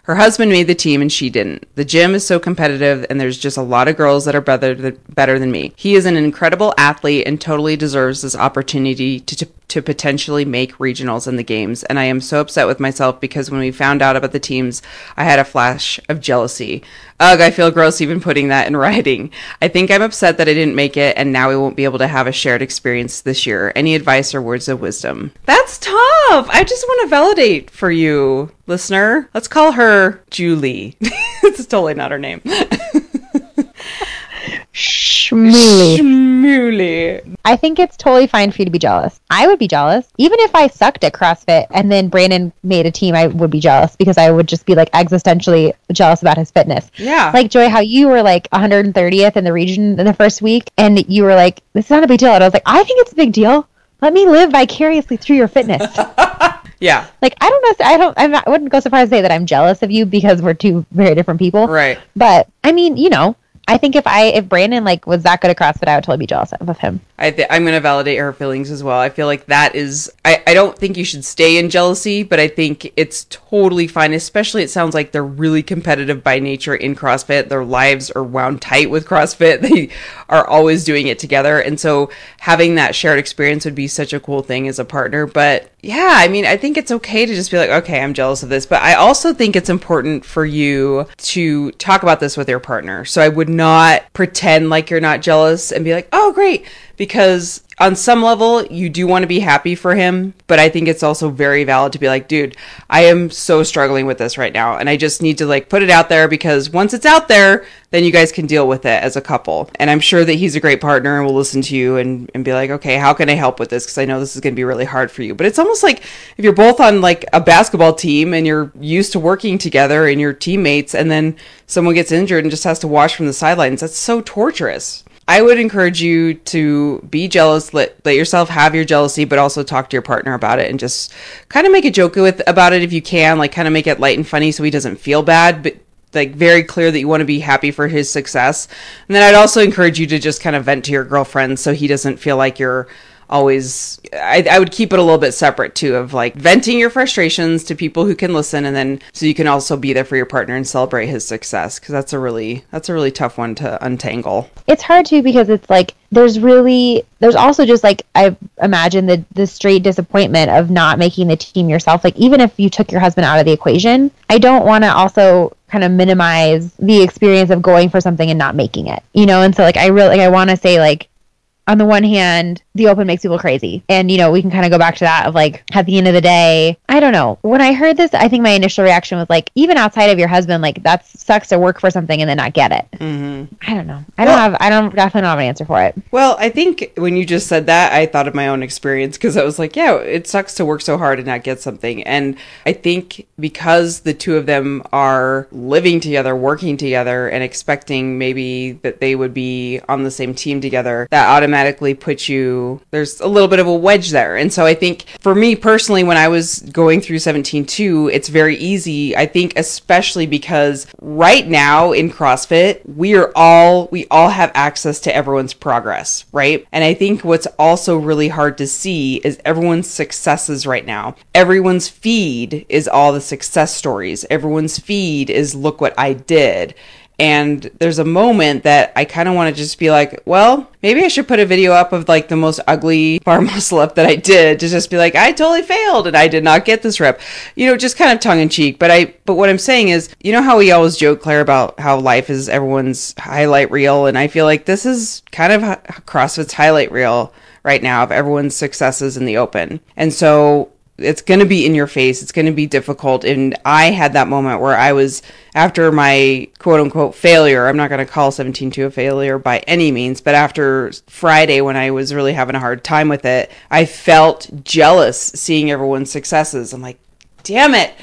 her 0.02 0.16
husband 0.16 0.50
made 0.50 0.66
the 0.66 0.74
team 0.74 1.00
and 1.00 1.12
she 1.12 1.30
didn't. 1.30 1.68
The 1.76 1.84
gym 1.84 2.12
is 2.12 2.26
so 2.26 2.40
competitive 2.40 3.06
and 3.08 3.20
there's 3.20 3.38
just 3.38 3.56
a 3.56 3.62
lot 3.62 3.86
of 3.86 3.96
girls 3.96 4.24
that 4.24 4.34
are 4.34 4.40
better 4.40 4.74
than, 4.74 4.98
better 5.10 5.38
than 5.38 5.52
me. 5.52 5.72
He 5.76 5.94
is 5.94 6.04
an 6.04 6.16
incredible 6.16 6.74
athlete 6.76 7.28
and 7.28 7.40
totally 7.40 7.76
deserves 7.76 8.22
this 8.22 8.34
opportunity 8.34 9.20
to, 9.20 9.36
to 9.36 9.46
to 9.70 9.82
potentially 9.82 10.44
make 10.44 10.76
regionals 10.78 11.26
in 11.26 11.36
the 11.36 11.42
games 11.42 11.82
and 11.84 11.98
I 11.98 12.04
am 12.04 12.20
so 12.20 12.40
upset 12.40 12.66
with 12.66 12.78
myself 12.80 13.20
because 13.20 13.50
when 13.50 13.60
we 13.60 13.70
found 13.70 14.02
out 14.02 14.16
about 14.16 14.32
the 14.32 14.40
teams, 14.40 14.82
I 15.16 15.24
had 15.24 15.38
a 15.38 15.44
flash 15.44 15.98
of 16.08 16.20
jealousy. 16.20 16.82
Ugh, 17.18 17.40
I 17.40 17.50
feel 17.50 17.70
gross 17.70 18.00
even 18.00 18.20
putting 18.20 18.48
that 18.48 18.66
in 18.66 18.76
writing. 18.84 19.30
I 19.62 19.68
think 19.68 19.90
I'm 19.90 20.02
upset 20.02 20.36
that 20.38 20.48
I 20.48 20.54
didn't 20.54 20.74
make 20.74 20.96
it 20.96 21.16
and 21.16 21.32
now 21.32 21.48
we 21.48 21.56
won't 21.56 21.76
be 21.76 21.84
able 21.84 21.98
to 21.98 22.08
have 22.08 22.26
a 22.26 22.32
shared 22.32 22.62
experience 22.62 23.20
this 23.20 23.46
year. 23.46 23.72
Any 23.74 23.94
advice 23.94 24.34
or 24.34 24.42
words 24.42 24.68
of 24.68 24.80
wisdom? 24.80 25.32
That's 25.46 25.78
tough. 25.78 26.48
I 26.50 26.64
just 26.66 26.86
want 26.86 27.02
to 27.02 27.08
validate 27.08 27.70
for 27.70 27.90
you, 27.90 28.50
listener. 28.66 29.28
Let's 29.34 29.48
call 29.48 29.72
her 29.72 30.22
Julie. 30.30 30.96
it's 31.00 31.66
totally 31.66 31.94
not 31.94 32.10
her 32.10 32.18
name. 32.18 32.40
Shmooly. 34.72 35.98
Shmooly. 35.98 37.29
I 37.44 37.56
think 37.56 37.78
it's 37.78 37.96
totally 37.96 38.26
fine 38.26 38.50
for 38.50 38.58
you 38.58 38.64
to 38.66 38.70
be 38.70 38.78
jealous. 38.78 39.20
I 39.30 39.46
would 39.46 39.58
be 39.58 39.68
jealous. 39.68 40.06
Even 40.18 40.38
if 40.40 40.54
I 40.54 40.68
sucked 40.68 41.04
at 41.04 41.12
CrossFit 41.12 41.66
and 41.70 41.90
then 41.90 42.08
Brandon 42.08 42.52
made 42.62 42.86
a 42.86 42.90
team, 42.90 43.14
I 43.14 43.28
would 43.28 43.50
be 43.50 43.60
jealous 43.60 43.96
because 43.96 44.18
I 44.18 44.30
would 44.30 44.48
just 44.48 44.66
be 44.66 44.74
like 44.74 44.90
existentially 44.92 45.72
jealous 45.92 46.22
about 46.22 46.36
his 46.36 46.50
fitness. 46.50 46.90
Yeah. 46.96 47.30
Like 47.32 47.50
Joy, 47.50 47.68
how 47.68 47.80
you 47.80 48.08
were 48.08 48.22
like 48.22 48.48
130th 48.50 49.36
in 49.36 49.44
the 49.44 49.52
region 49.52 49.98
in 49.98 50.06
the 50.06 50.14
first 50.14 50.42
week 50.42 50.70
and 50.76 51.08
you 51.08 51.24
were 51.24 51.34
like, 51.34 51.60
this 51.72 51.86
is 51.86 51.90
not 51.90 52.04
a 52.04 52.08
big 52.08 52.20
deal. 52.20 52.32
And 52.32 52.44
I 52.44 52.46
was 52.46 52.54
like, 52.54 52.62
I 52.66 52.82
think 52.84 53.00
it's 53.02 53.12
a 53.12 53.16
big 53.16 53.32
deal. 53.32 53.66
Let 54.00 54.12
me 54.12 54.26
live 54.26 54.52
vicariously 54.52 55.16
through 55.16 55.36
your 55.36 55.48
fitness. 55.48 55.82
yeah. 56.80 57.06
like 57.20 57.34
I 57.40 57.50
don't 57.50 57.62
know. 57.62 57.86
I 57.86 57.96
don't. 57.98 58.14
I'm 58.16 58.30
not, 58.30 58.46
I 58.46 58.50
wouldn't 58.50 58.70
go 58.70 58.80
so 58.80 58.90
far 58.90 59.00
as 59.00 59.10
to 59.10 59.16
say 59.16 59.22
that 59.22 59.30
I'm 59.30 59.46
jealous 59.46 59.82
of 59.82 59.90
you 59.90 60.06
because 60.06 60.40
we're 60.40 60.54
two 60.54 60.86
very 60.90 61.14
different 61.14 61.38
people. 61.38 61.66
Right. 61.66 61.98
But 62.16 62.48
I 62.64 62.72
mean, 62.72 62.96
you 62.96 63.10
know, 63.10 63.36
I 63.70 63.78
think 63.78 63.94
if 63.94 64.04
I 64.04 64.24
if 64.24 64.48
Brandon 64.48 64.82
like 64.82 65.06
was 65.06 65.22
that 65.22 65.40
good 65.40 65.52
at 65.52 65.56
CrossFit, 65.56 65.86
I 65.86 65.94
would 65.94 66.02
totally 66.02 66.18
be 66.18 66.26
jealous 66.26 66.52
of, 66.52 66.78
him. 66.78 67.00
I 67.20 67.30
th- 67.30 67.46
I'm 67.50 67.62
going 67.62 67.74
to 67.76 67.80
validate 67.80 68.18
her 68.18 68.32
feelings 68.32 68.68
as 68.68 68.82
well. 68.82 68.98
I 68.98 69.10
feel 69.10 69.28
like 69.28 69.46
that 69.46 69.76
is. 69.76 70.12
I, 70.24 70.42
I 70.44 70.54
don't 70.54 70.76
think 70.76 70.96
you 70.96 71.04
should 71.04 71.24
stay 71.24 71.56
in 71.56 71.70
jealousy, 71.70 72.24
but 72.24 72.40
I 72.40 72.48
think 72.48 72.92
it's 72.96 73.26
totally 73.30 73.86
fine. 73.86 74.12
Especially, 74.12 74.64
it 74.64 74.70
sounds 74.70 74.92
like 74.92 75.12
they're 75.12 75.22
really 75.22 75.62
competitive 75.62 76.24
by 76.24 76.40
nature 76.40 76.74
in 76.74 76.96
CrossFit. 76.96 77.48
Their 77.48 77.64
lives 77.64 78.10
are 78.10 78.24
wound 78.24 78.60
tight 78.60 78.90
with 78.90 79.06
CrossFit. 79.06 79.60
They 79.70 79.90
are 80.28 80.46
always 80.46 80.84
doing 80.84 81.06
it 81.06 81.20
together, 81.20 81.60
and 81.60 81.78
so 81.78 82.10
having 82.40 82.74
that 82.74 82.94
shared 82.94 83.20
experience 83.20 83.64
would 83.64 83.74
be 83.76 83.86
such 83.86 84.12
a 84.12 84.18
cool 84.18 84.42
thing 84.42 84.66
as 84.66 84.80
a 84.80 84.84
partner. 84.84 85.26
But 85.26 85.70
yeah, 85.82 86.14
I 86.16 86.28
mean, 86.28 86.44
I 86.44 86.56
think 86.56 86.76
it's 86.76 86.90
okay 86.90 87.24
to 87.24 87.34
just 87.34 87.50
be 87.50 87.56
like, 87.56 87.70
okay, 87.70 88.02
I'm 88.02 88.14
jealous 88.14 88.42
of 88.42 88.48
this, 88.48 88.66
but 88.66 88.82
I 88.82 88.94
also 88.94 89.32
think 89.32 89.54
it's 89.54 89.70
important 89.70 90.24
for 90.24 90.44
you 90.44 91.06
to 91.18 91.70
talk 91.72 92.02
about 92.02 92.20
this 92.20 92.36
with 92.36 92.48
your 92.48 92.58
partner. 92.58 93.04
So 93.04 93.22
I 93.22 93.28
would 93.28 93.48
not 93.60 94.10
pretend 94.14 94.70
like 94.70 94.88
you're 94.88 95.00
not 95.00 95.20
jealous 95.20 95.70
and 95.70 95.84
be 95.84 95.92
like, 95.92 96.08
oh, 96.12 96.32
great 96.32 96.66
because 96.96 97.62
on 97.80 97.96
some 97.96 98.22
level 98.22 98.64
you 98.66 98.88
do 98.88 99.06
want 99.06 99.22
to 99.22 99.26
be 99.26 99.40
happy 99.40 99.74
for 99.74 99.94
him 99.94 100.34
but 100.46 100.58
i 100.58 100.68
think 100.68 100.86
it's 100.86 101.02
also 101.02 101.30
very 101.30 101.64
valid 101.64 101.92
to 101.92 101.98
be 101.98 102.06
like 102.06 102.28
dude 102.28 102.56
i 102.88 103.00
am 103.00 103.30
so 103.30 103.62
struggling 103.62 104.06
with 104.06 104.18
this 104.18 104.38
right 104.38 104.52
now 104.52 104.76
and 104.76 104.88
i 104.88 104.96
just 104.96 105.22
need 105.22 105.38
to 105.38 105.46
like 105.46 105.68
put 105.68 105.82
it 105.82 105.90
out 105.90 106.08
there 106.08 106.28
because 106.28 106.70
once 106.70 106.94
it's 106.94 107.06
out 107.06 107.26
there 107.26 107.64
then 107.90 108.04
you 108.04 108.12
guys 108.12 108.30
can 108.30 108.46
deal 108.46 108.68
with 108.68 108.86
it 108.86 109.02
as 109.02 109.16
a 109.16 109.20
couple. 109.20 109.68
And 109.78 109.90
i'm 109.90 110.00
sure 110.00 110.24
that 110.24 110.34
he's 110.34 110.54
a 110.56 110.60
great 110.60 110.80
partner 110.80 111.16
and 111.16 111.26
will 111.26 111.34
listen 111.34 111.62
to 111.62 111.76
you 111.76 111.96
and, 111.96 112.30
and 112.34 112.44
be 112.44 112.52
like 112.52 112.70
okay 112.70 112.96
how 112.96 113.12
can 113.12 113.28
i 113.28 113.34
help 113.34 113.58
with 113.58 113.70
this? 113.70 113.84
Because 113.84 113.98
i 113.98 114.04
know 114.04 114.20
this 114.20 114.34
is 114.34 114.40
going 114.40 114.54
to 114.54 114.56
be 114.56 114.64
really 114.64 114.84
hard 114.84 115.10
for 115.10 115.22
you. 115.22 115.34
But 115.34 115.46
it's 115.46 115.58
almost 115.58 115.82
like 115.82 116.00
if 116.36 116.44
you're 116.44 116.52
both 116.52 116.80
on 116.80 117.00
like 117.00 117.24
a 117.32 117.40
basketball 117.40 117.94
team 117.94 118.34
and 118.34 118.46
you're 118.46 118.72
used 118.80 119.12
to 119.12 119.20
working 119.20 119.58
together 119.58 120.06
and 120.06 120.20
your 120.20 120.32
teammates 120.32 120.94
and 120.94 121.10
then 121.10 121.36
someone 121.66 121.94
gets 121.94 122.12
injured 122.12 122.44
and 122.44 122.50
just 122.50 122.64
has 122.64 122.78
to 122.80 122.88
watch 122.88 123.16
from 123.16 123.26
the 123.26 123.32
sidelines 123.32 123.80
that's 123.80 123.96
so 123.96 124.20
torturous 124.20 125.04
I 125.30 125.42
would 125.42 125.60
encourage 125.60 126.02
you 126.02 126.34
to 126.34 126.98
be 127.08 127.28
jealous, 127.28 127.72
let, 127.72 128.04
let 128.04 128.16
yourself 128.16 128.48
have 128.48 128.74
your 128.74 128.84
jealousy, 128.84 129.24
but 129.24 129.38
also 129.38 129.62
talk 129.62 129.88
to 129.88 129.94
your 129.94 130.02
partner 130.02 130.34
about 130.34 130.58
it 130.58 130.68
and 130.68 130.80
just 130.80 131.14
kind 131.48 131.68
of 131.68 131.72
make 131.72 131.84
a 131.84 131.90
joke 131.92 132.16
with 132.16 132.42
about 132.48 132.72
it 132.72 132.82
if 132.82 132.92
you 132.92 133.00
can, 133.00 133.38
like 133.38 133.52
kind 133.52 133.68
of 133.68 133.72
make 133.72 133.86
it 133.86 134.00
light 134.00 134.18
and 134.18 134.26
funny 134.26 134.50
so 134.50 134.64
he 134.64 134.72
doesn't 134.72 134.96
feel 134.96 135.22
bad, 135.22 135.62
but 135.62 135.76
like 136.14 136.34
very 136.34 136.64
clear 136.64 136.90
that 136.90 136.98
you 136.98 137.06
want 137.06 137.20
to 137.20 137.24
be 137.26 137.38
happy 137.38 137.70
for 137.70 137.86
his 137.86 138.10
success. 138.10 138.66
And 139.06 139.14
then 139.14 139.22
I'd 139.22 139.38
also 139.38 139.62
encourage 139.62 140.00
you 140.00 140.06
to 140.08 140.18
just 140.18 140.42
kind 140.42 140.56
of 140.56 140.64
vent 140.64 140.86
to 140.86 140.90
your 140.90 141.04
girlfriend 141.04 141.60
so 141.60 141.74
he 141.74 141.86
doesn't 141.86 142.16
feel 142.16 142.36
like 142.36 142.58
you're 142.58 142.88
always 143.30 144.00
I, 144.12 144.46
I 144.50 144.58
would 144.58 144.72
keep 144.72 144.92
it 144.92 144.98
a 144.98 145.02
little 145.02 145.18
bit 145.18 145.32
separate 145.32 145.74
too 145.74 145.94
of 145.94 146.12
like 146.12 146.34
venting 146.34 146.78
your 146.78 146.90
frustrations 146.90 147.64
to 147.64 147.74
people 147.74 148.04
who 148.04 148.14
can 148.14 148.34
listen 148.34 148.64
and 148.64 148.76
then 148.76 149.00
so 149.12 149.24
you 149.24 149.34
can 149.34 149.46
also 149.46 149.76
be 149.76 149.92
there 149.92 150.04
for 150.04 150.16
your 150.16 150.26
partner 150.26 150.56
and 150.56 150.66
celebrate 150.66 151.06
his 151.06 151.26
success 151.26 151.78
because 151.78 151.92
that's 151.92 152.12
a 152.12 152.18
really 152.18 152.64
that's 152.70 152.88
a 152.88 152.92
really 152.92 153.12
tough 153.12 153.38
one 153.38 153.54
to 153.54 153.82
untangle 153.84 154.50
it's 154.66 154.82
hard 154.82 155.06
too 155.06 155.22
because 155.22 155.48
it's 155.48 155.70
like 155.70 155.94
there's 156.12 156.40
really 156.40 157.04
there's 157.20 157.36
also 157.36 157.64
just 157.64 157.84
like 157.84 158.02
I 158.14 158.36
imagine 158.60 159.06
the 159.06 159.24
the 159.32 159.46
straight 159.46 159.82
disappointment 159.82 160.50
of 160.50 160.70
not 160.70 160.98
making 160.98 161.28
the 161.28 161.36
team 161.36 161.68
yourself. 161.68 162.02
Like 162.02 162.16
even 162.16 162.40
if 162.40 162.58
you 162.58 162.68
took 162.68 162.90
your 162.90 163.00
husband 163.00 163.26
out 163.26 163.38
of 163.38 163.44
the 163.46 163.52
equation, 163.52 164.10
I 164.28 164.38
don't 164.38 164.66
want 164.66 164.84
to 164.84 164.92
also 164.92 165.56
kind 165.68 165.84
of 165.84 165.92
minimize 165.92 166.74
the 166.74 167.02
experience 167.02 167.50
of 167.50 167.62
going 167.62 167.90
for 167.90 168.00
something 168.00 168.28
and 168.28 168.38
not 168.38 168.56
making 168.56 168.88
it. 168.88 169.02
You 169.14 169.26
know, 169.26 169.42
and 169.42 169.54
so 169.54 169.62
like 169.62 169.76
I 169.76 169.86
really 169.86 170.08
like 170.08 170.20
I 170.20 170.28
want 170.28 170.50
to 170.50 170.56
say 170.56 170.80
like 170.80 171.08
on 171.70 171.78
the 171.78 171.86
one 171.86 172.02
hand, 172.02 172.64
the 172.74 172.88
open 172.88 173.06
makes 173.06 173.22
people 173.22 173.38
crazy. 173.38 173.84
And, 173.88 174.10
you 174.10 174.18
know, 174.18 174.32
we 174.32 174.42
can 174.42 174.50
kind 174.50 174.64
of 174.64 174.72
go 174.72 174.78
back 174.78 174.96
to 174.96 175.04
that 175.04 175.26
of 175.26 175.36
like, 175.36 175.62
at 175.72 175.86
the 175.86 175.96
end 175.98 176.08
of 176.08 176.14
the 176.14 176.20
day, 176.20 176.76
I 176.88 176.98
don't 176.98 177.12
know. 177.12 177.38
When 177.42 177.60
I 177.60 177.72
heard 177.74 177.96
this, 177.96 178.12
I 178.12 178.26
think 178.26 178.42
my 178.42 178.50
initial 178.50 178.82
reaction 178.82 179.18
was 179.18 179.30
like, 179.30 179.52
even 179.54 179.76
outside 179.76 180.06
of 180.06 180.18
your 180.18 180.26
husband, 180.26 180.62
like, 180.62 180.82
that 180.82 181.06
sucks 181.06 181.46
to 181.48 181.60
work 181.60 181.78
for 181.78 181.88
something 181.88 182.20
and 182.20 182.28
then 182.28 182.38
not 182.38 182.54
get 182.54 182.72
it. 182.72 182.88
Mm-hmm. 182.98 183.54
I 183.70 183.74
don't 183.74 183.86
know. 183.86 184.04
I 184.18 184.24
don't 184.24 184.36
have, 184.36 184.56
I 184.58 184.68
don't 184.68 184.92
definitely 184.92 185.20
don't 185.20 185.30
have 185.30 185.38
an 185.38 185.44
answer 185.44 185.64
for 185.64 185.80
it. 185.80 185.94
Well, 186.10 186.34
I 186.40 186.48
think 186.48 186.92
when 186.96 187.16
you 187.16 187.24
just 187.24 187.46
said 187.46 187.66
that, 187.66 187.92
I 187.92 188.06
thought 188.06 188.26
of 188.26 188.34
my 188.34 188.48
own 188.48 188.64
experience 188.64 189.16
because 189.16 189.36
I 189.36 189.44
was 189.44 189.60
like, 189.60 189.76
yeah, 189.76 189.94
it 189.94 190.26
sucks 190.26 190.54
to 190.54 190.64
work 190.64 190.80
so 190.80 190.98
hard 190.98 191.20
and 191.20 191.28
not 191.28 191.44
get 191.44 191.60
something. 191.60 192.02
And 192.02 192.36
I 192.66 192.72
think 192.72 193.28
because 193.38 194.00
the 194.00 194.14
two 194.14 194.36
of 194.36 194.46
them 194.46 194.82
are 194.92 195.46
living 195.52 196.00
together, 196.00 196.34
working 196.34 196.76
together, 196.76 197.28
and 197.28 197.44
expecting 197.44 198.18
maybe 198.18 198.72
that 198.82 199.00
they 199.00 199.14
would 199.14 199.32
be 199.32 199.80
on 199.88 200.02
the 200.02 200.10
same 200.10 200.34
team 200.34 200.60
together, 200.60 201.06
that 201.12 201.28
automatically 201.28 201.59
automatically 201.60 201.94
put 201.94 202.28
you 202.28 202.80
there's 202.90 203.20
a 203.20 203.26
little 203.26 203.48
bit 203.48 203.58
of 203.58 203.66
a 203.66 203.74
wedge 203.74 204.10
there. 204.10 204.36
And 204.36 204.52
so 204.52 204.64
I 204.64 204.74
think 204.74 205.04
for 205.20 205.34
me 205.34 205.54
personally 205.54 206.02
when 206.02 206.16
I 206.16 206.28
was 206.28 206.60
going 206.60 207.00
through 207.00 207.16
17.2, 207.16 208.12
it's 208.12 208.28
very 208.28 208.56
easy. 208.56 209.16
I 209.16 209.26
think 209.26 209.52
especially 209.56 210.26
because 210.26 210.86
right 211.00 211.46
now 211.46 211.92
in 211.92 212.10
CrossFit, 212.10 212.80
we 212.96 213.14
are 213.14 213.30
all 213.36 213.88
we 213.88 214.06
all 214.10 214.30
have 214.30 214.50
access 214.54 215.00
to 215.00 215.14
everyone's 215.14 215.54
progress, 215.54 216.24
right? 216.32 216.66
And 216.72 216.82
I 216.82 216.94
think 216.94 217.24
what's 217.24 217.46
also 217.58 217.96
really 217.96 218.28
hard 218.28 218.56
to 218.58 218.66
see 218.66 219.16
is 219.16 219.40
everyone's 219.44 219.88
successes 219.88 220.66
right 220.66 220.86
now. 220.86 221.16
Everyone's 221.34 221.88
feed 221.88 222.64
is 222.68 222.88
all 222.88 223.12
the 223.12 223.20
success 223.20 223.74
stories. 223.74 224.24
Everyone's 224.30 224.78
feed 224.78 225.28
is 225.30 225.54
look 225.54 225.80
what 225.80 225.94
I 225.98 226.14
did. 226.14 226.74
And 227.20 227.70
there's 227.78 227.98
a 227.98 228.04
moment 228.04 228.62
that 228.62 228.92
I 228.96 229.04
kind 229.04 229.28
of 229.28 229.34
want 229.34 229.54
to 229.54 229.62
just 229.62 229.78
be 229.78 229.90
like, 229.90 230.22
well, 230.24 230.70
maybe 230.82 231.04
I 231.04 231.08
should 231.08 231.28
put 231.28 231.38
a 231.38 231.44
video 231.44 231.72
up 231.72 231.92
of 231.92 232.08
like 232.08 232.28
the 232.28 232.36
most 232.36 232.60
ugly 232.66 233.18
bar 233.24 233.42
muscle 233.42 233.78
up 233.78 233.94
that 233.96 234.06
I 234.06 234.16
did 234.16 234.58
to 234.60 234.68
just 234.68 234.88
be 234.88 234.96
like, 234.96 235.14
I 235.14 235.32
totally 235.32 235.60
failed 235.60 236.06
and 236.06 236.16
I 236.16 236.28
did 236.28 236.42
not 236.42 236.64
get 236.64 236.80
this 236.80 236.98
rep. 236.98 237.20
You 237.56 237.66
know, 237.66 237.76
just 237.76 237.98
kind 237.98 238.10
of 238.10 238.20
tongue 238.20 238.40
in 238.40 238.48
cheek. 238.48 238.78
But 238.78 238.90
I, 238.90 239.14
but 239.26 239.34
what 239.34 239.50
I'm 239.50 239.58
saying 239.58 239.90
is, 239.90 240.08
you 240.20 240.32
know 240.32 240.40
how 240.40 240.56
we 240.56 240.70
always 240.72 240.96
joke, 240.96 241.20
Claire, 241.20 241.42
about 241.42 241.78
how 241.78 242.00
life 242.00 242.30
is 242.30 242.48
everyone's 242.48 243.14
highlight 243.18 243.70
reel. 243.70 244.06
And 244.06 244.16
I 244.16 244.26
feel 244.26 244.46
like 244.46 244.64
this 244.64 244.86
is 244.86 245.22
kind 245.30 245.52
of 245.52 245.60
CrossFit's 246.06 246.54
highlight 246.54 246.90
reel 246.90 247.34
right 247.62 247.82
now 247.82 248.02
of 248.02 248.12
everyone's 248.12 248.56
successes 248.56 249.18
in 249.18 249.26
the 249.26 249.36
open. 249.36 249.80
And 249.96 250.12
so 250.12 250.72
it's 251.00 251.22
going 251.22 251.40
to 251.40 251.46
be 251.46 251.66
in 251.66 251.74
your 251.74 251.86
face. 251.86 252.22
It's 252.22 252.32
going 252.32 252.46
to 252.46 252.52
be 252.52 252.66
difficult. 252.66 253.24
And 253.24 253.56
I 253.64 253.86
had 253.86 254.12
that 254.12 254.28
moment 254.28 254.60
where 254.60 254.76
I 254.76 254.92
was, 254.92 255.22
after 255.54 255.90
my 255.90 256.48
quote 256.58 256.80
unquote 256.80 257.14
failure, 257.14 257.66
I'm 257.66 257.76
not 257.76 257.88
going 257.88 258.04
to 258.04 258.10
call 258.10 258.30
17.2 258.30 258.86
a 258.86 258.90
failure 258.90 259.38
by 259.38 259.58
any 259.60 259.90
means, 259.90 260.20
but 260.20 260.34
after 260.34 260.92
Friday 261.06 261.60
when 261.60 261.76
I 261.76 261.90
was 261.90 262.14
really 262.14 262.34
having 262.34 262.54
a 262.54 262.60
hard 262.60 262.84
time 262.84 263.08
with 263.08 263.24
it, 263.24 263.50
I 263.70 263.84
felt 263.84 264.50
jealous 264.62 265.18
seeing 265.18 265.70
everyone's 265.70 266.10
successes. 266.10 266.72
I'm 266.72 266.82
like, 266.82 266.98
damn 267.42 267.74
it. 267.74 267.94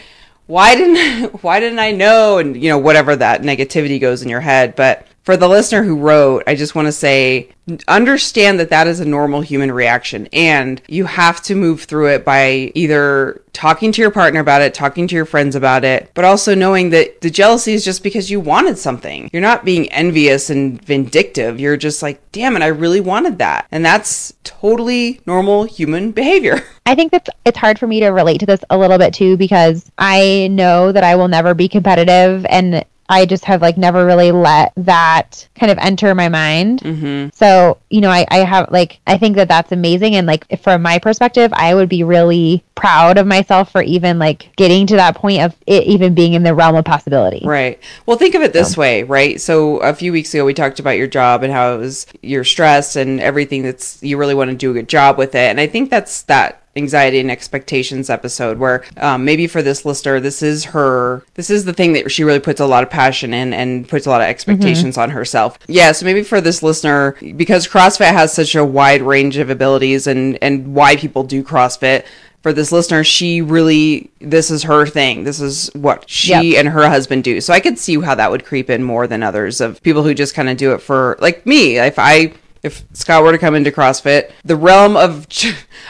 Why 0.48 0.76
didn't 0.76 1.32
why 1.44 1.60
didn't 1.60 1.80
I 1.80 1.92
know 1.92 2.38
and 2.38 2.62
you 2.62 2.70
know 2.70 2.78
whatever 2.78 3.16
that 3.16 3.42
negativity 3.42 4.00
goes 4.00 4.22
in 4.22 4.30
your 4.30 4.40
head 4.40 4.78
but 4.78 5.06
for 5.28 5.36
the 5.36 5.50
listener 5.50 5.84
who 5.84 5.98
wrote, 5.98 6.42
I 6.48 6.56
just 6.56 6.74
want 6.74 6.86
to 6.86 6.92
say 6.94 7.50
understand 7.86 8.62
that 8.62 8.70
that 8.70 8.88
is 8.88 9.02
a 9.02 9.06
normal 9.06 9.42
human 9.42 9.74
reaction 9.74 10.30
and 10.32 10.82
you 10.88 11.04
have 11.04 11.42
to 11.42 11.54
move 11.54 11.84
through 11.84 12.08
it 12.08 12.24
by 12.24 12.72
either 12.76 13.42
talking 13.52 13.92
to 13.92 14.02
your 14.02 14.10
partner 14.10 14.40
about 14.40 14.62
it, 14.62 14.74
talking 14.74 15.06
to 15.06 15.16
your 15.16 15.26
friends 15.26 15.54
about 15.54 15.84
it, 15.84 16.12
but 16.14 16.24
also 16.24 16.56
knowing 16.56 16.92
that 16.92 17.20
the 17.20 17.30
jealousy 17.30 17.74
is 17.74 17.84
just 17.84 18.04
because 18.04 18.32
you 18.32 18.40
wanted 18.40 18.78
something. 18.78 19.30
You're 19.34 19.42
not 19.42 19.66
being 19.66 19.92
envious 19.92 20.50
and 20.50 20.82
vindictive. 20.82 21.60
You're 21.60 21.76
just 21.76 22.02
like, 22.02 22.22
damn 22.32 22.56
it, 22.56 22.62
I 22.62 22.68
really 22.68 23.02
wanted 23.02 23.40
that. 23.40 23.68
And 23.70 23.84
that's 23.84 24.34
totally 24.46 25.20
normal 25.26 25.66
human 25.66 26.14
behavior. 26.14 26.62
I 26.86 26.96
think 26.96 27.12
that 27.12 27.28
it's 27.44 27.58
hard 27.58 27.80
for 27.80 27.88
me 27.88 28.00
to 28.00 28.08
relate 28.12 28.40
to 28.40 28.46
this 28.46 28.64
a 28.70 28.78
little 28.78 28.98
bit 28.98 29.14
too 29.14 29.36
because 29.36 29.92
I 29.98 30.48
know 30.52 30.94
that 30.94 31.04
I 31.04 31.18
will 31.18 31.28
never 31.28 31.54
be 31.54 31.68
competitive 31.68 32.46
and 32.46 32.86
I 33.10 33.26
just 33.26 33.46
have 33.46 33.62
like 33.62 33.78
never 33.78 34.06
really 34.06 34.32
let 34.32 34.74
that 34.78 35.48
kind 35.56 35.72
of 35.72 35.78
enter 35.78 36.14
my 36.14 36.28
mind. 36.30 36.82
Mm-hmm. 36.82 37.30
So, 37.34 37.78
you 37.90 38.02
know, 38.02 38.10
I, 38.10 38.26
I 38.30 38.40
have 38.40 38.70
like, 38.70 39.00
I 39.08 39.18
think 39.18 39.38
that 39.38 39.48
that's 39.48 39.72
amazing. 39.72 40.16
And 40.16 40.28
like, 40.28 40.62
from 40.62 40.82
my 40.82 41.00
perspective, 41.00 41.52
I 41.54 41.74
would 41.74 41.88
be 41.88 42.04
really 42.04 42.64
proud 42.76 43.18
of 43.18 43.26
myself 43.26 43.72
for 43.72 43.82
even 43.82 44.20
like 44.20 44.56
getting 44.56 44.86
to 44.88 44.96
that 44.98 45.16
point 45.16 45.42
of 45.42 45.56
it 45.66 45.84
even 45.84 46.14
being 46.14 46.34
in 46.34 46.44
the 46.44 46.54
realm 46.54 46.76
of 46.76 46.86
possibility. 46.86 47.42
Right. 47.46 47.80
Well, 48.06 48.18
think 48.18 48.36
of 48.36 48.42
it 48.42 48.54
this 48.54 48.74
so. 48.74 48.82
way, 48.82 49.04
right? 49.04 49.40
So, 49.40 49.78
a 49.78 49.94
few 49.94 50.12
weeks 50.12 50.34
ago, 50.34 50.46
we 50.46 50.54
talked 50.54 50.80
about 50.80 50.98
your 50.98 51.08
job 51.08 51.44
and 51.44 51.54
how 51.54 51.76
it 51.76 51.78
was 51.78 52.08
your 52.22 52.44
stress 52.44 52.96
and 52.96 53.22
everything 53.22 53.64
that's, 53.64 54.04
you 54.04 54.18
really 54.18 54.36
want 54.36 54.52
to 54.52 54.56
do 54.56 54.72
a 54.72 54.74
good 54.74 54.90
job 54.90 55.18
with 55.18 55.34
it. 55.34 55.50
And 55.50 55.60
I 55.60 55.68
think 55.68 55.90
that's 55.90 56.24
that 56.24 56.62
anxiety 56.78 57.20
and 57.20 57.32
expectations 57.32 58.10
episode 58.10 58.58
where 58.58 58.84
um, 58.98 59.26
maybe 59.26 59.48
for 59.48 59.62
this 59.62 59.86
listener 59.86 60.20
this 60.20 60.42
is 60.42 60.66
her 60.66 61.24
this 61.34 61.50
is 61.50 61.66
the 61.66 61.74
thing 61.74 61.94
that 61.94 62.10
she 62.12 62.24
really 62.24 62.40
puts 62.40 62.60
a 62.60 62.66
lot 62.66 62.84
of 62.84 62.90
passion 62.90 63.34
in 63.34 63.54
and 63.54 63.88
puts 63.90 64.06
a 64.06 64.10
lot 64.10 64.22
of 64.22 64.28
expectations 64.28 64.96
mm-hmm. 64.96 65.02
on 65.02 65.10
herself 65.10 65.58
yeah 65.68 65.92
so 65.92 66.06
maybe 66.06 66.24
for 66.24 66.40
this 66.40 66.64
listener 66.64 67.16
because 67.36 67.68
crossfit 67.68 68.12
has 68.12 68.32
such 68.32 68.56
a 68.56 68.64
wide 68.64 69.02
range 69.02 69.38
of 69.38 69.50
abilities 69.50 70.08
and 70.08 70.38
and 70.42 70.74
why 70.74 70.96
people 70.96 71.24
do 71.24 71.44
crossfit 71.44 72.06
for 72.48 72.54
this 72.54 72.72
listener, 72.72 73.04
she 73.04 73.42
really 73.42 74.10
this 74.20 74.50
is 74.52 74.64
her 74.64 74.86
thing. 74.86 75.26
This 75.26 75.42
is 75.42 75.70
what 75.74 76.10
she 76.10 76.52
yep. 76.52 76.60
and 76.60 76.70
her 76.70 76.88
husband 76.88 77.26
do. 77.26 77.42
So 77.42 77.52
I 77.52 77.60
could 77.60 77.78
see 77.78 78.00
how 78.00 78.16
that 78.16 78.32
would 78.32 78.46
creep 78.46 78.70
in 78.70 78.84
more 78.84 79.06
than 79.06 79.22
others 79.22 79.60
of 79.60 79.82
people 79.84 80.04
who 80.04 80.14
just 80.14 80.34
kind 80.34 80.48
of 80.48 80.56
do 80.56 80.74
it 80.74 80.78
for 80.78 81.18
like 81.20 81.46
me. 81.46 81.78
If 81.78 82.00
I 82.00 82.32
if 82.64 82.84
Scott 82.94 83.24
were 83.24 83.32
to 83.32 83.38
come 83.38 83.56
into 83.56 83.72
CrossFit, 83.72 84.32
the 84.44 84.56
realm 84.56 84.98
of 84.98 85.28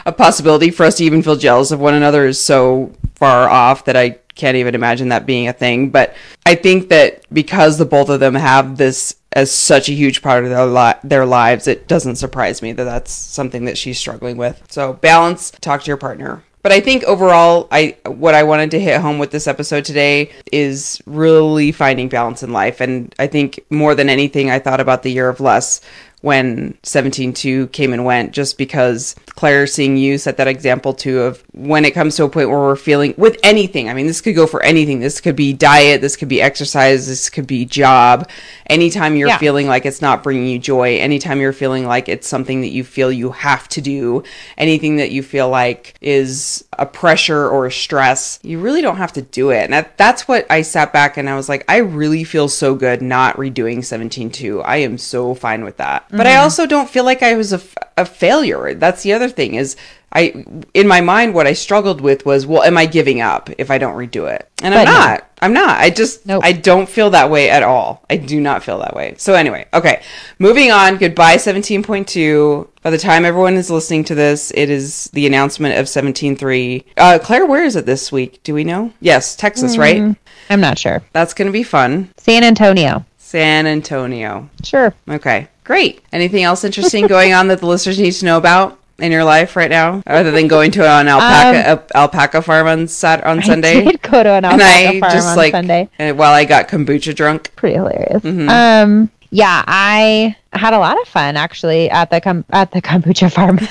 a 0.05 0.11
possibility 0.11 0.71
for 0.71 0.85
us 0.85 0.97
to 0.97 1.03
even 1.03 1.23
feel 1.23 1.35
jealous 1.35 1.71
of 1.71 1.79
one 1.79 1.93
another 1.93 2.25
is 2.25 2.39
so 2.39 2.93
far 3.15 3.49
off 3.49 3.85
that 3.85 3.97
I 3.97 4.19
can't 4.35 4.57
even 4.57 4.75
imagine 4.75 5.09
that 5.09 5.25
being 5.25 5.47
a 5.47 5.53
thing. 5.53 5.89
But 5.89 6.15
I 6.45 6.55
think 6.55 6.89
that 6.89 7.21
because 7.33 7.77
the 7.77 7.85
both 7.85 8.09
of 8.09 8.19
them 8.19 8.35
have 8.35 8.77
this 8.77 9.15
as 9.33 9.51
such 9.51 9.89
a 9.89 9.93
huge 9.93 10.21
part 10.21 10.43
of 10.43 10.49
their 10.49 10.65
li- 10.65 10.99
their 11.03 11.25
lives, 11.25 11.67
it 11.67 11.87
doesn't 11.87 12.15
surprise 12.15 12.61
me 12.61 12.71
that 12.71 12.83
that's 12.83 13.11
something 13.11 13.65
that 13.65 13.77
she's 13.77 13.99
struggling 13.99 14.37
with. 14.37 14.63
So 14.69 14.93
balance, 14.93 15.51
talk 15.61 15.81
to 15.83 15.87
your 15.87 15.97
partner. 15.97 16.43
But 16.63 16.71
I 16.71 16.81
think 16.81 17.03
overall, 17.05 17.67
I 17.71 17.95
what 18.05 18.35
I 18.35 18.43
wanted 18.43 18.71
to 18.71 18.79
hit 18.79 18.99
home 18.99 19.19
with 19.19 19.31
this 19.31 19.47
episode 19.47 19.85
today 19.85 20.31
is 20.51 21.01
really 21.05 21.71
finding 21.71 22.09
balance 22.09 22.43
in 22.43 22.51
life. 22.51 22.81
And 22.81 23.13
I 23.19 23.27
think 23.27 23.59
more 23.69 23.95
than 23.95 24.09
anything, 24.09 24.49
I 24.49 24.59
thought 24.59 24.79
about 24.79 25.03
the 25.03 25.11
year 25.11 25.29
of 25.29 25.39
less 25.39 25.81
when 26.21 26.77
17.2 26.83 27.71
came 27.71 27.93
and 27.93 28.05
went 28.05 28.31
just 28.31 28.57
because 28.57 29.15
claire 29.29 29.67
seeing 29.67 29.97
you 29.97 30.17
set 30.17 30.37
that 30.37 30.47
example 30.47 30.93
too 30.93 31.21
of 31.21 31.43
when 31.53 31.85
it 31.85 31.93
comes 31.93 32.15
to 32.15 32.23
a 32.23 32.29
point 32.29 32.49
where 32.49 32.59
we're 32.59 32.75
feeling 32.75 33.13
with 33.17 33.37
anything 33.43 33.89
i 33.89 33.93
mean 33.93 34.07
this 34.07 34.21
could 34.21 34.35
go 34.35 34.47
for 34.47 34.63
anything. 34.63 34.99
This 34.99 35.19
could 35.19 35.35
be 35.35 35.53
diet 35.53 36.01
this 36.01 36.15
could 36.15 36.29
be 36.29 36.41
exercise 36.41 37.07
this 37.07 37.29
could 37.29 37.47
be 37.47 37.65
job. 37.65 38.29
Anytime 38.67 39.15
you're 39.15 39.29
yeah. 39.29 39.37
feeling 39.37 39.67
like 39.67 39.85
it's 39.85 40.01
not 40.01 40.23
bringing 40.23 40.47
you 40.47 40.59
joy 40.59 40.97
anytime 40.97 41.41
you're 41.41 41.53
feeling 41.53 41.85
like 41.85 42.07
it's 42.07 42.27
something 42.27 42.61
that 42.61 42.67
you 42.67 42.83
feel 42.83 43.11
you 43.11 43.31
have 43.31 43.67
to 43.69 43.81
do 43.81 44.23
anything 44.57 44.97
that 44.97 45.11
you 45.11 45.23
feel 45.23 45.49
like 45.49 45.95
is 46.01 46.65
a 46.77 46.85
pressure 46.85 47.49
or 47.49 47.65
a 47.65 47.71
stress 47.71 48.39
you 48.43 48.59
really 48.59 48.81
don't 48.81 48.97
have 48.97 49.13
to 49.13 49.21
do 49.21 49.49
it. 49.49 49.63
And 49.63 49.73
that, 49.73 49.97
that's 49.97 50.27
what 50.27 50.45
i 50.49 50.61
sat 50.61 50.93
back 50.93 51.17
and 51.17 51.29
i 51.29 51.35
was 51.35 51.49
like 51.49 51.65
i 51.67 51.77
really 51.77 52.23
feel 52.23 52.47
so 52.47 52.75
good 52.75 53.01
not 53.01 53.35
redoing 53.37 53.79
17.2 53.79 54.63
i 54.63 54.77
am 54.77 54.97
so 54.97 55.33
fine 55.33 55.63
with 55.63 55.77
that 55.77 56.05
But 56.17 56.27
I 56.27 56.37
also 56.37 56.65
don't 56.65 56.89
feel 56.89 57.03
like 57.05 57.23
I 57.23 57.35
was 57.35 57.53
a, 57.53 57.61
a 57.97 58.05
failure. 58.05 58.73
That's 58.73 59.03
the 59.03 59.13
other 59.13 59.29
thing 59.29 59.55
is 59.55 59.75
I 60.11 60.45
in 60.73 60.87
my 60.87 61.01
mind 61.01 61.33
what 61.33 61.47
I 61.47 61.53
struggled 61.53 61.99
with 62.01 62.25
was 62.25 62.45
well 62.47 62.63
am 62.63 62.77
I 62.77 62.85
giving 62.85 63.19
up 63.21 63.49
if 63.57 63.69
I 63.69 63.77
don't 63.77 63.95
redo 63.95 64.29
it? 64.33 64.49
And 64.63 64.73
I'm 64.73 64.85
But 64.85 64.91
no. 64.91 64.97
not. 64.97 65.23
I'm 65.41 65.53
not. 65.53 65.77
I 65.79 65.89
just 65.89 66.25
Nope. 66.25 66.43
I 66.43 66.51
don't 66.51 66.89
feel 66.89 67.09
that 67.11 67.29
way 67.29 67.49
at 67.49 67.61
all. 67.61 68.03
I 68.09 68.17
do 68.17 68.39
not 68.39 68.63
feel 68.63 68.79
that 68.79 68.95
way. 68.95 69.15
So 69.17 69.33
anyway, 69.35 69.67
okay. 69.73 70.01
Moving 70.39 70.71
on. 70.71 70.97
Goodbye 70.97 71.35
17.2. 71.35 72.67
By 72.81 72.89
the 72.89 72.97
time 72.97 73.25
everyone 73.25 73.55
is 73.55 73.69
listening 73.69 74.03
to 74.05 74.15
this, 74.15 74.51
it 74.55 74.69
is 74.69 75.05
the 75.13 75.27
announcement 75.27 75.77
of 75.77 75.85
17.3. 75.85 76.83
Uh 76.95 77.19
Claire, 77.21 77.45
where 77.45 77.63
is 77.63 77.75
it 77.75 77.85
this 77.85 78.11
week? 78.11 78.41
Do 78.43 78.53
we 78.53 78.63
know? 78.63 78.93
Yes, 79.01 79.35
Texas, 79.35 79.77
right? 79.77 80.15
I'm 80.49 80.61
not 80.61 80.77
sure. 80.79 81.03
That's 81.11 81.33
going 81.33 81.47
to 81.47 81.51
be 81.51 81.63
fun. 81.63 82.11
San 82.17 82.43
Antonio. 82.43 83.05
San 83.27 83.67
Antonio. 83.67 84.49
Sure. 84.63 84.93
Okay, 85.09 85.49
great. 85.65 86.01
Anything 86.13 86.43
else 86.43 86.63
interesting 86.63 87.07
going 87.15 87.33
on 87.33 87.49
that 87.49 87.59
the 87.59 87.65
listeners 87.67 87.99
need 87.99 88.11
to 88.13 88.23
know 88.25 88.37
about 88.37 88.79
in 88.99 89.11
your 89.11 89.25
life 89.25 89.57
right 89.57 89.69
now, 89.69 90.01
other 90.07 90.31
than 90.31 90.47
going 90.47 90.71
to 90.71 90.87
an 90.87 91.09
alpaca 91.09 91.67
al- 91.67 91.85
alpaca 92.03 92.41
farm 92.41 92.67
on 92.67 92.87
Sat 92.87 93.21
on 93.25 93.43
Sunday? 93.43 93.81
Um, 93.81 93.87
I 93.89 93.91
did 93.91 94.01
go 94.01 94.23
to 94.23 94.29
an 94.29 94.45
and 94.45 94.61
alpaca 94.61 94.87
I 94.95 94.99
farm 95.01 95.11
just 95.11 95.27
on 95.27 95.35
like 95.37 95.51
Sunday. 95.51 95.89
while 96.13 96.33
I 96.33 96.45
got 96.45 96.69
kombucha 96.69 97.13
drunk. 97.13 97.53
Pretty 97.57 97.75
hilarious. 97.75 98.23
Mm-hmm. 98.23 98.47
Um, 98.47 99.11
yeah, 99.29 99.61
I 99.67 100.37
had 100.53 100.73
a 100.73 100.79
lot 100.79 100.99
of 101.01 101.07
fun 101.09 101.35
actually 101.35 101.89
at 101.89 102.09
the 102.09 102.21
com- 102.21 102.45
at 102.51 102.71
the 102.71 102.81
kombucha 102.81 103.29
farm. 103.31 103.59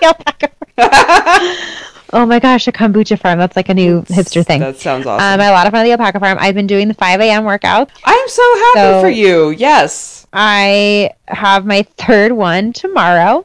The 0.00 0.06
alpaca 0.06 0.50
farm. 0.76 1.56
oh 2.14 2.24
my 2.24 2.38
gosh, 2.38 2.66
a 2.68 2.72
kombucha 2.72 3.18
farm. 3.18 3.38
That's 3.38 3.56
like 3.56 3.68
a 3.68 3.74
new 3.74 4.02
hipster 4.02 4.44
thing. 4.46 4.60
That 4.60 4.78
sounds 4.78 5.06
Um, 5.06 5.12
awesome. 5.14 5.40
I 5.40 5.44
had 5.44 5.50
a 5.50 5.54
lot 5.54 5.66
of 5.66 5.72
fun 5.72 5.80
at 5.80 5.84
the 5.84 5.92
alpaca 5.92 6.20
farm. 6.20 6.38
I've 6.40 6.54
been 6.54 6.66
doing 6.66 6.88
the 6.88 6.94
5 6.94 7.20
a.m. 7.20 7.42
workouts. 7.44 7.90
I'm 8.04 8.28
so 8.28 8.42
happy 8.56 8.78
so- 8.78 9.00
for 9.02 9.08
you. 9.10 9.50
Yes. 9.50 10.26
I 10.32 11.10
have 11.28 11.64
my 11.66 11.82
third 11.98 12.32
one 12.32 12.72
tomorrow 12.72 13.44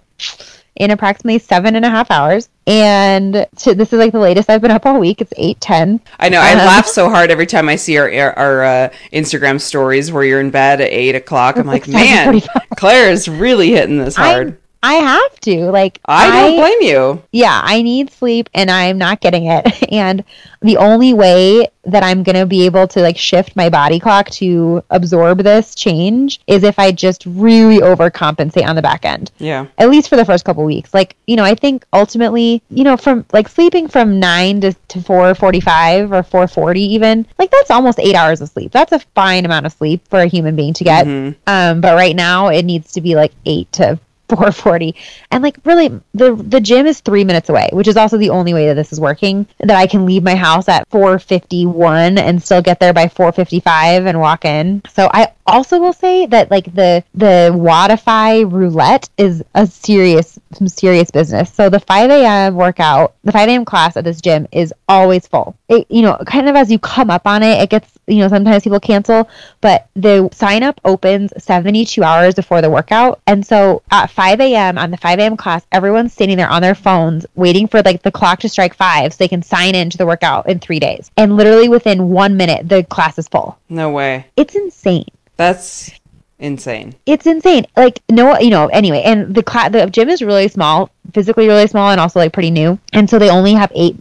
in 0.76 0.92
approximately 0.92 1.38
seven 1.40 1.76
and 1.76 1.86
a 1.86 1.90
half 1.90 2.10
hours. 2.10 2.50
And 2.66 3.46
to, 3.58 3.76
this 3.76 3.92
is 3.92 4.00
like 4.00 4.12
the 4.12 4.20
latest 4.20 4.50
I've 4.50 4.62
been 4.62 4.72
up 4.72 4.86
all 4.86 5.00
week. 5.00 5.22
It's 5.22 5.34
8:10. 5.38 6.00
I 6.20 6.30
know. 6.30 6.40
I 6.40 6.52
Um, 6.54 6.58
laugh 6.60 6.86
so 6.88 7.10
hard 7.10 7.32
every 7.32 7.46
time 7.48 7.68
I 7.68 7.76
see 7.76 7.98
our 7.98 8.10
our, 8.38 8.64
uh, 8.64 8.90
Instagram 9.12 9.60
stories 9.60 10.12
where 10.12 10.24
you're 10.24 10.40
in 10.40 10.52
bed 10.52 10.80
at 10.82 10.92
eight 10.92 11.16
o'clock. 11.16 11.58
I'm 11.58 11.68
like, 11.68 11.88
man, 11.88 12.42
Claire 12.78 13.10
is 13.12 13.28
really 13.28 13.72
hitting 13.72 13.98
this 13.98 14.16
hard. 14.16 14.54
I, 14.54 14.56
I 14.82 14.94
have 14.94 15.40
to. 15.42 15.70
Like 15.72 16.00
I 16.06 16.40
don't 16.42 16.58
blame 16.58 16.82
you. 16.82 17.24
yeah, 17.32 17.60
I 17.64 17.82
need 17.82 18.12
sleep 18.12 18.50
and 18.54 18.72
I'm 18.72 18.98
not 18.98 19.22
getting 19.22 19.46
it. 19.48 19.68
And 19.92 20.24
the 20.62 20.78
only 20.78 21.16
way 21.16 21.68
that 21.84 22.04
I'm 22.04 22.22
going 22.22 22.36
to 22.36 22.46
be 22.46 22.66
able 22.68 22.88
to 22.90 23.02
like 23.02 23.18
shift 23.18 23.56
my 23.56 23.70
body 23.70 24.00
clock 24.00 24.30
to 24.32 24.84
absorb 24.92 25.40
this 25.40 25.74
change 25.74 26.40
is 26.46 26.64
if 26.64 26.78
I 26.78 26.92
just 26.92 27.26
really 27.26 27.80
overcompensate 27.80 28.68
on 28.68 28.76
the 28.76 28.82
back 28.82 29.04
end. 29.04 29.32
Yeah. 29.40 29.66
At 29.80 29.90
least 29.90 30.10
for 30.10 30.16
the 30.16 30.26
first 30.26 30.46
couple 30.46 30.64
weeks. 30.64 30.94
Like, 30.94 31.16
you 31.26 31.36
know, 31.36 31.44
I 31.44 31.56
think 31.56 31.86
ultimately, 31.92 32.62
you 32.70 32.84
know, 32.84 32.98
from 32.98 33.26
like 33.34 33.50
sleeping 33.50 33.88
from 33.88 34.20
9 34.20 34.62
to, 34.62 34.74
to 34.74 35.00
4:45 35.00 36.12
or 36.12 36.46
4:40 36.48 36.78
even, 36.78 37.26
like 37.40 37.50
that's 37.50 37.72
almost 37.72 38.00
8 38.00 38.14
hours 38.16 38.42
of 38.42 38.50
sleep. 38.50 38.72
That's 38.72 38.92
a 38.92 39.00
fine 39.16 39.46
amount 39.46 39.66
of 39.66 39.74
sleep 39.74 40.08
for 40.08 40.20
a 40.20 40.28
human 40.28 40.56
being 40.56 40.74
to 40.76 40.84
get. 40.84 41.08
Um 41.48 41.82
but 41.82 41.96
right 41.96 42.16
now 42.16 42.50
it 42.50 42.64
needs 42.64 42.92
to 42.94 43.02
be 43.02 43.16
like 43.16 43.32
8 43.46 43.72
to 43.74 44.00
440 44.30 44.96
and 45.32 45.44
like 45.44 45.58
really 45.66 45.90
the 46.14 46.36
the 46.36 46.60
gym 46.60 46.86
is 46.86 47.00
three 47.02 47.24
minutes 47.24 47.50
away 47.50 47.70
which 47.74 47.88
is 47.88 47.98
also 47.98 48.18
the 48.18 48.30
only 48.30 48.54
way 48.54 48.68
that 48.68 48.76
this 48.76 48.94
is 48.94 49.00
working 49.00 49.48
that 49.60 49.78
i 49.78 49.88
can 49.88 50.06
leave 50.06 50.24
my 50.24 50.36
house 50.36 50.70
at 50.70 50.88
451 50.90 52.18
and 52.18 52.42
still 52.42 52.62
get 52.62 52.80
there 52.80 52.94
by 52.94 53.08
455 53.08 54.06
and 54.06 54.20
walk 54.20 54.46
in. 54.46 54.82
So 54.94 55.10
i 55.14 55.32
also 55.50 55.80
will 55.80 55.94
say 55.94 56.26
that 56.28 56.52
like 56.52 56.74
the 56.74 57.04
the 57.14 57.52
Wodify 57.54 58.50
roulette 58.50 59.10
is 59.18 59.44
a 59.54 59.68
serious 59.68 60.40
some 60.54 60.68
serious 60.68 61.12
business. 61.12 61.54
So 61.54 61.70
the 61.70 61.80
5 61.80 62.10
a.m 62.10 62.56
workout 62.56 63.16
the 63.24 63.32
5 63.32 63.50
a.m 63.50 63.66
class 63.66 63.98
at 63.98 64.04
this 64.04 64.22
gym 64.22 64.48
is 64.52 64.74
always 64.88 65.28
full. 65.28 65.56
It 65.68 65.88
you 65.90 66.02
know 66.02 66.18
kind 66.26 66.50
of 66.50 66.56
as 66.56 66.72
you 66.72 66.80
come 66.80 67.10
up 67.10 67.28
on 67.28 67.44
it 67.44 67.62
it 67.62 67.70
gets 67.70 67.92
you 68.08 68.18
know 68.18 68.28
sometimes 68.28 68.64
people 68.64 68.80
cancel 68.80 69.30
but 69.62 69.88
the 69.96 70.30
sign 70.32 70.64
up 70.64 70.80
opens 70.84 71.32
72 71.38 72.02
hours 72.04 72.36
before 72.36 72.62
the 72.62 72.70
workout. 72.70 73.22
And 73.28 73.46
so 73.46 73.82
at 73.92 74.10
5 74.10 74.40
a.m 74.40 74.78
on 74.78 74.92
the 74.92 74.98
5 74.98 75.20
a.m 75.20 75.38
class 75.38 75.66
everyone's 75.72 76.14
standing 76.14 76.38
there 76.38 76.50
on 76.50 76.62
their 76.62 76.76
phones 76.76 77.26
waiting 77.36 77.68
for 77.68 77.82
like 77.82 78.02
the 78.02 78.12
clock 78.12 78.40
to 78.40 78.50
strike 78.50 78.74
five 78.74 79.14
so 79.14 79.18
they 79.18 79.28
can 79.28 79.44
sign 79.44 79.76
into 79.76 79.98
the 79.98 80.06
workout 80.06 80.50
in 80.50 80.60
three 80.60 80.80
days. 80.80 81.12
And 81.18 81.38
literally 81.38 81.70
within 81.70 82.10
one 82.10 82.38
minute 82.38 82.68
the 82.68 82.84
class 82.84 83.18
is 83.18 83.28
full. 83.28 83.58
No 83.70 83.92
way. 83.92 84.26
it's 84.36 84.56
insane 84.56 85.06
That's 85.40 85.90
insane. 86.38 86.96
it's 87.06 87.26
insane. 87.26 87.66
Like 87.78 88.02
no, 88.10 88.38
you 88.40 88.50
know. 88.50 88.68
Anyway, 88.68 89.02
and 89.06 89.34
the 89.34 89.42
cla- 89.42 89.70
the 89.70 89.90
gym 89.90 90.10
is 90.10 90.22
really 90.22 90.50
small, 90.50 90.90
physically 91.14 91.48
really 91.48 91.66
small, 91.68 91.92
and 91.92 92.00
also 92.00 92.20
like 92.20 92.34
pretty 92.34 92.52
new. 92.52 92.78
And 92.92 93.10
so 93.10 93.18
they 93.20 93.30
only 93.30 93.54
have 93.54 93.72
eight 93.74 93.96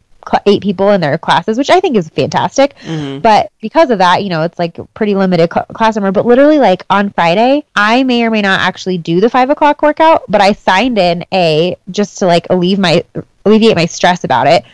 eight 0.46 0.60
people 0.62 0.90
in 0.90 1.00
their 1.00 1.16
classes, 1.16 1.56
which 1.56 1.70
I 1.70 1.78
think 1.78 1.96
is 1.96 2.08
fantastic. 2.08 2.74
Mm-hmm. 2.78 3.20
But 3.20 3.52
because 3.60 3.90
of 3.90 3.98
that, 3.98 4.24
you 4.24 4.30
know, 4.30 4.42
it's 4.42 4.58
like 4.58 4.78
pretty 4.94 5.14
limited 5.14 5.48
cl- 5.52 5.66
class 5.66 5.94
number. 5.94 6.10
But 6.10 6.26
literally, 6.26 6.58
like 6.58 6.84
on 6.90 7.10
Friday, 7.10 7.64
I 7.76 8.02
may 8.02 8.24
or 8.24 8.30
may 8.30 8.42
not 8.42 8.58
actually 8.60 8.98
do 8.98 9.20
the 9.20 9.30
five 9.30 9.48
o'clock 9.48 9.80
workout, 9.80 10.24
but 10.28 10.40
I 10.40 10.54
signed 10.54 10.98
in 10.98 11.24
a 11.32 11.76
just 11.92 12.18
to 12.18 12.26
like 12.26 12.48
alleviate 12.50 12.80
my 12.80 13.04
alleviate 13.44 13.76
my 13.76 13.86
stress 13.86 14.24
about 14.24 14.48
it. 14.48 14.64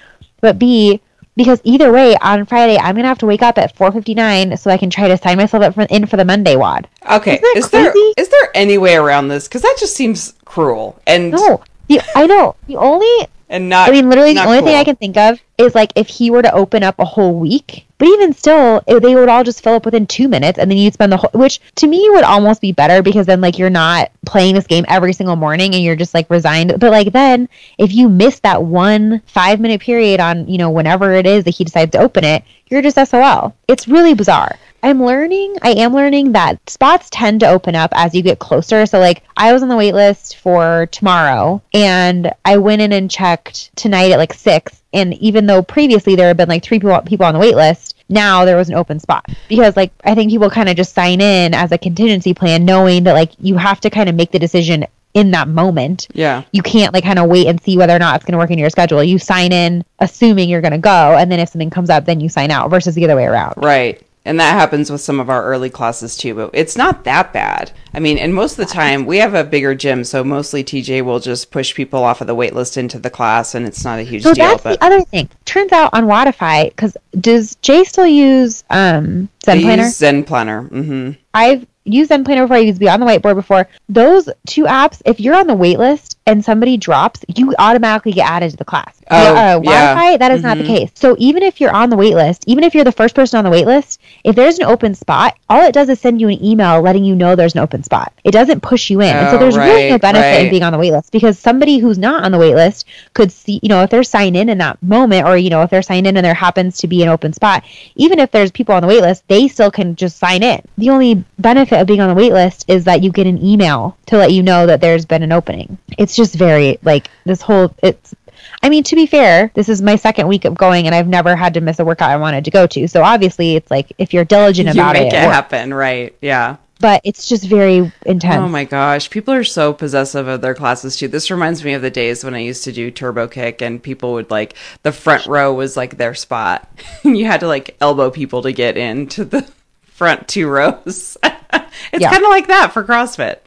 But 0.40 0.58
B 0.58 1.02
because 1.36 1.60
either 1.64 1.92
way, 1.92 2.16
on 2.16 2.46
Friday 2.46 2.76
I'm 2.78 2.94
gonna 2.94 3.08
have 3.08 3.18
to 3.18 3.26
wake 3.26 3.42
up 3.42 3.58
at 3.58 3.76
4:59 3.76 4.58
so 4.58 4.70
I 4.70 4.76
can 4.76 4.90
try 4.90 5.08
to 5.08 5.16
sign 5.16 5.36
myself 5.36 5.62
up 5.62 5.74
for, 5.74 5.82
in 5.82 6.06
for 6.06 6.16
the 6.16 6.24
Monday 6.24 6.56
WOD. 6.56 6.88
Okay. 7.10 7.40
Is 7.56 7.70
there 7.70 7.90
crazy? 7.90 8.14
is 8.16 8.28
there 8.28 8.50
any 8.54 8.78
way 8.78 8.96
around 8.96 9.28
this? 9.28 9.48
Because 9.48 9.62
that 9.62 9.76
just 9.78 9.96
seems 9.96 10.34
cruel 10.44 11.00
and 11.06 11.32
No, 11.32 11.62
the, 11.88 12.00
I 12.14 12.26
know. 12.26 12.56
The 12.66 12.76
only, 12.76 13.28
and 13.48 13.68
not. 13.68 13.88
I 13.88 13.92
mean, 13.92 14.08
literally, 14.08 14.34
the 14.34 14.44
only 14.44 14.60
thing. 14.60 14.76
I 14.76 14.84
can 14.84 14.96
think 14.96 15.16
of 15.16 15.40
is 15.58 15.74
like 15.74 15.92
if 15.94 16.08
he 16.08 16.30
were 16.30 16.42
to 16.42 16.52
open 16.52 16.82
up 16.82 16.98
a 16.98 17.04
whole 17.04 17.38
week. 17.38 17.86
But 17.96 18.08
even 18.08 18.32
still, 18.32 18.82
they 18.86 19.14
would 19.14 19.28
all 19.28 19.44
just 19.44 19.62
fill 19.62 19.74
up 19.74 19.84
within 19.84 20.06
two 20.06 20.28
minutes, 20.28 20.58
and 20.58 20.70
then 20.70 20.78
you'd 20.78 20.94
spend 20.94 21.12
the 21.12 21.16
whole. 21.16 21.30
Which 21.32 21.60
to 21.76 21.86
me 21.86 22.08
would 22.10 22.24
almost 22.24 22.60
be 22.60 22.72
better 22.72 23.02
because 23.02 23.26
then 23.26 23.40
like 23.40 23.58
you're 23.58 23.70
not 23.70 24.10
playing 24.26 24.54
this 24.54 24.66
game 24.66 24.84
every 24.88 25.12
single 25.12 25.36
morning, 25.36 25.74
and 25.74 25.82
you're 25.82 25.96
just 25.96 26.12
like 26.12 26.28
resigned. 26.28 26.78
But 26.80 26.90
like 26.90 27.12
then, 27.12 27.48
if 27.78 27.94
you 27.94 28.08
miss 28.08 28.40
that 28.40 28.64
one 28.64 29.22
five 29.26 29.60
minute 29.60 29.80
period 29.80 30.20
on 30.20 30.48
you 30.48 30.58
know 30.58 30.70
whenever 30.70 31.12
it 31.12 31.26
is 31.26 31.44
that 31.44 31.54
he 31.54 31.64
decides 31.64 31.92
to 31.92 31.98
open 31.98 32.24
it, 32.24 32.42
you're 32.66 32.82
just 32.82 32.98
SOL. 33.10 33.54
It's 33.68 33.86
really 33.86 34.14
bizarre. 34.14 34.56
I'm 34.84 35.02
learning, 35.02 35.56
I 35.62 35.70
am 35.70 35.94
learning 35.94 36.32
that 36.32 36.68
spots 36.68 37.08
tend 37.10 37.40
to 37.40 37.48
open 37.48 37.74
up 37.74 37.90
as 37.94 38.14
you 38.14 38.20
get 38.20 38.38
closer. 38.38 38.84
So, 38.84 38.98
like, 38.98 39.22
I 39.34 39.54
was 39.54 39.62
on 39.62 39.70
the 39.70 39.76
wait 39.78 39.94
list 39.94 40.36
for 40.36 40.86
tomorrow 40.92 41.62
and 41.72 42.30
I 42.44 42.58
went 42.58 42.82
in 42.82 42.92
and 42.92 43.10
checked 43.10 43.74
tonight 43.76 44.12
at 44.12 44.18
like 44.18 44.34
six. 44.34 44.82
And 44.94 45.14
even 45.14 45.46
though 45.46 45.62
previously 45.62 46.14
there 46.16 46.28
had 46.28 46.36
been 46.36 46.48
like 46.48 46.62
three 46.62 46.78
people, 46.78 46.98
people 47.02 47.26
on 47.26 47.34
the 47.34 47.40
wait 47.40 47.56
list, 47.56 47.96
now 48.08 48.44
there 48.44 48.56
was 48.56 48.68
an 48.68 48.74
open 48.74 49.00
spot 49.00 49.26
because, 49.48 49.76
like, 49.76 49.92
I 50.04 50.14
think 50.14 50.30
people 50.30 50.48
kind 50.50 50.68
of 50.68 50.76
just 50.76 50.94
sign 50.94 51.20
in 51.20 51.52
as 51.54 51.72
a 51.72 51.78
contingency 51.78 52.32
plan, 52.34 52.64
knowing 52.64 53.04
that, 53.04 53.12
like, 53.14 53.32
you 53.40 53.56
have 53.56 53.80
to 53.80 53.90
kind 53.90 54.08
of 54.08 54.14
make 54.14 54.30
the 54.30 54.38
decision 54.38 54.86
in 55.14 55.30
that 55.30 55.46
moment 55.46 56.08
Yeah. 56.12 56.42
you 56.50 56.60
can't 56.60 56.92
like 56.92 57.04
kind 57.04 57.20
of 57.20 57.28
wait 57.30 57.46
and 57.46 57.62
see 57.62 57.78
whether 57.78 57.94
or 57.94 58.00
not 58.00 58.16
it's 58.16 58.24
going 58.24 58.32
to 58.32 58.38
work 58.38 58.50
in 58.50 58.58
your 58.58 58.68
schedule. 58.68 59.02
You 59.02 59.20
sign 59.20 59.52
in 59.52 59.84
assuming 60.00 60.48
you're 60.48 60.60
going 60.60 60.72
to 60.72 60.78
go, 60.78 61.16
and 61.16 61.30
then 61.30 61.38
if 61.38 61.50
something 61.50 61.70
comes 61.70 61.88
up, 61.88 62.04
then 62.04 62.18
you 62.18 62.28
sign 62.28 62.50
out 62.50 62.68
versus 62.68 62.96
the 62.96 63.04
other 63.04 63.14
way 63.14 63.24
around. 63.24 63.54
Right. 63.58 64.03
And 64.26 64.40
that 64.40 64.54
happens 64.54 64.90
with 64.90 65.02
some 65.02 65.20
of 65.20 65.28
our 65.28 65.44
early 65.44 65.68
classes 65.68 66.16
too, 66.16 66.34
but 66.34 66.50
it's 66.54 66.76
not 66.78 67.04
that 67.04 67.32
bad. 67.34 67.72
I 67.92 68.00
mean, 68.00 68.16
and 68.16 68.34
most 68.34 68.58
of 68.58 68.66
the 68.66 68.72
time 68.72 69.04
we 69.04 69.18
have 69.18 69.34
a 69.34 69.44
bigger 69.44 69.74
gym, 69.74 70.02
so 70.02 70.24
mostly 70.24 70.64
TJ 70.64 71.02
will 71.04 71.20
just 71.20 71.50
push 71.50 71.74
people 71.74 72.02
off 72.02 72.22
of 72.22 72.26
the 72.26 72.34
wait 72.34 72.54
list 72.54 72.78
into 72.78 72.98
the 72.98 73.10
class 73.10 73.54
and 73.54 73.66
it's 73.66 73.84
not 73.84 73.98
a 73.98 74.02
huge 74.02 74.22
So 74.22 74.32
deal. 74.32 74.46
that's 74.46 74.62
But 74.62 74.80
the 74.80 74.86
other 74.86 75.02
thing. 75.02 75.28
Turns 75.44 75.72
out 75.72 75.90
on 75.92 76.04
Wodify, 76.06 76.70
because 76.70 76.96
does 77.20 77.56
Jay 77.56 77.84
still 77.84 78.06
use 78.06 78.64
um, 78.70 79.28
Zen 79.44 79.60
Planner? 79.60 79.82
use 79.82 79.96
Zen 79.96 80.24
Planner. 80.24 80.62
Mm-hmm. 80.70 81.10
I've 81.34 81.66
used 81.84 82.08
Zen 82.08 82.24
Planner 82.24 82.42
before. 82.44 82.56
I 82.56 82.60
used 82.60 82.80
Beyond 82.80 83.02
the 83.02 83.06
Whiteboard 83.06 83.34
before. 83.34 83.68
Those 83.90 84.30
two 84.46 84.64
apps, 84.64 85.02
if 85.04 85.20
you're 85.20 85.34
on 85.34 85.46
the 85.46 85.54
wait 85.54 85.78
list 85.78 86.16
and 86.26 86.42
somebody 86.42 86.78
drops, 86.78 87.20
you 87.36 87.54
automatically 87.58 88.12
get 88.12 88.26
added 88.30 88.52
to 88.52 88.56
the 88.56 88.64
class. 88.64 88.93
Oh, 89.10 89.34
uh, 89.34 89.60
yeah. 89.62 89.94
Wodify, 89.94 90.18
that 90.18 90.32
is 90.32 90.42
not 90.42 90.58
the 90.58 90.64
case. 90.64 90.90
So 90.94 91.14
even 91.18 91.42
if 91.42 91.60
you're 91.60 91.72
on 91.74 91.90
the 91.90 91.96
wait 91.96 92.14
list, 92.14 92.44
even 92.46 92.64
if 92.64 92.74
you're 92.74 92.84
the 92.84 92.92
first 92.92 93.14
person 93.14 93.38
on 93.38 93.44
the 93.44 93.50
wait 93.50 93.66
list, 93.66 94.00
if 94.24 94.34
there's 94.34 94.58
an 94.58 94.64
open 94.64 94.94
spot, 94.94 95.36
all 95.48 95.62
it 95.64 95.72
does 95.72 95.88
is 95.88 96.00
send 96.00 96.20
you 96.20 96.28
an 96.28 96.42
email 96.44 96.80
letting 96.80 97.04
you 97.04 97.14
know 97.14 97.36
there's 97.36 97.54
an 97.54 97.60
open 97.60 97.82
spot. 97.82 98.12
It 98.24 98.30
doesn't 98.32 98.60
push 98.62 98.90
you 98.90 99.00
in. 99.00 99.14
Oh, 99.14 99.20
and 99.20 99.28
so 99.30 99.36
Oh, 99.36 99.38
there's 99.38 99.56
really 99.56 99.84
no 99.84 99.94
right, 99.94 100.00
benefit 100.00 100.40
in 100.40 100.48
being 100.48 100.62
on 100.62 100.72
the 100.72 100.78
wait 100.78 100.92
list 100.92 101.12
because 101.12 101.38
somebody 101.38 101.78
who's 101.78 101.98
not 101.98 102.24
on 102.24 102.32
the 102.32 102.38
wait 102.38 102.54
list 102.54 102.86
could 103.12 103.30
see, 103.30 103.60
you 103.62 103.68
know, 103.68 103.82
if 103.82 103.90
they're 103.90 104.02
signed 104.04 104.36
in 104.36 104.48
in 104.48 104.58
that 104.58 104.82
moment 104.82 105.26
or, 105.26 105.36
you 105.36 105.50
know, 105.50 105.62
if 105.62 105.70
they're 105.70 105.82
signed 105.82 106.06
in 106.06 106.16
and 106.16 106.24
there 106.24 106.34
happens 106.34 106.78
to 106.78 106.88
be 106.88 107.02
an 107.02 107.08
open 107.08 107.32
spot, 107.32 107.64
even 107.96 108.18
if 108.18 108.30
there's 108.30 108.50
people 108.50 108.74
on 108.74 108.82
the 108.82 108.88
wait 108.88 109.02
list, 109.02 109.26
they 109.28 109.48
still 109.48 109.70
can 109.70 109.96
just 109.96 110.18
sign 110.18 110.42
in. 110.42 110.60
The 110.78 110.90
only 110.90 111.24
benefit 111.38 111.80
of 111.80 111.86
being 111.86 112.00
on 112.00 112.08
the 112.08 112.14
wait 112.14 112.32
list 112.32 112.64
is 112.68 112.84
that 112.84 113.02
you 113.02 113.10
get 113.12 113.26
an 113.26 113.44
email 113.44 113.96
to 114.06 114.16
let 114.18 114.32
you 114.32 114.42
know 114.42 114.66
that 114.66 114.80
there's 114.80 115.04
been 115.04 115.22
an 115.22 115.32
opening. 115.32 115.78
It's 115.98 116.16
just 116.16 116.34
very, 116.34 116.78
like, 116.82 117.08
this 117.24 117.42
whole, 117.42 117.74
it's, 117.82 118.14
I 118.62 118.68
mean, 118.70 118.82
to 118.84 118.96
be 118.96 119.06
fair, 119.06 119.50
this 119.54 119.68
is 119.68 119.82
my 119.82 119.96
second 119.96 120.28
week 120.28 120.44
of 120.44 120.54
going, 120.54 120.86
and 120.86 120.94
I've 120.94 121.08
never 121.08 121.36
had 121.36 121.54
to 121.54 121.60
miss 121.60 121.78
a 121.78 121.84
workout 121.84 122.10
I 122.10 122.16
wanted 122.16 122.44
to 122.46 122.50
go 122.50 122.66
to. 122.68 122.88
So 122.88 123.02
obviously, 123.02 123.56
it's 123.56 123.70
like 123.70 123.92
if 123.98 124.12
you're 124.14 124.24
diligent 124.24 124.66
You 124.68 124.72
about 124.74 124.94
make 124.94 125.12
it, 125.12 125.16
it, 125.16 125.24
it 125.24 125.30
happen, 125.30 125.72
right? 125.74 126.14
Yeah. 126.20 126.56
but 126.80 127.00
it's 127.04 127.28
just 127.28 127.44
very 127.46 127.92
intense. 128.04 128.36
Oh 128.36 128.48
my 128.48 128.64
gosh, 128.64 129.08
people 129.10 129.32
are 129.34 129.44
so 129.44 129.72
possessive 129.72 130.28
of 130.28 130.40
their 130.40 130.54
classes 130.54 130.96
too. 130.96 131.08
This 131.08 131.30
reminds 131.30 131.64
me 131.64 131.72
of 131.74 131.82
the 131.82 131.90
days 131.90 132.24
when 132.24 132.34
I 132.34 132.40
used 132.40 132.64
to 132.64 132.72
do 132.72 132.90
turbo 132.90 133.28
kick 133.28 133.62
and 133.62 133.82
people 133.82 134.12
would 134.14 134.30
like 134.30 134.54
the 134.82 134.92
front 134.92 135.26
row 135.26 135.52
was 135.54 135.76
like 135.76 135.96
their 135.96 136.14
spot. 136.14 136.68
you 137.04 137.24
had 137.26 137.40
to 137.40 137.46
like 137.46 137.76
elbow 137.80 138.10
people 138.10 138.42
to 138.42 138.52
get 138.52 138.76
into 138.76 139.24
the 139.24 139.42
front 139.82 140.26
two 140.28 140.48
rows. 140.48 141.16
it's 141.24 142.00
Yeah. 142.02 142.10
kind 142.10 142.24
of 142.24 142.30
like 142.30 142.48
that 142.48 142.72
for 142.72 142.82
CrossFit. 142.84 143.38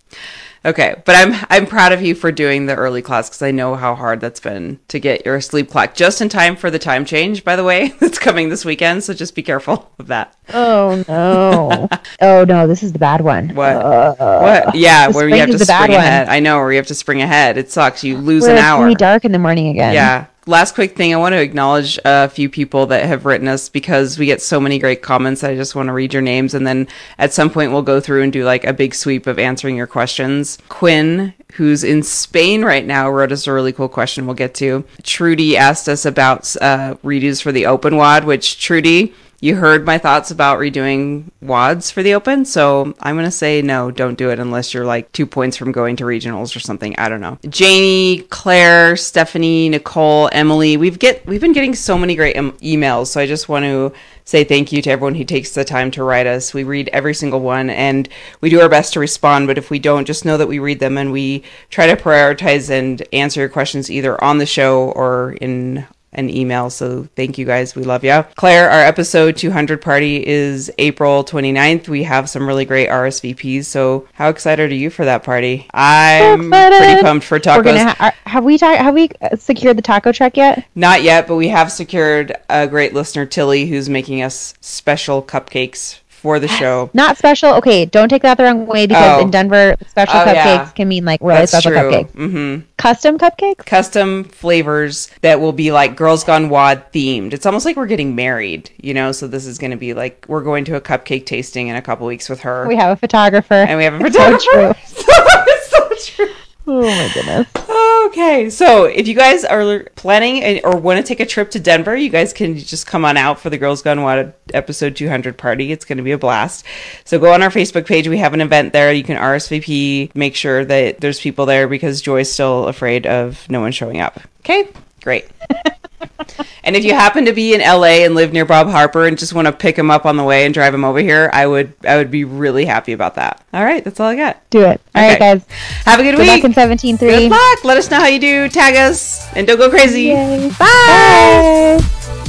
Okay, 0.68 1.02
but 1.06 1.16
I'm 1.16 1.46
I'm 1.50 1.66
proud 1.66 1.94
of 1.94 2.02
you 2.02 2.14
for 2.14 2.30
doing 2.30 2.66
the 2.66 2.76
early 2.76 3.02
class 3.02 3.30
because 3.30 3.42
I 3.42 3.52
know 3.52 3.76
how 3.76 3.96
hard 3.96 4.20
that's 4.20 4.42
been 4.42 4.80
to 4.90 5.00
get 5.00 5.26
your 5.26 5.40
sleep 5.40 5.70
clock 5.70 5.96
just 5.96 6.20
in 6.20 6.28
time 6.28 6.58
for 6.58 6.70
the 6.70 6.78
time 6.78 7.06
change. 7.06 7.46
By 7.46 7.56
the 7.56 7.64
way, 7.64 7.94
that's 8.02 8.20
coming 8.20 8.50
this 8.50 8.66
weekend, 8.66 9.06
so 9.06 9.14
just 9.14 9.34
be 9.34 9.44
careful 9.44 9.90
of 10.00 10.08
that. 10.08 10.36
Oh 10.54 11.06
no! 11.08 11.88
oh 12.22 12.44
no! 12.44 12.68
This 12.68 12.84
is 12.84 12.92
the 12.92 13.00
bad 13.00 13.22
one. 13.22 13.56
What? 13.56 13.78
Uh, 13.78 14.16
what? 14.18 14.76
Yeah, 14.76 15.08
where 15.08 15.30
you 15.30 15.38
have 15.38 15.48
to 15.48 15.56
is 15.56 15.62
the 15.62 15.66
bad 15.68 15.84
spring 15.86 15.98
one. 15.98 16.06
ahead. 16.06 16.28
I 16.28 16.42
know 16.42 16.58
where 16.58 16.72
you 16.74 16.78
have 16.78 16.88
to 16.88 16.96
spring 16.96 17.22
ahead. 17.22 17.58
It 17.58 17.72
sucks. 17.72 18.04
You 18.04 18.18
lose 18.18 18.44
Where 18.44 18.52
an 18.52 18.58
it's 18.58 18.66
hour. 18.66 18.80
gonna 18.82 18.92
be 18.92 18.96
dark 18.96 19.24
in 19.24 19.32
the 19.32 19.40
morning 19.40 19.70
again. 19.70 19.94
Yeah. 19.94 20.26
Last 20.48 20.76
quick 20.76 20.96
thing, 20.96 21.14
I 21.14 21.18
want 21.18 21.34
to 21.34 21.42
acknowledge 21.42 22.00
a 22.06 22.30
few 22.30 22.50
people 22.50 22.86
that 22.86 23.06
have 23.06 23.26
written 23.26 23.50
us 23.50 23.68
because 23.68 24.18
we 24.18 24.26
get 24.28 24.42
so 24.42 24.62
many 24.62 24.80
great 24.80 25.02
comments. 25.02 25.44
I 25.44 25.56
just 25.56 25.76
want 25.76 25.88
to 25.88 25.94
read 25.94 26.14
your 26.14 26.22
names, 26.22 26.54
and 26.54 26.66
then 26.66 26.88
at 27.18 27.34
some 27.34 27.50
point 27.50 27.74
we'll 27.74 27.82
go 27.82 28.00
through 28.00 28.24
and 28.24 28.32
do 28.32 28.46
like 28.46 28.64
a 28.64 28.72
big 28.72 28.96
sweep 28.96 29.28
of 29.28 29.40
answering 29.40 29.76
your 29.76 29.88
questions. 29.88 30.58
Quinn, 30.70 31.34
who's 31.56 31.84
in 31.84 32.02
Spain 32.02 32.64
right 32.64 32.86
now, 32.86 33.10
wrote 33.10 33.34
us 33.34 33.46
a 33.46 33.52
really 33.52 33.74
cool 33.74 33.90
question. 33.90 34.26
We'll 34.26 34.36
get 34.36 34.56
to. 34.56 34.86
Trudy 35.04 35.58
asked 35.58 35.90
us 35.90 36.06
about 36.06 36.56
uh, 36.62 36.96
redos 37.04 37.42
for 37.42 37.52
the 37.52 37.66
open 37.66 37.98
WOD, 37.98 38.24
which 38.24 38.58
Trudy. 38.64 39.14
You 39.40 39.56
heard 39.56 39.86
my 39.86 40.00
thoughts 40.00 40.32
about 40.32 40.58
redoing 40.58 41.26
WODs 41.44 41.92
for 41.92 42.02
the 42.02 42.16
open, 42.16 42.44
so 42.44 42.96
I'm 43.02 43.16
gonna 43.16 43.30
say 43.30 43.62
no, 43.62 43.92
don't 43.92 44.18
do 44.18 44.32
it 44.32 44.40
unless 44.40 44.74
you're 44.74 44.86
like 44.86 45.12
two 45.12 45.28
points 45.28 45.56
from 45.56 45.72
going 45.72 45.96
to 45.98 46.06
regionals 46.06 46.56
or 46.56 46.60
something. 46.60 46.98
I 46.98 47.08
don't 47.08 47.22
know. 47.22 47.38
Janie, 47.48 48.24
Claire, 48.30 48.96
Stephanie, 48.96 49.70
Nicole, 49.70 50.30
Emily, 50.32 50.76
we've 50.76 50.98
get 50.98 51.24
we've 51.28 51.40
been 51.40 51.54
getting 51.54 51.76
so 51.76 52.00
many 52.00 52.16
great 52.16 52.36
em- 52.36 52.54
emails, 52.54 53.08
so 53.08 53.22
I 53.22 53.28
just 53.28 53.48
want 53.48 53.66
to 53.66 53.94
say 54.26 54.44
thank 54.44 54.72
you 54.72 54.82
to 54.82 54.90
everyone 54.90 55.14
who 55.14 55.24
takes 55.24 55.52
the 55.52 55.64
time 55.64 55.92
to 55.92 56.04
write 56.04 56.26
us. 56.26 56.54
We 56.54 56.64
read 56.64 56.90
every 56.92 57.14
single 57.14 57.40
one 57.40 57.70
and 57.70 58.10
we 58.42 58.50
do 58.50 58.60
our 58.60 58.68
best 58.68 58.94
to 58.94 59.00
respond, 59.00 59.46
but 59.46 59.60
if 59.60 59.70
we 59.70 59.78
don't, 59.78 60.06
just 60.06 60.26
know 60.26 60.38
that 60.38 60.48
we 60.48 60.58
read 60.58 60.80
them 60.80 60.98
and 60.98 61.12
we 61.12 61.44
try 61.70 61.86
to 61.86 61.96
prioritize 61.96 62.72
and 62.72 63.04
answer 63.14 63.40
your 63.42 63.50
questions 63.50 63.92
either 63.92 64.22
on 64.22 64.40
the 64.40 64.48
show 64.48 64.90
or 64.92 65.34
in 65.40 65.86
an 66.18 66.30
email. 66.30 66.70
So 66.70 67.08
thank 67.16 67.38
you 67.38 67.46
guys. 67.46 67.76
We 67.76 67.84
love 67.84 68.04
you. 68.04 68.26
Claire, 68.36 68.70
our 68.70 68.82
episode 68.82 69.38
200 69.38 69.82
party 69.82 70.26
is 70.26 70.72
April 70.78 71.24
29th. 71.24 71.88
We 71.88 72.04
have 72.04 72.30
some 72.30 72.46
really 72.46 72.66
great 72.66 72.90
RSVPs. 72.90 73.66
So 73.66 74.08
how 74.14 74.30
excited 74.30 74.72
are 74.72 74.76
you 74.76 74.90
for 74.90 75.06
that 75.06 75.24
party? 75.24 75.68
I'm 75.74 76.48
excited. 76.48 76.78
pretty 76.78 77.02
pumped 77.02 77.26
for 77.26 77.40
tacos. 77.40 77.78
Ha- 77.78 78.14
have 78.26 78.44
we 78.44 78.58
ta- 78.58 78.78
have 78.78 78.94
we 78.94 79.10
uh, 79.22 79.36
secured 79.38 79.78
the 79.78 79.82
taco 79.82 80.12
truck 80.12 80.36
yet? 80.36 80.68
Not 80.76 81.04
yet, 81.04 81.28
but 81.28 81.36
we 81.36 81.48
have 81.48 81.72
secured 81.72 82.36
a 82.50 82.68
great 82.68 82.94
listener, 82.94 83.26
Tilly, 83.26 83.68
who's 83.68 83.88
making 83.88 84.22
us 84.22 84.56
special 84.60 85.22
cupcakes 85.22 86.00
for 86.28 86.40
the 86.40 86.48
show. 86.50 86.90
Not 86.94 87.16
special. 87.18 87.54
Okay, 87.54 87.86
don't 87.86 88.10
take 88.10 88.22
that 88.24 88.36
the 88.36 88.44
wrong 88.44 88.66
way 88.66 88.86
because 88.86 89.18
Oh. 89.18 89.22
in 89.22 89.32
Denver, 89.32 89.78
special 89.88 90.20
Oh, 90.20 90.26
cupcakes 90.26 90.34
yeah. 90.36 90.70
can 90.76 90.90
mean 90.90 91.06
like 91.06 91.22
really 91.22 91.48
special 91.48 91.72
cupcakes. 91.72 92.12
hmm 92.12 92.60
Custom 92.78 93.18
cupcakes. 93.18 93.66
Custom 93.66 94.26
flavors 94.26 95.10
that 95.22 95.40
will 95.40 95.54
be 95.54 95.72
like 95.72 95.96
Girls 95.96 96.26
Gone 96.26 96.50
WOD 96.50 96.84
themed. 96.94 97.32
It's 97.32 97.46
almost 97.46 97.66
like 97.66 97.78
we're 97.78 97.88
getting 97.88 98.14
married, 98.14 98.70
you 98.78 98.94
know? 98.94 99.14
So 99.14 99.26
this 99.28 99.46
is 99.46 99.58
going 99.58 99.72
to 99.72 99.78
be 99.78 99.94
like 99.94 100.26
we're 100.28 100.44
going 100.44 100.66
to 100.66 100.76
a 100.76 100.82
cupcake 100.82 101.26
tasting 101.26 101.70
in 101.70 101.78
a 101.78 101.82
couple 101.82 102.06
weeks 102.06 102.28
with 102.28 102.42
her. 102.42 102.68
We 102.68 102.76
have 102.76 102.92
a 102.92 102.98
photographer. 103.00 103.54
and 103.54 103.78
we 103.78 103.86
have 103.86 103.94
a 103.94 104.06
It's 104.06 104.16
so 104.18 104.38
photographer. 104.38 104.80
true. 104.84 105.96
so 105.96 106.26
true. 106.26 106.34
Oh 106.70 106.82
my 106.82 107.12
goodness. 107.14 107.48
Okay, 108.08 108.50
so 108.50 108.86
if 108.86 109.08
you 109.08 109.14
guys 109.14 109.46
are 109.46 109.84
planning 109.96 110.44
eh, 110.44 110.60
or 110.64 110.78
want 110.78 110.98
to 110.98 111.04
take 111.04 111.22
a 111.22 111.26
trip 111.26 111.52
to 111.52 111.60
Denver, 111.60 111.96
you 111.96 112.10
guys 112.10 112.34
can 112.34 112.58
just 112.58 112.86
come 112.86 113.06
on 113.06 113.16
out 113.16 113.40
for 113.40 113.50
the 113.50 113.58
Girls 113.58 113.82
Gone 113.82 114.02
WOD 114.02 114.34
episode 114.54 114.96
200 114.96 115.38
party. 115.38 115.72
It's 115.72 115.86
going 115.86 115.98
to 115.98 116.04
be 116.04 116.12
a 116.12 116.18
blast. 116.18 116.66
So 117.06 117.20
go 117.20 117.32
on 117.32 117.42
our 117.42 117.50
Facebook 117.50 117.86
page. 117.86 118.08
We 118.08 118.18
have 118.18 118.34
an 118.34 118.42
event 118.42 118.74
there. 118.74 118.92
You 118.92 119.04
can 119.04 119.18
RSVP. 119.18 120.14
Make 120.14 120.36
sure 120.36 120.66
that 120.66 121.00
there's 121.00 121.20
people 121.20 121.46
there 121.46 121.70
because 121.70 122.02
Joy's 122.02 122.32
still 122.32 122.68
afraid 122.68 123.08
of 123.08 123.50
no 123.50 123.62
one 123.62 123.72
showing 123.72 124.02
up. 124.02 124.20
Okay, 124.40 124.70
great. 125.02 125.28
and 126.64 126.76
if 126.76 126.84
you 126.86 126.94
happen 126.94 127.26
to 127.26 127.34
be 127.34 127.54
in 127.54 127.62
LA 127.62 128.04
and 128.06 128.14
live 128.16 128.32
near 128.34 128.46
Bob 128.46 128.68
Harper 128.70 129.06
and 129.08 129.18
just 129.18 129.34
want 129.34 129.48
to 129.48 129.52
pick 129.52 129.78
him 129.78 129.90
up 129.90 130.06
on 130.06 130.16
the 130.18 130.24
way 130.24 130.46
and 130.46 130.54
drive 130.54 130.74
him 130.74 130.84
over 130.84 131.00
here, 131.00 131.30
I 131.34 131.48
would 131.48 131.74
I 131.88 131.98
would 131.98 132.12
be 132.12 132.24
really 132.24 132.66
happy 132.66 132.94
about 132.94 133.16
that. 133.16 133.44
All 133.54 133.64
right, 133.64 133.84
that's 133.84 134.00
all 134.00 134.08
I 134.08 134.16
got. 134.16 134.48
Do 134.50 134.62
it. 134.62 134.82
All 134.96 135.02
right, 135.02 135.12
Okay. 135.16 135.20
guys. 135.20 135.46
Have 135.86 136.00
a 136.00 136.04
good, 136.04 136.12
Good 136.16 136.20
week. 136.22 136.28
luck 136.30 136.44
in 136.44 136.54
seventeen 136.54 136.98
Good 136.98 137.30
luck. 137.32 137.64
Let 137.64 137.78
us 137.78 137.90
know 137.90 137.98
how 138.00 138.08
you 138.08 138.20
do. 138.20 138.50
Tag 138.50 138.76
us 138.76 139.28
and 139.36 139.48
don't 139.48 139.58
go 139.58 139.70
crazy. 139.70 140.04
Yay. 140.04 140.50
Bye. 140.60 141.80
Bye. 141.80 142.24